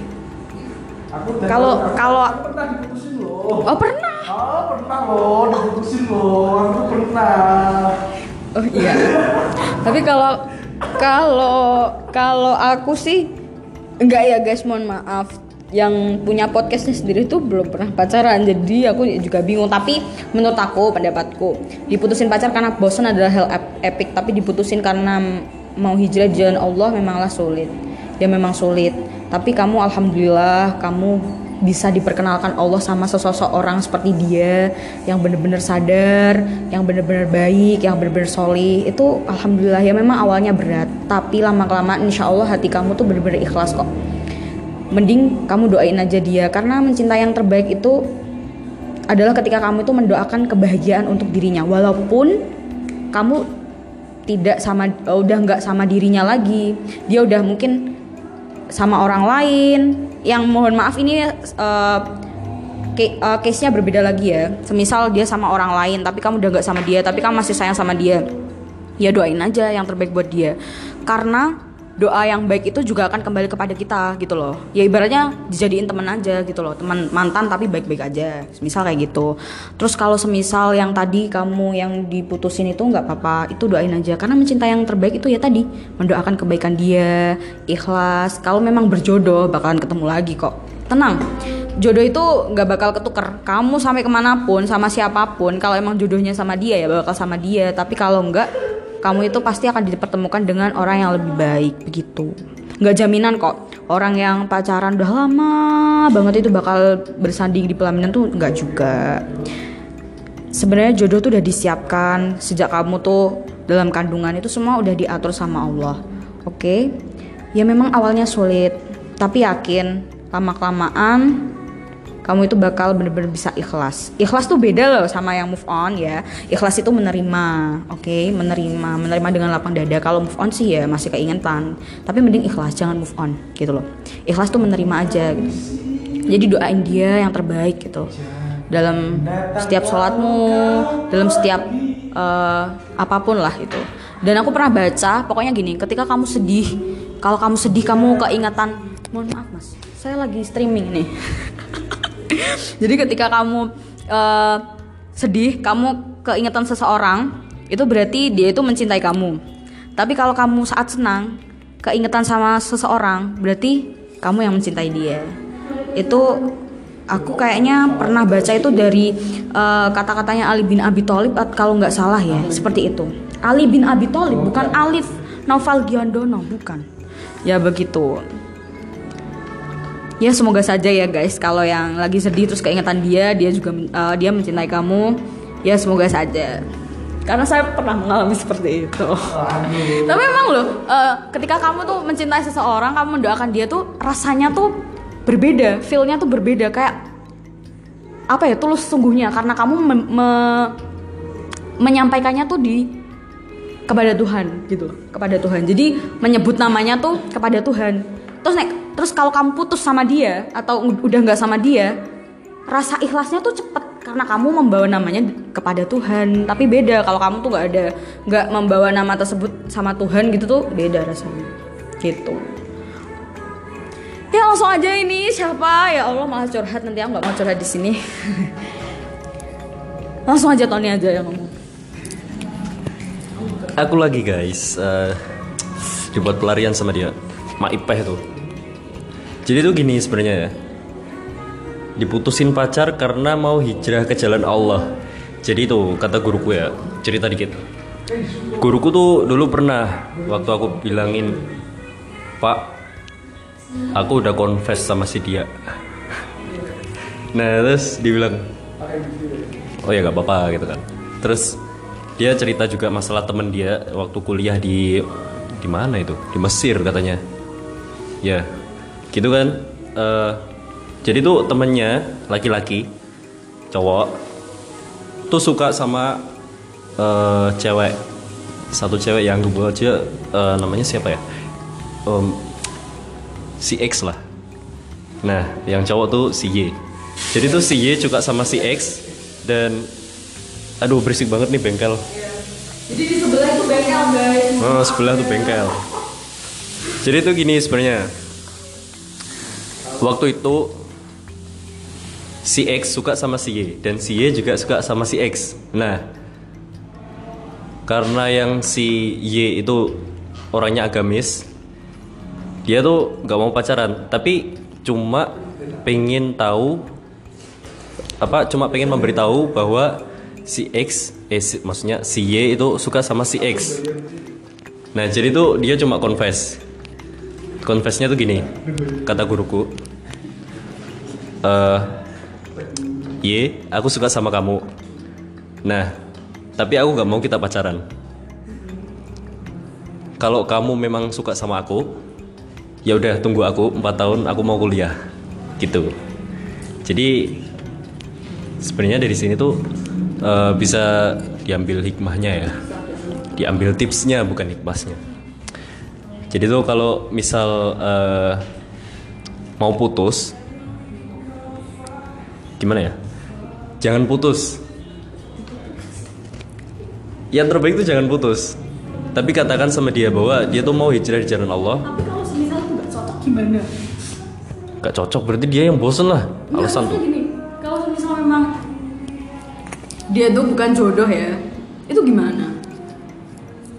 Kalau 1.47 1.95
kalau 1.95 2.27
pernah 2.43 2.65
diputusin 2.75 3.23
loh. 3.23 3.65
oh 3.65 3.77
pernah? 3.79 4.19
Oh, 4.25 4.61
pernah 4.75 4.99
loh, 5.09 5.43
diputusin 5.49 6.03
loh. 6.11 6.75
Aku 6.75 6.81
pernah. 6.91 7.37
oh 8.59 8.65
iya. 8.75 8.95
Tapi 9.87 10.01
kalau 10.03 10.33
kalau 10.99 11.59
kalau 12.11 12.55
aku 12.59 12.99
sih 12.99 13.31
enggak 14.03 14.23
ya 14.27 14.39
guys. 14.43 14.67
Mohon 14.67 14.99
maaf 14.99 15.29
yang 15.73 16.21
punya 16.21 16.51
podcastnya 16.53 16.93
sendiri 16.93 17.25
tuh 17.25 17.41
belum 17.41 17.73
pernah 17.73 17.89
pacaran 17.95 18.45
jadi 18.45 18.93
aku 18.93 19.09
juga 19.23 19.41
bingung. 19.41 19.71
Tapi 19.71 20.03
menurut 20.37 20.59
aku 20.59 20.93
pendapatku 20.93 21.57
diputusin 21.89 22.29
pacar 22.29 22.53
karena 22.53 22.75
bosan 22.77 23.09
adalah 23.09 23.33
hal 23.33 23.47
ep- 23.49 23.81
epic. 23.81 24.13
Tapi 24.13 24.37
diputusin 24.37 24.85
karena 24.85 25.23
mau 25.75 25.97
hijrah 25.97 26.29
di 26.29 26.45
jalan 26.45 26.61
Allah 26.61 26.89
memanglah 26.93 27.33
sulit. 27.33 27.71
Ya 28.21 28.29
memang 28.29 28.53
sulit. 28.53 28.93
Tapi 29.33 29.57
kamu 29.57 29.81
alhamdulillah 29.81 30.79
kamu 30.79 31.43
bisa 31.65 31.89
diperkenalkan 31.89 32.55
Allah 32.61 32.79
sama 32.79 33.09
sesosok 33.09 33.49
orang 33.57 33.81
seperti 33.81 34.13
dia 34.15 34.75
yang 35.09 35.17
benar-benar 35.23 35.65
sadar, 35.65 36.45
yang 36.69 36.85
benar-benar 36.85 37.25
baik, 37.31 37.81
yang 37.81 37.97
benar-benar 37.97 38.29
solih. 38.29 38.85
Itu 38.85 39.25
alhamdulillah 39.25 39.81
ya 39.81 39.97
memang 39.97 40.23
awalnya 40.23 40.53
berat. 40.53 40.87
Tapi 41.09 41.41
lama 41.41 41.65
kelamaan 41.65 42.05
insya 42.05 42.29
Allah 42.29 42.47
hati 42.47 42.69
kamu 42.69 42.95
tuh 42.95 43.09
benar-benar 43.09 43.41
ikhlas 43.41 43.73
kok 43.73 43.89
mending 44.95 45.51
kamu 45.51 45.75
doain 45.75 45.99
aja 45.99 46.23
dia. 46.23 46.47
Karena 46.49 46.79
mencintai 46.79 47.27
yang 47.27 47.35
terbaik 47.35 47.67
itu 47.67 48.07
adalah 49.11 49.37
ketika 49.37 49.61
kamu 49.61 49.85
itu 49.85 49.93
mendoakan 49.93 50.47
kebahagiaan 50.49 51.11
untuk 51.11 51.29
dirinya. 51.35 51.67
Walaupun 51.67 52.41
kamu 53.11 53.37
tidak 54.25 54.63
sama 54.63 54.89
eh, 54.89 55.17
udah 55.19 55.37
nggak 55.45 55.61
sama 55.61 55.85
dirinya 55.85 56.23
lagi. 56.25 56.79
Dia 57.11 57.27
udah 57.27 57.43
mungkin 57.43 57.99
sama 58.71 59.03
orang 59.03 59.27
lain. 59.27 59.81
Yang 60.25 60.43
mohon 60.49 60.73
maaf 60.73 60.97
ini 60.97 61.29
ca- 62.97 63.15
eh, 63.21 63.39
case-nya 63.45 63.75
berbeda 63.75 64.01
lagi 64.01 64.33
ya. 64.33 64.55
Semisal 64.65 65.13
dia 65.13 65.27
sama 65.29 65.51
orang 65.53 65.75
lain 65.75 65.99
tapi 66.01 66.23
kamu 66.23 66.41
udah 66.41 66.51
nggak 66.55 66.67
sama 66.67 66.81
dia 66.87 67.03
tapi 67.05 67.21
kamu 67.21 67.43
masih 67.43 67.53
sayang 67.53 67.77
sama 67.77 67.93
dia. 67.93 68.25
Ya 68.97 69.11
doain 69.11 69.37
aja 69.43 69.69
yang 69.75 69.85
terbaik 69.85 70.15
buat 70.15 70.31
dia. 70.31 70.55
Karena 71.05 71.59
doa 71.95 72.27
yang 72.27 72.51
baik 72.51 72.75
itu 72.75 72.83
juga 72.83 73.07
akan 73.07 73.23
kembali 73.23 73.47
kepada 73.47 73.73
kita 73.75 74.19
gitu 74.19 74.35
loh. 74.35 74.59
Ya 74.75 74.83
ibaratnya 74.83 75.31
dijadiin 75.47 75.87
teman 75.87 76.07
aja 76.11 76.43
gitu 76.43 76.61
loh 76.61 76.75
teman 76.75 77.07
mantan 77.15 77.47
tapi 77.47 77.71
baik-baik 77.71 78.03
aja 78.03 78.43
misal 78.59 78.83
kayak 78.83 79.11
gitu. 79.11 79.39
Terus 79.79 79.95
kalau 79.95 80.19
semisal 80.19 80.75
yang 80.75 80.91
tadi 80.91 81.31
kamu 81.31 81.67
yang 81.79 81.93
diputusin 82.11 82.71
itu 82.71 82.83
nggak 82.83 83.07
apa-apa 83.07 83.55
itu 83.55 83.71
doain 83.71 83.95
aja. 83.95 84.19
Karena 84.19 84.35
mencintai 84.35 84.75
yang 84.75 84.83
terbaik 84.83 85.23
itu 85.23 85.31
ya 85.31 85.39
tadi 85.39 85.63
mendoakan 85.99 86.35
kebaikan 86.35 86.75
dia 86.75 87.39
ikhlas. 87.71 88.43
Kalau 88.43 88.59
memang 88.59 88.91
berjodoh 88.91 89.47
bakalan 89.47 89.79
ketemu 89.79 90.05
lagi 90.05 90.35
kok. 90.35 90.55
Tenang 90.85 91.17
jodoh 91.79 92.05
itu 92.05 92.25
nggak 92.55 92.67
bakal 92.69 92.91
ketuker. 92.95 93.43
Kamu 93.43 93.79
sampai 93.83 94.03
ke 94.07 94.11
mana 94.11 94.47
pun 94.47 94.63
sama 94.67 94.87
siapa 94.87 95.35
pun 95.35 95.59
kalau 95.59 95.75
emang 95.75 95.99
jodohnya 95.99 96.35
sama 96.35 96.55
dia 96.55 96.79
ya 96.79 96.87
bakal 96.91 97.15
sama 97.15 97.39
dia. 97.39 97.75
Tapi 97.75 97.95
kalau 97.99 98.23
enggak 98.23 98.51
kamu 99.05 99.29
itu 99.29 99.39
pasti 99.45 99.69
akan 99.69 99.85
dipertemukan 99.85 100.49
dengan 100.49 100.73
orang 100.81 100.97
yang 101.05 101.11
lebih 101.13 101.33
baik 101.37 101.75
begitu. 101.85 102.33
Nggak 102.81 103.05
jaminan 103.05 103.37
kok 103.37 103.69
orang 103.93 104.17
yang 104.17 104.49
pacaran 104.49 104.97
udah 104.97 105.11
lama 105.13 105.53
banget 106.09 106.41
itu 106.41 106.49
bakal 106.49 107.05
bersanding 107.21 107.69
di 107.69 107.77
pelaminan 107.77 108.09
tuh 108.09 108.33
nggak 108.33 108.53
juga. 108.57 109.21
Sebenarnya 110.49 111.05
jodoh 111.05 111.21
tuh 111.21 111.37
udah 111.37 111.45
disiapkan 111.45 112.41
sejak 112.41 112.73
kamu 112.73 113.05
tuh 113.05 113.45
dalam 113.69 113.93
kandungan 113.93 114.41
itu 114.41 114.49
semua 114.49 114.81
udah 114.81 114.97
diatur 114.97 115.37
sama 115.37 115.69
Allah 115.69 116.01
oke? 116.49 116.77
Ya 117.53 117.63
memang 117.69 117.93
awalnya 117.93 118.25
sulit 118.25 118.73
tapi 119.21 119.45
yakin 119.45 120.01
lama 120.33 120.57
kelamaan 120.57 121.53
kamu 122.25 122.49
itu 122.49 122.57
bakal 122.57 122.97
bener-bener 122.97 123.29
bisa 123.29 123.53
ikhlas. 123.53 124.09
Ikhlas 124.17 124.49
tuh 124.49 124.57
beda 124.57 124.89
loh 124.89 125.07
sama 125.07 125.37
yang 125.37 125.53
move 125.53 125.63
on 125.69 126.01
ya. 126.01 126.25
Ikhlas 126.49 126.81
itu 126.81 126.89
menerima, 126.89 127.45
oke, 127.93 128.19
menerima, 128.33 128.91
menerima 128.97 129.29
dengan 129.29 129.53
lapang 129.53 129.77
dada. 129.77 130.01
Kalau 130.01 130.25
move 130.25 130.39
on 130.41 130.49
sih 130.49 130.73
ya 130.73 130.89
masih 130.89 131.13
keingetan, 131.13 131.77
tapi 132.09 132.25
mending 132.25 132.49
ikhlas, 132.49 132.73
jangan 132.73 132.97
move 132.97 133.13
on 133.21 133.37
gitu 133.53 133.77
loh. 133.77 133.85
Ikhlas 134.25 134.49
tuh 134.49 134.57
menerima 134.57 134.95
aja 135.05 135.37
gitu. 135.37 135.53
Jadi 136.25 136.45
doain 136.49 136.81
dia 136.81 137.21
yang 137.21 137.29
terbaik 137.29 137.85
gitu. 137.85 138.09
Dalam 138.73 139.21
setiap 139.61 139.85
sholatmu, 139.85 140.41
dalam 141.13 141.29
setiap 141.29 141.61
eh, 142.17 142.65
apa 142.97 143.17
pun 143.21 143.37
lah 143.37 143.53
itu. 143.61 143.77
Dan 144.25 144.41
aku 144.41 144.49
pernah 144.49 144.73
baca, 144.73 145.29
pokoknya 145.29 145.53
gini, 145.53 145.77
ketika 145.77 146.09
kamu 146.09 146.25
sedih, 146.25 146.65
kalau 147.21 147.37
kamu 147.37 147.61
sedih 147.61 147.85
kamu 147.85 148.17
keingetan, 148.17 148.97
mohon 149.13 149.29
maaf 149.29 149.45
mas, 149.53 149.77
saya 150.01 150.17
lagi 150.17 150.41
streaming 150.41 150.89
nih. 150.89 151.07
Jadi 152.83 152.95
ketika 152.95 153.27
kamu 153.31 153.71
eh, 154.09 154.57
sedih, 155.15 155.63
kamu 155.63 156.21
keingetan 156.27 156.67
seseorang, 156.67 157.31
itu 157.71 157.83
berarti 157.87 158.35
dia 158.35 158.51
itu 158.51 158.61
mencintai 158.61 159.01
kamu. 159.01 159.39
Tapi 159.95 160.13
kalau 160.19 160.35
kamu 160.35 160.67
saat 160.67 160.91
senang, 160.91 161.39
keingetan 161.81 162.27
sama 162.27 162.59
seseorang, 162.59 163.39
berarti 163.39 163.95
kamu 164.19 164.49
yang 164.49 164.53
mencintai 164.59 164.91
dia. 164.91 165.23
Itu 165.95 166.51
aku 167.05 167.37
kayaknya 167.37 167.95
pernah 167.95 168.27
baca 168.27 168.53
itu 168.53 168.69
dari 168.75 169.15
eh, 169.53 169.89
kata-katanya 169.95 170.51
Ali 170.51 170.67
bin 170.67 170.83
Abi 170.83 171.07
Thalib 171.07 171.39
kalau 171.55 171.79
nggak 171.79 171.95
salah 171.95 172.21
ya, 172.21 172.41
seperti 172.51 172.91
itu. 172.91 173.07
Ali 173.45 173.69
bin 173.69 173.85
Abi 173.85 174.09
Thalib 174.09 174.41
bukan 174.41 174.73
Alif 174.73 175.07
Naufal 175.45 175.85
Giondono, 175.85 176.41
bukan. 176.41 176.81
Ya 177.45 177.61
begitu. 177.61 178.25
Ya 180.25 180.33
semoga 180.33 180.65
saja 180.65 180.89
ya 180.89 181.05
guys. 181.05 181.37
Kalau 181.37 181.61
yang 181.61 182.01
lagi 182.01 182.17
sedih 182.17 182.49
terus 182.49 182.65
keingetan 182.65 183.05
dia 183.05 183.37
dia 183.37 183.53
juga 183.53 183.77
eh, 183.77 184.15
dia 184.17 184.33
mencintai 184.33 184.65
kamu 184.65 185.21
ya 185.61 185.77
semoga 185.77 186.09
saja. 186.09 186.65
Karena 187.29 187.45
saya 187.45 187.69
pernah 187.77 187.93
mengalami 187.93 188.33
seperti 188.33 188.89
itu. 188.89 189.09
Tapi 190.09 190.23
emang 190.25 190.47
loh 190.49 190.67
eh, 190.89 191.15
ketika 191.29 191.61
kamu 191.61 191.85
tuh 191.85 191.99
mencintai 192.09 192.41
seseorang 192.41 192.97
kamu 192.97 193.21
mendoakan 193.21 193.53
dia 193.53 193.69
tuh 193.69 194.01
rasanya 194.01 194.49
tuh 194.49 194.73
berbeda 195.29 195.85
feelnya 195.85 196.17
tuh 196.17 196.29
berbeda. 196.33 196.73
Kayak 196.73 197.05
apa 198.25 198.49
ya 198.49 198.57
tulus 198.57 198.81
sungguhnya. 198.89 199.29
Karena 199.29 199.53
kamu 199.53 199.75
me- 199.77 200.09
me- 200.09 200.71
menyampaikannya 201.85 202.49
tuh 202.49 202.57
di 202.57 202.89
kepada 203.85 204.17
Tuhan 204.17 204.73
gitu 204.73 204.89
kepada 205.13 205.37
Tuhan. 205.37 205.69
Jadi 205.69 206.01
menyebut 206.25 206.57
namanya 206.57 206.97
tuh 206.97 207.21
kepada 207.29 207.61
Tuhan. 207.61 208.01
Terus 208.41 208.57
nek 208.57 208.84
terus 208.95 209.11
kalau 209.11 209.35
kamu 209.35 209.59
putus 209.59 209.83
sama 209.83 210.07
dia 210.07 210.47
atau 210.55 210.83
udah 210.83 211.19
nggak 211.23 211.39
sama 211.39 211.59
dia 211.59 211.99
rasa 212.65 212.97
ikhlasnya 213.01 213.41
tuh 213.45 213.55
cepet. 213.55 213.85
Karena 214.05 214.21
kamu 214.29 214.61
membawa 214.61 214.85
namanya 214.85 215.25
kepada 215.57 215.89
Tuhan. 215.89 216.45
Tapi 216.45 216.69
beda 216.69 217.01
kalau 217.09 217.17
kamu 217.17 217.37
tuh 217.41 217.49
nggak 217.57 217.67
ada 217.73 217.85
nggak 218.29 218.47
membawa 218.53 218.89
nama 218.93 219.17
tersebut 219.17 219.49
sama 219.73 219.97
Tuhan 219.97 220.29
gitu 220.29 220.45
tuh 220.45 220.63
beda 220.69 221.09
rasanya. 221.09 221.45
Gitu. 222.05 222.37
Ya 224.29 224.45
langsung 224.45 224.69
aja 224.69 224.93
ini. 224.93 225.33
Siapa? 225.33 225.89
Ya 225.97 226.05
Allah 226.05 226.29
malah 226.29 226.45
curhat. 226.45 226.85
Nanti 226.85 227.01
aku 227.01 227.17
nggak 227.17 227.25
mau 227.25 227.33
curhat 227.33 227.57
di 227.57 227.65
sini. 227.65 227.93
Langsung 230.29 230.49
aja 230.53 230.65
Tony 230.65 230.89
aja 230.89 231.09
yang 231.09 231.25
ngomong. 231.29 231.49
Aku 233.77 233.97
lagi 233.97 234.25
guys. 234.25 234.77
Eh, 234.81 235.13
dibuat 236.17 236.41
pelarian 236.41 236.73
sama 236.73 236.97
dia, 236.97 237.13
Mak 237.61 237.73
Ipeh 237.77 238.01
tuh. 238.05 238.34
Jadi 239.45 239.59
tuh 239.61 239.73
gini 239.77 240.01
sebenarnya 240.01 240.35
ya. 240.35 240.51
Diputusin 242.01 242.57
pacar 242.57 242.97
karena 242.97 243.37
mau 243.37 243.61
hijrah 243.61 244.09
ke 244.09 244.17
jalan 244.17 244.43
Allah. 244.43 244.97
Jadi 245.45 245.69
tuh 245.69 246.01
kata 246.01 246.19
guruku 246.25 246.57
ya, 246.57 246.73
cerita 247.05 247.29
dikit. 247.29 247.53
Guruku 248.57 248.89
tuh 248.89 249.29
dulu 249.29 249.53
pernah 249.53 250.09
waktu 250.25 250.49
aku 250.49 250.67
bilangin, 250.81 251.37
Pak, 252.41 252.59
aku 253.93 254.25
udah 254.25 254.33
confess 254.33 254.81
sama 254.81 255.05
si 255.05 255.21
dia. 255.21 255.45
Nah 257.35 257.67
terus 257.67 257.99
dibilang, 257.99 258.39
oh 259.83 259.91
ya 259.91 260.07
gak 260.07 260.15
apa-apa 260.15 260.55
gitu 260.55 260.71
kan. 260.71 260.79
Terus 261.19 261.59
dia 262.15 262.31
cerita 262.39 262.71
juga 262.71 262.87
masalah 262.95 263.27
temen 263.27 263.51
dia 263.51 263.83
waktu 263.91 264.19
kuliah 264.23 264.55
di 264.55 265.03
di 265.59 265.69
mana 265.69 265.99
itu 265.99 266.15
di 266.31 266.39
Mesir 266.39 266.79
katanya 266.79 267.19
ya 268.23 268.47
gitu 269.15 269.31
kan? 269.31 269.63
Eh, 269.95 270.33
jadi 271.07 271.23
tuh 271.23 271.47
temennya 271.47 272.03
laki-laki 272.27 272.91
cowok 273.71 274.11
tuh 275.31 275.39
suka 275.41 275.71
sama 275.71 276.19
eh, 276.99 277.49
cewek. 277.63 277.95
Satu 278.75 278.99
cewek 278.99 279.23
yang 279.23 279.39
gue 279.39 279.67
aja 279.71 280.03
eh, 280.35 280.55
namanya 280.59 280.83
siapa 280.83 281.15
ya? 281.15 281.21
Em, 282.11 282.35
si 283.63 283.79
X 283.79 284.03
lah. 284.03 284.19
Nah 285.23 285.47
yang 285.65 285.87
cowok 285.87 286.07
tuh 286.11 286.25
si 286.35 286.51
Y. 286.51 286.75
Jadi 287.31 287.47
tuh 287.47 287.63
si 287.63 287.79
Y 287.79 287.95
suka 287.95 288.19
sama 288.19 288.43
si 288.43 288.59
X 288.59 288.99
dan 289.47 289.87
aduh 290.83 290.99
berisik 290.99 291.31
banget 291.31 291.55
nih 291.55 291.63
bengkel. 291.63 291.95
Jadi 292.91 293.03
di 293.07 293.17
sebelah 293.23 293.49
itu 293.55 293.65
bengkel 293.65 294.03
guys. 294.13 294.55
oh 294.61 294.83
sebelah 294.83 295.15
tuh 295.15 295.27
bengkel. 295.31 295.67
Jadi 297.07 297.17
tuh 297.23 297.33
gini 297.33 297.55
sebenarnya 297.63 298.24
waktu 300.03 300.39
itu 300.39 300.71
si 302.45 302.69
X 302.69 302.93
suka 302.93 303.17
sama 303.17 303.41
si 303.41 303.57
Y 303.57 303.81
dan 303.81 303.97
si 303.97 304.17
Y 304.17 304.35
juga 304.37 304.57
suka 304.59 304.85
sama 304.85 305.05
si 305.09 305.17
X. 305.21 305.57
Nah 305.73 306.05
karena 307.85 308.33
yang 308.33 308.65
si 308.65 309.17
Y 309.21 309.61
itu 309.61 309.97
orangnya 310.53 310.89
agamis 310.89 311.45
dia 312.65 312.81
tuh 312.81 313.21
nggak 313.25 313.39
mau 313.39 313.53
pacaran. 313.53 314.09
Tapi 314.09 314.57
cuma 314.85 315.33
pengen 315.85 316.37
tahu 316.37 316.81
apa 318.21 318.49
cuma 318.49 318.69
pengen 318.73 318.89
memberitahu 318.93 319.53
bahwa 319.53 320.01
si 320.45 320.69
X 320.73 321.13
eh 321.33 321.41
si- 321.41 321.61
maksudnya 321.65 322.05
si 322.05 322.21
Y 322.25 322.57
itu 322.57 322.77
suka 322.77 323.01
sama 323.01 323.25
si 323.25 323.41
X. 323.41 323.81
Nah 324.93 325.09
jadi 325.09 325.33
tuh 325.33 325.57
dia 325.61 325.77
cuma 325.81 325.97
confess. 325.97 326.61
Confessnya 327.65 328.13
tuh 328.13 328.21
gini 328.21 328.45
kata 329.09 329.25
guruku 329.25 329.73
eh 331.45 331.81
Y 333.25 333.65
aku 333.73 333.89
suka 333.89 334.13
sama 334.13 334.29
kamu. 334.29 334.61
Nah 335.65 335.97
tapi 336.61 336.77
aku 336.77 336.93
nggak 336.93 337.09
mau 337.09 337.25
kita 337.25 337.41
pacaran. 337.41 337.89
Kalau 340.21 340.45
kamu 340.45 340.77
memang 340.77 341.09
suka 341.09 341.33
sama 341.33 341.65
aku 341.65 341.89
ya 342.85 343.01
udah 343.01 343.17
tunggu 343.25 343.41
aku 343.49 343.73
4 343.73 343.81
tahun 343.97 344.21
aku 344.29 344.41
mau 344.45 344.61
kuliah. 344.61 344.93
Gitu. 345.57 345.89
Jadi 346.85 347.41
sebenarnya 348.61 349.01
dari 349.01 349.17
sini 349.17 349.41
tuh 349.41 349.57
eh, 350.21 350.53
bisa 350.61 351.17
diambil 351.49 351.81
hikmahnya 351.81 352.33
ya. 352.45 352.51
Diambil 353.41 353.73
tipsnya 353.73 354.21
bukan 354.21 354.53
hikmahnya. 354.53 354.97
Jadi 356.29 356.45
tuh 356.45 356.61
kalau 356.61 357.09
misal 357.09 357.73
eh, 357.81 358.33
mau 359.57 359.73
putus 359.81 360.37
gimana 362.65 362.81
ya? 362.89 362.93
Jangan 363.85 364.09
putus. 364.09 364.57
Yang 367.29 367.47
terbaik 367.53 367.75
tuh 367.77 367.87
jangan 367.87 368.09
putus. 368.09 368.57
Tapi 369.13 369.31
katakan 369.37 369.69
sama 369.69 369.93
dia 369.93 370.09
bahwa 370.09 370.49
dia 370.49 370.65
tuh 370.65 370.73
mau 370.73 370.89
hijrah 370.89 371.21
di 371.21 371.29
jalan 371.29 371.53
Allah. 371.53 371.77
Tapi 371.85 372.03
kalau 372.09 372.25
semisal 372.25 372.59
itu 372.65 372.73
nggak 372.73 372.89
cocok 372.89 373.17
gimana? 373.21 373.61
gak 374.85 375.01
cocok 375.01 375.23
berarti 375.25 375.47
dia 375.49 375.63
yang 375.73 375.81
bosen 375.81 376.13
lah. 376.13 376.29
Alasan 376.53 376.85
tuh. 376.93 377.01
Gini, 377.01 377.33
kalau 377.65 377.81
semisal 377.89 378.21
memang 378.21 378.53
dia 380.13 380.29
tuh 380.29 380.45
bukan 380.45 380.69
jodoh 380.77 381.09
ya, 381.09 381.33
itu 381.89 382.01
gimana? 382.05 382.53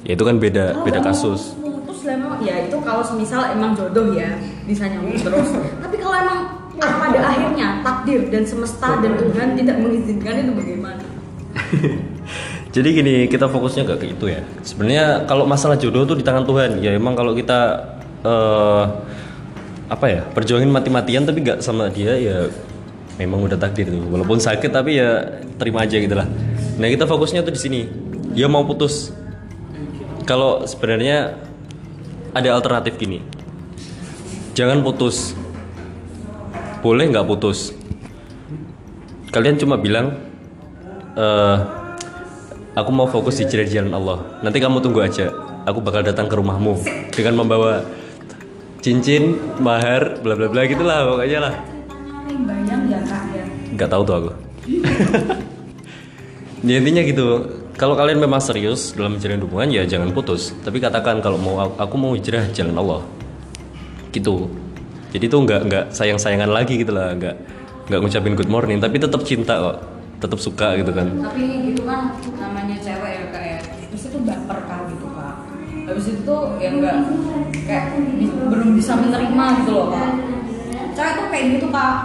ya 0.06 0.14
itu 0.14 0.22
kan 0.22 0.38
beda 0.38 0.86
beda 0.86 1.02
kasus. 1.02 1.58
Putus 1.58 2.06
lah 2.06 2.18
memang, 2.18 2.38
ya 2.46 2.70
itu 2.70 2.78
kalau 2.86 3.02
semisal 3.02 3.42
emang 3.54 3.74
jodoh 3.74 4.14
ya 4.14 4.38
bisa 4.70 4.86
nyambung 4.86 5.18
terus. 5.18 5.50
Tapi 5.84 5.96
kalau 5.98 6.16
emang 6.18 6.40
pada 6.80 7.20
akhirnya 7.32 7.80
takdir 7.86 8.28
dan 8.30 8.44
semesta 8.44 9.00
dan 9.00 9.16
Tuhan 9.16 9.48
tidak 9.56 9.78
mengizinkan 9.80 10.34
itu 10.42 10.52
bagaimana? 10.54 11.04
Jadi 12.76 12.88
gini, 12.92 13.16
kita 13.32 13.48
fokusnya 13.48 13.88
gak 13.88 14.04
ke 14.04 14.08
itu 14.12 14.26
ya. 14.28 14.44
Sebenarnya 14.60 15.24
kalau 15.24 15.48
masalah 15.48 15.80
jodoh 15.80 16.04
tuh 16.04 16.20
di 16.20 16.28
tangan 16.28 16.44
Tuhan. 16.44 16.84
Ya 16.84 16.92
emang 16.92 17.16
kalau 17.16 17.32
kita 17.32 17.88
eh 18.26 18.84
apa 19.86 20.06
ya, 20.12 20.22
perjuangin 20.36 20.68
mati-matian 20.68 21.24
tapi 21.24 21.46
gak 21.46 21.64
sama 21.64 21.88
dia 21.88 22.20
ya 22.20 22.52
memang 23.16 23.48
udah 23.48 23.56
takdir 23.56 23.88
tuh. 23.88 24.04
Walaupun 24.12 24.44
sakit 24.44 24.76
tapi 24.76 25.00
ya 25.00 25.40
terima 25.56 25.88
aja 25.88 25.96
gitu 25.96 26.12
lah. 26.20 26.28
Nah, 26.76 26.88
kita 26.92 27.08
fokusnya 27.08 27.48
tuh 27.48 27.56
di 27.56 27.62
sini. 27.64 27.82
Dia 28.36 28.52
mau 28.52 28.68
putus. 28.68 29.16
Kalau 30.28 30.68
sebenarnya 30.68 31.40
ada 32.36 32.50
alternatif 32.52 33.00
gini. 33.00 33.24
Jangan 34.52 34.84
putus. 34.84 35.45
Boleh 36.86 37.10
nggak 37.10 37.26
putus? 37.26 37.74
Kalian 39.34 39.58
cuma 39.58 39.74
bilang 39.74 40.22
eh 41.18 41.58
aku 42.78 42.90
mau 42.94 43.10
fokus 43.10 43.42
di 43.42 43.50
jalan 43.50 43.66
jalan 43.66 43.94
Allah. 43.98 44.18
Nanti 44.46 44.62
kamu 44.62 44.86
tunggu 44.86 45.02
aja. 45.02 45.34
Aku 45.66 45.82
bakal 45.82 46.06
datang 46.06 46.30
ke 46.30 46.38
rumahmu 46.38 46.78
dengan 47.10 47.42
membawa 47.42 47.82
cincin, 48.86 49.34
mahar, 49.58 50.22
bla 50.22 50.38
bla 50.38 50.46
bla 50.46 50.70
gitulah 50.70 51.10
pokoknya 51.10 51.40
lah. 51.42 51.54
Nggak 53.74 53.90
tahu 53.90 54.02
tuh 54.06 54.16
aku. 54.22 54.32
ya, 56.70 56.78
intinya 56.78 57.02
gitu. 57.02 57.26
Kalau 57.82 57.98
kalian 57.98 58.22
memang 58.22 58.38
serius 58.38 58.94
dalam 58.94 59.18
menjalin 59.18 59.42
hubungan 59.42 59.74
ya 59.74 59.90
jangan 59.90 60.14
putus. 60.14 60.54
Tapi 60.62 60.78
katakan 60.78 61.18
kalau 61.18 61.42
mau 61.42 61.66
aku 61.66 61.96
mau 61.98 62.14
hijrah 62.14 62.46
jalan 62.54 62.78
Allah. 62.78 63.02
Gitu. 64.14 64.65
Jadi 65.16 65.32
tuh 65.32 65.48
nggak 65.48 65.62
nggak 65.72 65.86
sayang 65.96 66.20
sayangan 66.20 66.52
lagi 66.52 66.76
gitu 66.76 66.92
lah, 66.92 67.16
nggak 67.16 67.36
nggak 67.88 68.00
ngucapin 68.04 68.36
good 68.36 68.52
morning, 68.52 68.84
tapi 68.84 69.00
tetap 69.00 69.24
cinta 69.24 69.56
kok, 69.56 69.80
tetap 70.20 70.40
suka 70.44 70.76
gitu 70.76 70.92
kan. 70.92 71.08
Tapi 71.08 71.72
itu 71.72 71.88
kan 71.88 72.20
namanya 72.36 72.76
cewek 72.84 73.12
ya 73.16 73.24
kak 73.32 73.44
ya. 73.48 73.58
Terus 73.64 74.12
itu 74.12 74.18
baper 74.28 74.60
kak 74.68 74.92
gitu 74.92 75.08
kak. 75.16 75.36
Habis 75.88 76.06
itu 76.12 76.20
tuh 76.28 76.60
ya 76.60 76.68
nggak 76.68 76.96
kayak 77.64 77.96
belum 78.52 78.76
bisa 78.76 78.92
menerima 79.00 79.46
gitu 79.64 79.72
loh 79.72 79.88
kak. 79.96 80.12
Cewek 81.00 81.12
tuh 81.16 81.26
kayak 81.32 81.46
gitu 81.56 81.68
kak. 81.72 81.96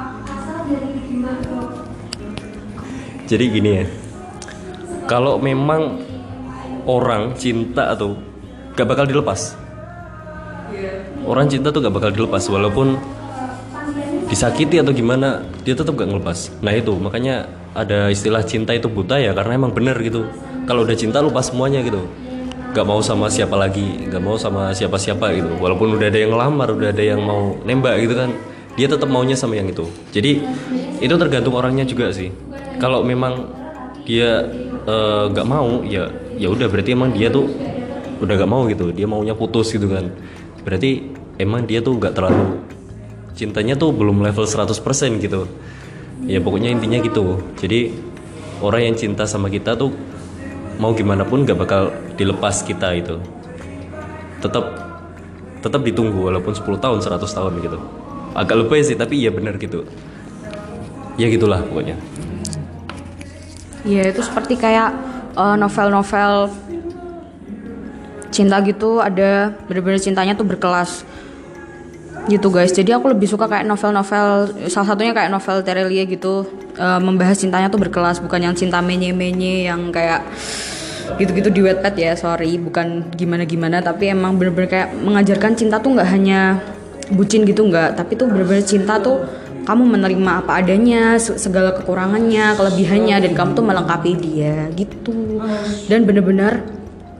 Jadi 3.27 3.45
gini 3.51 3.71
ya, 3.83 3.87
kalau 5.11 5.43
memang 5.43 5.99
orang 6.87 7.35
cinta 7.35 7.91
atau 7.91 8.15
gak 8.79 8.87
bakal 8.87 9.03
dilepas, 9.07 9.59
orang 11.31 11.47
cinta 11.47 11.71
tuh 11.71 11.87
gak 11.87 11.95
bakal 11.95 12.11
dilepas 12.11 12.43
walaupun 12.51 12.99
disakiti 14.27 14.79
atau 14.83 14.91
gimana, 14.91 15.47
dia 15.63 15.79
tetap 15.79 15.95
gak 15.95 16.11
ngelepas. 16.11 16.51
Nah 16.63 16.75
itu 16.75 16.95
makanya 16.99 17.47
ada 17.75 18.11
istilah 18.11 18.43
cinta 18.43 18.75
itu 18.75 18.91
buta 18.91 19.19
ya 19.19 19.31
karena 19.31 19.55
emang 19.59 19.71
bener 19.71 19.95
gitu. 20.03 20.27
Kalau 20.67 20.83
udah 20.83 20.95
cinta 20.99 21.23
lupa 21.23 21.43
semuanya 21.43 21.83
gitu, 21.83 22.07
gak 22.75 22.87
mau 22.87 23.03
sama 23.03 23.27
siapa 23.31 23.55
lagi, 23.59 24.07
gak 24.11 24.23
mau 24.23 24.35
sama 24.39 24.75
siapa-siapa 24.75 25.35
gitu. 25.35 25.51
Walaupun 25.59 25.99
udah 25.99 26.07
ada 26.11 26.19
yang 26.19 26.35
ngelamar, 26.35 26.69
udah 26.75 26.91
ada 26.91 27.03
yang 27.03 27.23
mau 27.23 27.59
nembak 27.63 28.07
gitu 28.07 28.15
kan, 28.15 28.31
dia 28.79 28.87
tetap 28.87 29.11
maunya 29.11 29.35
sama 29.35 29.59
yang 29.59 29.67
itu. 29.71 29.87
Jadi 30.15 30.43
itu 31.03 31.15
tergantung 31.15 31.55
orangnya 31.59 31.87
juga 31.87 32.15
sih. 32.15 32.31
Kalau 32.79 33.03
memang 33.03 33.51
dia 34.07 34.47
eh, 34.87 35.25
nggak 35.31 35.47
mau, 35.47 35.83
ya 35.83 36.07
ya 36.39 36.49
udah 36.51 36.71
berarti 36.71 36.95
emang 36.95 37.11
dia 37.11 37.35
tuh 37.35 37.51
udah 38.23 38.35
gak 38.37 38.51
mau 38.51 38.63
gitu. 38.71 38.95
Dia 38.95 39.11
maunya 39.11 39.35
putus 39.35 39.75
gitu 39.75 39.91
kan. 39.91 40.07
Berarti 40.63 41.20
emang 41.41 41.65
dia 41.65 41.81
tuh 41.81 41.97
nggak 41.97 42.13
terlalu 42.13 42.61
cintanya 43.41 43.73
tuh 43.73 43.97
belum 43.97 44.21
level 44.21 44.45
100% 44.45 44.77
gitu. 45.25 45.49
Ya 46.29 46.45
pokoknya 46.45 46.69
intinya 46.77 47.01
gitu. 47.01 47.41
Jadi 47.57 47.97
orang 48.61 48.93
yang 48.93 48.97
cinta 49.01 49.25
sama 49.25 49.49
kita 49.49 49.73
tuh 49.73 49.97
mau 50.77 50.93
gimana 50.93 51.25
pun 51.25 51.49
gak 51.49 51.57
bakal 51.57 51.89
dilepas 52.21 52.61
kita 52.61 52.93
itu. 52.93 53.17
Tetap 54.45 54.65
tetap 55.65 55.81
ditunggu 55.81 56.29
walaupun 56.29 56.53
10 56.53 56.69
tahun 56.77 56.99
100 57.01 57.25
tahun 57.25 57.53
gitu. 57.65 57.79
Agak 58.37 58.57
lupa 58.61 58.77
sih 58.85 58.97
tapi 58.97 59.25
iya 59.25 59.33
bener 59.33 59.57
gitu. 59.57 59.89
Ya 61.17 61.33
gitulah 61.33 61.65
pokoknya. 61.65 61.97
Iya 63.89 64.13
itu 64.13 64.21
seperti 64.21 64.61
kayak 64.61 64.93
eh, 65.33 65.57
novel-novel 65.57 66.53
cinta 68.31 68.61
gitu 68.63 69.01
ada 69.01 69.57
bener-bener 69.67 69.99
cintanya 69.99 70.39
tuh 70.39 70.47
berkelas 70.47 71.03
gitu 72.29 72.53
guys. 72.53 72.75
Jadi 72.75 72.93
aku 72.93 73.09
lebih 73.13 73.31
suka 73.31 73.49
kayak 73.49 73.65
novel-novel 73.65 74.53
salah 74.69 74.89
satunya 74.93 75.15
kayak 75.17 75.31
novel 75.33 75.63
Terelie 75.65 76.05
gitu. 76.05 76.45
Eh, 76.77 77.01
membahas 77.01 77.39
cintanya 77.39 77.73
tuh 77.73 77.81
berkelas 77.81 78.21
bukan 78.21 78.51
yang 78.51 78.55
cinta 78.57 78.83
menye-menye 78.85 79.69
yang 79.69 79.89
kayak 79.89 80.27
gitu-gitu 81.19 81.49
di 81.51 81.61
Wattpad 81.65 81.95
ya 81.97 82.13
sorry. 82.19 82.61
Bukan 82.61 83.15
gimana-gimana 83.17 83.81
tapi 83.81 84.13
emang 84.13 84.37
bener-bener 84.37 84.69
kayak 84.69 84.89
mengajarkan 85.01 85.57
cinta 85.57 85.81
tuh 85.81 85.97
nggak 85.97 86.09
hanya 86.11 86.61
bucin 87.15 87.47
gitu 87.49 87.65
nggak. 87.69 87.97
Tapi 87.97 88.19
tuh 88.19 88.29
bener-bener 88.29 88.65
cinta 88.67 89.01
tuh 89.01 89.23
kamu 89.61 89.87
menerima 89.87 90.33
apa 90.43 90.65
adanya 90.65 91.21
se- 91.21 91.37
segala 91.37 91.77
kekurangannya 91.77 92.57
kelebihannya 92.57 93.17
dan 93.29 93.33
kamu 93.37 93.51
tuh 93.55 93.65
melengkapi 93.65 94.13
dia 94.19 94.67
gitu. 94.73 95.15
Dan 95.87 96.09
bener-bener 96.09 96.65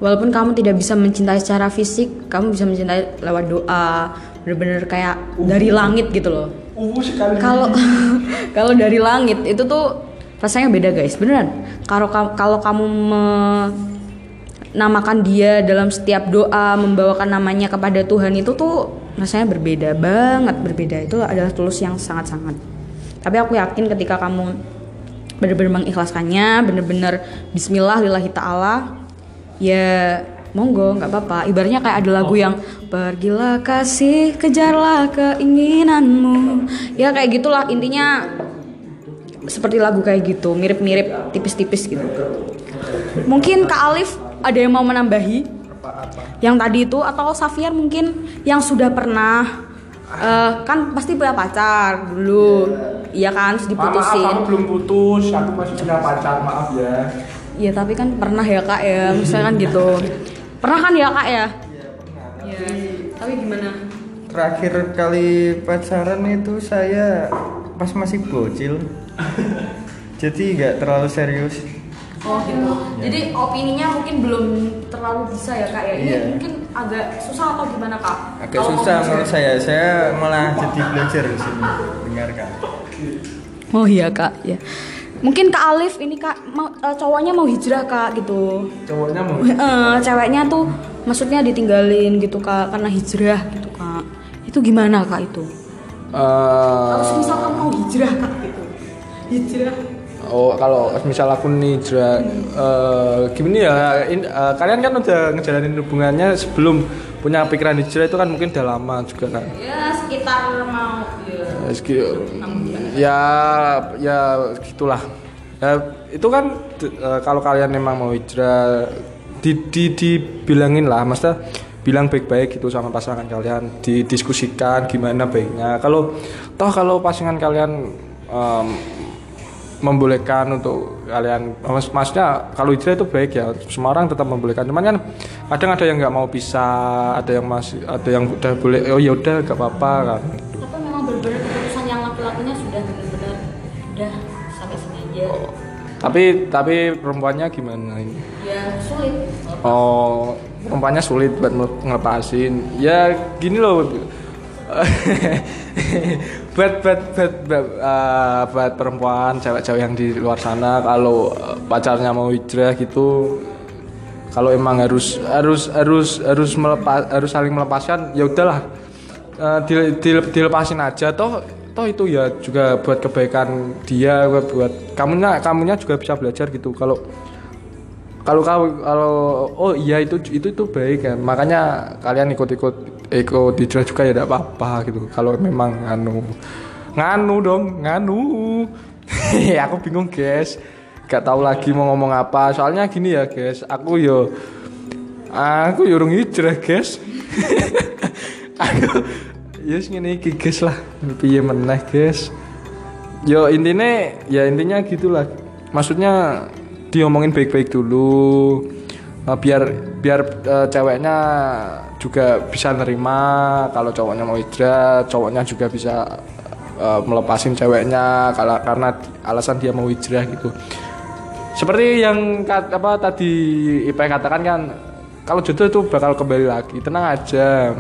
walaupun 0.01 0.33
kamu 0.33 0.57
tidak 0.57 0.81
bisa 0.81 0.97
mencintai 0.97 1.37
secara 1.37 1.69
fisik 1.69 2.33
kamu 2.33 2.57
bisa 2.57 2.65
mencintai 2.65 3.21
lewat 3.21 3.45
doa 3.53 4.09
bener-bener 4.51 4.83
kayak 4.91 5.39
dari 5.39 5.71
langit 5.71 6.11
gitu 6.11 6.27
loh. 6.27 6.51
Kalau 7.39 7.71
kalau 8.57 8.73
dari 8.75 8.99
langit 8.99 9.47
itu 9.47 9.63
tuh 9.63 10.03
rasanya 10.43 10.75
beda 10.75 10.91
guys. 10.91 11.15
Beneran. 11.15 11.63
Kalau 11.87 12.11
kalau 12.11 12.59
kamu 12.59 12.85
menamakan 14.75 15.23
dia 15.23 15.63
dalam 15.63 15.95
setiap 15.95 16.27
doa 16.35 16.75
membawakan 16.75 17.31
namanya 17.31 17.71
kepada 17.71 18.03
Tuhan 18.03 18.35
itu 18.35 18.59
tuh 18.59 18.91
rasanya 19.15 19.47
berbeda 19.47 19.95
banget. 19.95 20.59
Berbeda 20.67 20.97
itu 21.07 21.23
adalah 21.23 21.55
tulus 21.55 21.79
yang 21.79 21.95
sangat-sangat. 21.95 22.59
Tapi 23.23 23.37
aku 23.39 23.55
yakin 23.55 23.87
ketika 23.87 24.19
kamu 24.19 24.59
bener-bener 25.41 25.73
mengikhlaskannya 25.81 26.69
bener-bener 26.69 27.25
Bismillah 27.57 28.05
lillahi 28.05 28.29
ta'ala 28.29 28.93
ya 29.57 30.21
monggo 30.53 30.99
nggak 30.99 31.11
apa-apa. 31.11 31.39
Ibaratnya 31.51 31.81
kayak 31.83 31.97
ada 32.05 32.11
lagu 32.23 32.35
yang 32.35 32.55
pergilah 32.91 33.63
kasih 33.63 34.35
kejarlah 34.35 35.11
keinginanmu. 35.13 36.67
Ya 36.99 37.15
kayak 37.15 37.41
gitulah. 37.41 37.67
Intinya 37.71 38.27
seperti 39.47 39.81
lagu 39.81 40.05
kayak 40.05 40.23
gitu 40.27 40.53
mirip-mirip 40.55 41.33
tipis-tipis 41.33 41.89
gitu. 41.89 42.05
Mungkin 43.27 43.67
Kak 43.67 43.81
Alif 43.93 44.17
ada 44.41 44.59
yang 44.59 44.73
mau 44.73 44.85
menambahi? 44.85 45.47
Yang 46.41 46.57
tadi 46.57 46.79
itu 46.89 46.99
atau 47.01 47.33
Safiar 47.37 47.73
mungkin 47.73 48.29
yang 48.45 48.61
sudah 48.65 48.89
pernah 48.93 49.69
eh, 50.17 50.53
kan 50.65 50.93
pasti 50.97 51.17
punya 51.17 51.33
pacar 51.37 52.13
dulu. 52.13 52.71
Iya 53.11 53.35
kan 53.35 53.59
terus 53.59 53.69
diputusin 53.75 54.23
Maaf, 54.23 54.35
aku 54.39 54.43
belum 54.47 54.65
putus, 54.71 55.35
aku 55.35 55.51
masih 55.59 55.75
punya 55.83 55.99
pacar, 55.99 56.37
maaf 56.47 56.69
ya. 56.79 57.11
Iya 57.59 57.71
tapi 57.75 57.93
kan 57.99 58.15
pernah 58.17 58.47
ya 58.47 58.63
kak 58.63 58.81
ya, 58.87 59.11
misalnya 59.13 59.51
kan 59.51 59.55
gitu. 59.59 59.89
Pernah 60.61 60.79
kan 60.79 60.93
ya 60.93 61.09
kak 61.09 61.27
ya? 61.27 61.47
Iya. 62.45 62.69
Tapi 63.17 63.33
gimana? 63.37 63.71
Terakhir 64.31 64.73
kali 64.95 65.29
pacaran 65.65 66.23
itu 66.29 66.61
saya 66.61 67.27
pas 67.75 67.91
masih 67.97 68.21
bocil. 68.23 68.77
Jadi 70.21 70.61
nggak 70.61 70.85
terlalu 70.85 71.09
serius. 71.09 71.65
Oh 72.21 72.37
gitu. 72.45 72.77
Jadi 73.01 73.33
opininya 73.33 73.97
mungkin 73.97 74.15
belum 74.21 74.45
terlalu 74.93 75.33
bisa 75.33 75.57
ya 75.57 75.69
kak 75.73 75.85
ya. 75.89 75.95
Ini 75.97 76.05
Iya. 76.05 76.21
mungkin 76.37 76.53
agak 76.77 77.05
susah 77.25 77.57
atau 77.57 77.65
gimana 77.73 77.97
kak? 77.97 78.17
Agak 78.45 78.61
Kalau 78.61 78.77
susah 78.77 78.97
menurut 79.09 79.29
saya. 79.29 79.51
Saya 79.57 80.13
malah 80.21 80.53
jadi 80.53 80.81
belajar 80.93 81.23
di 81.25 81.39
sini. 81.41 81.63
Dengarkan. 82.05 82.49
Oh 83.73 83.89
iya 83.89 84.13
kak 84.13 84.37
ya. 84.45 84.61
Mungkin 85.21 85.53
kak 85.53 85.65
Alif 85.77 86.01
ini 86.01 86.17
kak 86.17 86.49
mau, 86.57 86.73
eh, 86.73 86.95
cowoknya 86.97 87.33
mau 87.37 87.45
hijrah 87.45 87.85
kak 87.85 88.17
gitu. 88.17 88.73
Cowoknya 88.89 89.21
mau 89.21 89.37
Eh, 89.45 89.95
ceweknya 90.01 90.49
tuh 90.49 90.65
maksudnya 91.05 91.45
ditinggalin 91.45 92.17
gitu 92.17 92.41
kak 92.41 92.73
karena 92.73 92.89
hijrah 92.89 93.41
gitu 93.53 93.69
kak. 93.77 94.03
Itu 94.49 94.59
gimana 94.65 95.05
kak 95.05 95.21
itu? 95.29 95.45
Kalau 96.11 97.05
eh 97.05 97.17
misal 97.21 97.37
kamu 97.39 97.55
mau 97.61 97.71
hijrah 97.71 98.13
kak 98.17 98.33
gitu. 98.43 98.63
Hijrah. 99.31 100.00
Oh 100.31 100.55
kalau 100.55 100.95
misal 101.03 101.27
aku 101.27 101.51
nih 101.51 101.83
Jra, 101.83 102.23
eh, 102.55 103.21
gimana 103.35 103.59
ya 103.59 103.75
in- 104.07 104.23
eh, 104.25 104.53
kalian 104.55 104.79
kan 104.79 104.93
udah 104.95 105.35
ngejalanin 105.35 105.75
hubungannya 105.83 106.39
sebelum 106.39 106.87
punya 107.19 107.43
pikiran 107.45 107.77
hijrah 107.77 108.07
itu 108.07 108.17
kan 108.17 108.31
mungkin 108.31 108.55
udah 108.55 108.65
lama 108.65 109.03
juga 109.05 109.27
kan? 109.29 109.45
Ya 109.59 109.91
sekitar 109.93 110.63
mau 110.71 111.03
ya. 111.27 111.75
Segi- 111.75 112.07
ya 112.95 113.19
ya 113.99 114.19
gitulah. 114.63 115.03
Ya 115.59 115.71
itu 116.09 116.27
kan 116.31 116.63
eh, 116.81 117.21
kalau 117.21 117.43
kalian 117.43 117.69
memang 117.69 117.99
mau 117.99 118.11
hijrah 118.15 118.87
di, 119.43 119.67
di 119.69 119.93
dibilangin 119.93 120.87
lah 120.87 121.03
maksudnya 121.03 121.43
bilang 121.81 122.07
baik-baik 122.07 122.61
gitu 122.61 122.69
sama 122.69 122.93
pasangan 122.93 123.25
kalian 123.25 123.83
didiskusikan 123.83 124.87
gimana 124.87 125.27
baiknya. 125.27 125.81
Kalau 125.83 126.15
toh 126.55 126.71
kalau 126.71 127.01
pasangan 127.01 127.35
kalian 127.35 127.93
em, 128.29 128.67
membolehkan 129.81 130.61
untuk 130.61 131.09
kalian 131.09 131.57
mas, 131.65 131.89
maksudnya 131.89 132.53
kalau 132.53 132.77
hijrah 132.77 132.95
itu 132.95 133.07
baik 133.09 133.31
ya 133.33 133.57
semua 133.67 133.97
orang 133.97 134.13
tetap 134.13 134.29
membolehkan 134.29 134.69
cuman 134.69 134.83
kan 134.85 134.97
kadang 135.49 135.71
ada 135.73 135.85
yang 135.89 135.97
nggak 135.97 136.13
mau 136.13 136.29
pisah 136.29 137.17
ada 137.17 137.41
yang 137.41 137.49
masih 137.49 137.81
ada 137.89 138.09
yang 138.09 138.29
udah 138.29 138.53
boleh 138.61 138.81
oh 138.93 139.01
ya 139.01 139.17
udah 139.17 139.41
gak 139.41 139.57
apa-apa 139.57 139.93
kan 140.05 140.21
Tapi 140.61 140.77
memang 140.85 141.03
benar-benar 141.09 141.41
keputusan 141.41 141.85
yang 141.89 142.01
laki-lakinya 142.05 142.55
sudah 142.55 142.81
benar-benar 142.85 143.37
udah 143.97 144.13
sampai 144.53 144.77
sini 144.77 144.99
aja. 145.01 145.27
Tapi 146.01 146.49
tapi 146.49 146.97
perempuannya 146.97 147.45
gimana 147.53 148.01
ini? 148.01 148.17
Ya 148.49 148.73
sulit. 148.81 149.29
Oh, 149.61 150.33
perempuannya 150.65 151.05
sulit 151.05 151.29
buat 151.37 151.53
ngelepasin. 151.85 152.81
Ya 152.81 153.13
gini 153.37 153.61
loh. 153.61 153.85
buat 156.61 156.85
buat 156.85 157.01
buat 157.17 157.33
buat, 157.49 157.67
buat 158.53 158.73
perempuan 158.77 159.41
cewek-cewek 159.41 159.81
yang 159.81 159.97
di 159.97 160.13
luar 160.13 160.37
sana. 160.37 160.85
Kalau 160.85 161.33
eh, 161.33 161.57
pacarnya 161.65 162.13
mau 162.13 162.29
hijrah 162.29 162.77
gitu 162.77 163.41
kalau 164.29 164.53
emang 164.53 164.85
harus 164.85 165.17
harus 165.25 165.73
harus 165.73 166.21
harus 166.21 166.51
melepas 166.61 167.09
harus 167.09 167.33
saling 167.33 167.57
melepaskan 167.57 168.13
ya 168.13 168.29
udahlah. 168.29 168.61
Eh, 169.41 169.59
dile- 169.65 169.97
dile- 170.05 170.29
dilepasin 170.29 170.85
aja. 170.85 171.17
Toh 171.17 171.41
toh 171.73 171.89
itu 171.89 172.05
ya 172.13 172.29
juga 172.45 172.77
buat 172.77 173.01
kebaikan 173.01 173.73
dia 173.89 174.29
buat 174.29 174.53
buat 174.53 174.73
kamunya 174.93 175.41
kamunya 175.41 175.81
juga 175.81 175.97
bisa 175.97 176.13
belajar 176.13 176.53
gitu. 176.53 176.77
Kalau 176.77 177.01
kalau 178.21 178.45
kalau 178.45 179.13
oh 179.57 179.73
iya 179.73 179.97
itu 180.05 180.21
itu 180.29 180.53
itu 180.53 180.65
baik 180.69 181.09
kan 181.09 181.17
makanya 181.25 181.89
kalian 182.05 182.37
ikut-ikut 182.37 183.00
ikut 183.11 183.59
hijrah 183.59 183.83
juga 183.83 184.07
ya 184.07 184.15
tidak 184.15 184.31
apa-apa 184.31 184.87
gitu. 184.87 185.11
Kalau 185.11 185.35
memang 185.35 185.87
nganu 185.87 186.23
nganu 186.95 187.37
dong 187.43 187.63
nganu. 187.83 188.21
Aku 189.67 189.77
bingung 189.83 190.07
guys. 190.07 190.57
Gak 191.11 191.27
tahu 191.27 191.43
lagi 191.43 191.75
mau 191.75 191.91
ngomong 191.91 192.15
apa. 192.15 192.55
Soalnya 192.55 192.87
gini 192.87 193.19
ya 193.19 193.27
guys. 193.27 193.67
Aku 193.67 193.99
yo 193.99 194.31
aku 195.31 195.91
yo 195.91 195.99
urung 195.99 196.15
hijrah 196.15 196.55
guys. 196.63 197.03
Aku 198.65 199.03
yes 199.67 199.91
iki 199.91 200.31
guys 200.39 200.63
lah. 200.63 200.79
Piye 201.19 201.43
meneh 201.43 201.83
guys. 201.91 202.31
Yo 203.27 203.51
intinya 203.51 204.15
ya 204.31 204.47
intinya 204.47 204.79
gitulah. 204.87 205.27
Maksudnya 205.75 206.47
diomongin 206.95 207.35
baik-baik 207.35 207.71
dulu. 207.71 208.67
Nah, 209.27 209.37
biar 209.39 209.63
biar 210.03 210.21
eh, 210.43 210.67
ceweknya 210.73 211.17
juga 212.01 212.41
bisa 212.49 212.73
nerima 212.73 213.21
kalau 213.77 213.93
cowoknya 213.93 214.25
mau 214.25 214.41
hijrah 214.41 215.05
cowoknya 215.05 215.45
juga 215.45 215.69
bisa 215.69 216.09
eh, 216.81 217.01
melepasin 217.05 217.53
ceweknya 217.53 218.33
kalau 218.33 218.57
karena 218.65 218.89
alasan 219.29 219.61
dia 219.61 219.71
mau 219.71 219.87
hijrah 219.87 220.25
gitu. 220.25 220.49
Seperti 221.53 222.01
yang 222.01 222.41
apa 222.49 222.97
tadi 222.97 223.35
Ipe 223.85 224.01
katakan 224.09 224.41
kan 224.41 224.61
kalau 225.29 225.45
jodoh 225.45 225.69
itu 225.69 225.81
bakal 225.93 226.17
kembali 226.17 226.47
lagi 226.49 226.81
tenang 226.81 227.21
aja. 227.21 227.77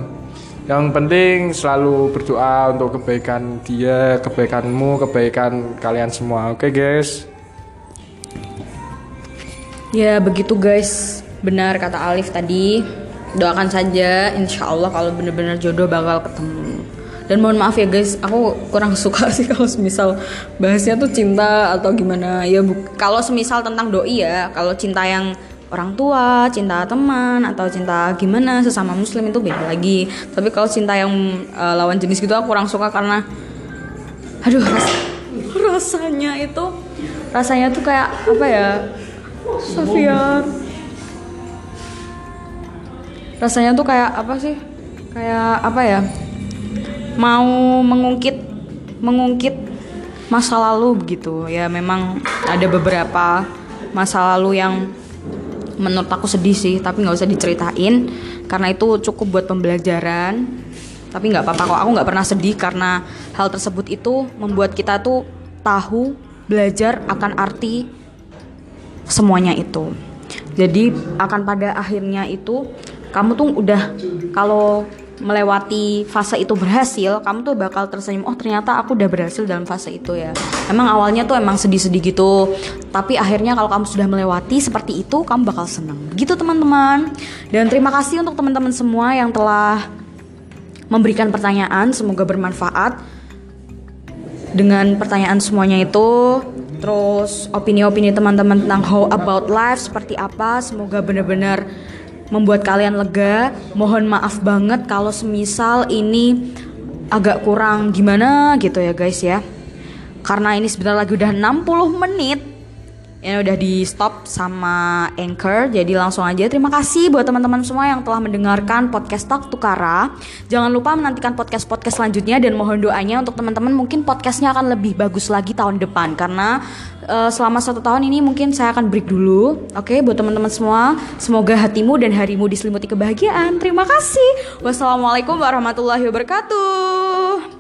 Yang 0.68 0.84
penting 0.92 1.38
selalu 1.56 2.12
berdoa 2.14 2.76
untuk 2.76 3.00
kebaikan 3.00 3.58
dia 3.64 4.20
kebaikanmu 4.20 5.00
kebaikan 5.08 5.80
kalian 5.80 6.12
semua. 6.12 6.52
Oke 6.52 6.68
guys? 6.68 7.26
Ya 9.90 10.22
begitu 10.22 10.54
guys, 10.54 11.24
benar 11.42 11.74
kata 11.80 11.98
Alif 11.98 12.30
tadi. 12.30 12.86
Doakan 13.30 13.70
saja, 13.70 14.34
insya 14.34 14.66
Allah 14.66 14.90
kalau 14.90 15.14
benar-benar 15.14 15.54
jodoh 15.56 15.86
bakal 15.86 16.26
ketemu. 16.26 16.82
Dan 17.30 17.38
mohon 17.38 17.62
maaf 17.62 17.78
ya 17.78 17.86
guys, 17.86 18.18
aku 18.18 18.58
kurang 18.74 18.98
suka 19.06 19.30
sih 19.30 19.46
kalau 19.46 19.70
semisal 19.70 20.18
bahasnya 20.58 20.98
tuh 20.98 21.06
cinta 21.06 21.78
atau 21.78 21.94
gimana. 21.94 22.42
Ya 22.42 22.58
bu- 22.58 22.90
kalau 22.98 23.22
semisal 23.22 23.62
tentang 23.62 23.86
doi 23.88 24.26
ya, 24.26 24.50
kalau 24.50 24.74
cinta 24.74 25.06
yang 25.06 25.30
orang 25.70 25.94
tua, 25.94 26.50
cinta 26.50 26.82
teman 26.82 27.46
atau 27.46 27.70
cinta 27.70 28.10
gimana 28.18 28.58
sesama 28.58 28.90
muslim 28.98 29.30
itu 29.30 29.38
beda 29.38 29.70
lagi. 29.70 30.10
Tapi 30.34 30.50
kalau 30.50 30.66
cinta 30.66 30.98
yang 30.98 31.14
eh, 31.54 31.74
lawan 31.78 32.02
jenis 32.02 32.18
gitu 32.18 32.34
aku 32.34 32.50
kurang 32.50 32.66
suka 32.66 32.90
karena 32.90 33.22
aduh 34.42 34.58
ras- 34.58 35.06
rasanya 35.70 36.34
itu 36.34 36.64
rasanya 37.30 37.70
tuh 37.70 37.84
kayak 37.86 38.08
apa 38.26 38.46
ya 38.48 38.68
Sofian 39.60 40.42
rasanya 43.41 43.72
tuh 43.72 43.88
kayak 43.88 44.11
apa 44.14 44.34
sih? 44.36 44.55
Kayak 45.11 45.64
apa 45.64 45.80
ya? 45.82 46.01
Mau 47.16 47.80
mengungkit 47.82 48.36
mengungkit 49.01 49.57
masa 50.30 50.61
lalu 50.61 50.95
begitu 50.95 51.51
ya 51.51 51.66
memang 51.66 52.22
ada 52.47 52.66
beberapa 52.70 53.43
masa 53.91 54.22
lalu 54.36 54.62
yang 54.62 54.86
menurut 55.74 56.07
aku 56.07 56.30
sedih 56.30 56.55
sih 56.55 56.78
tapi 56.78 57.03
nggak 57.03 57.18
usah 57.18 57.26
diceritain 57.26 58.07
karena 58.47 58.70
itu 58.70 59.01
cukup 59.11 59.41
buat 59.41 59.45
pembelajaran. 59.49 60.47
Tapi 61.11 61.26
nggak 61.26 61.43
apa-apa 61.43 61.62
kok 61.66 61.80
aku 61.82 61.91
nggak 61.99 62.09
pernah 62.14 62.22
sedih 62.22 62.55
karena 62.55 63.03
hal 63.34 63.51
tersebut 63.51 63.91
itu 63.91 64.30
membuat 64.38 64.78
kita 64.78 65.03
tuh 65.03 65.26
tahu 65.66 66.14
belajar 66.47 67.03
akan 67.11 67.34
arti 67.34 67.91
semuanya 69.11 69.51
itu. 69.55 69.91
Jadi 70.55 70.95
akan 71.18 71.41
pada 71.43 71.74
akhirnya 71.74 72.30
itu 72.30 72.70
kamu 73.11 73.34
tuh 73.36 73.46
udah 73.54 73.82
kalau 74.34 74.86
melewati 75.20 76.08
fase 76.08 76.40
itu 76.40 76.56
berhasil, 76.56 77.20
kamu 77.20 77.44
tuh 77.44 77.52
bakal 77.52 77.84
tersenyum. 77.92 78.24
Oh 78.24 78.32
ternyata 78.32 78.80
aku 78.80 78.96
udah 78.96 79.04
berhasil 79.04 79.44
dalam 79.44 79.68
fase 79.68 79.92
itu 79.92 80.16
ya. 80.16 80.32
Emang 80.72 80.88
awalnya 80.88 81.28
tuh 81.28 81.36
emang 81.36 81.61
sedih-sedih 81.61 82.00
gitu, 82.00 82.56
tapi 82.88 83.20
akhirnya 83.20 83.52
kalau 83.52 83.68
kamu 83.68 83.84
sudah 83.84 84.08
melewati 84.08 84.56
seperti 84.56 85.04
itu, 85.04 85.20
kamu 85.20 85.44
bakal 85.44 85.68
senang. 85.68 86.00
Gitu 86.16 86.32
teman-teman. 86.32 87.12
Dan 87.52 87.68
terima 87.68 87.92
kasih 87.92 88.24
untuk 88.24 88.32
teman-teman 88.32 88.72
semua 88.72 89.12
yang 89.12 89.28
telah 89.28 89.92
memberikan 90.88 91.28
pertanyaan. 91.28 91.92
Semoga 91.92 92.24
bermanfaat. 92.24 93.20
dengan 94.50 94.98
pertanyaan 94.98 95.38
semuanya 95.38 95.78
itu 95.78 96.42
terus 96.80 97.46
opini-opini 97.52 98.11
teman-teman 98.11 98.64
tentang 98.66 98.82
how 98.82 99.04
about 99.12 99.46
life 99.52 99.78
seperti 99.78 100.16
apa 100.16 100.64
semoga 100.64 101.04
benar-benar 101.04 101.68
membuat 102.30 102.64
kalian 102.64 102.96
lega. 102.96 103.52
Mohon 103.76 104.16
maaf 104.16 104.40
banget 104.40 104.86
kalau 104.86 105.10
semisal 105.10 105.86
ini 105.90 106.54
agak 107.10 107.42
kurang 107.42 107.90
gimana 107.90 108.56
gitu 108.56 108.78
ya 108.80 108.94
guys 108.94 109.20
ya. 109.20 109.42
Karena 110.22 110.54
ini 110.54 110.70
sebentar 110.70 110.94
lagi 110.94 111.14
udah 111.14 111.34
60 111.34 112.02
menit 112.02 112.49
ini 113.20 113.36
udah 113.44 113.56
di 113.56 113.84
stop 113.84 114.24
sama 114.24 115.08
Anchor 115.20 115.68
jadi 115.68 115.92
langsung 115.92 116.24
aja. 116.24 116.48
Terima 116.48 116.72
kasih 116.72 117.12
buat 117.12 117.28
teman-teman 117.28 117.60
semua 117.60 117.84
yang 117.84 118.00
telah 118.00 118.16
mendengarkan 118.16 118.88
podcast 118.88 119.28
Talk 119.28 119.52
Tukara. 119.52 120.16
Jangan 120.48 120.72
lupa 120.72 120.96
menantikan 120.96 121.36
podcast-podcast 121.36 122.00
selanjutnya 122.00 122.40
dan 122.40 122.56
mohon 122.56 122.80
doanya 122.80 123.20
untuk 123.20 123.36
teman-teman. 123.36 123.76
Mungkin 123.76 124.08
podcastnya 124.08 124.56
akan 124.56 124.72
lebih 124.72 124.96
bagus 124.96 125.28
lagi 125.28 125.52
tahun 125.52 125.76
depan 125.76 126.16
karena 126.16 126.64
uh, 127.04 127.28
selama 127.28 127.60
satu 127.60 127.84
tahun 127.84 128.08
ini 128.08 128.24
mungkin 128.24 128.56
saya 128.56 128.72
akan 128.72 128.88
break 128.88 129.12
dulu. 129.12 129.68
Oke 129.76 130.00
buat 130.00 130.16
teman-teman 130.16 130.48
semua 130.48 130.96
semoga 131.20 131.60
hatimu 131.60 132.00
dan 132.00 132.16
harimu 132.16 132.48
diselimuti 132.48 132.88
kebahagiaan. 132.88 133.60
Terima 133.60 133.84
kasih. 133.84 134.64
Wassalamualaikum 134.64 135.36
warahmatullahi 135.36 136.08
wabarakatuh 136.08 137.59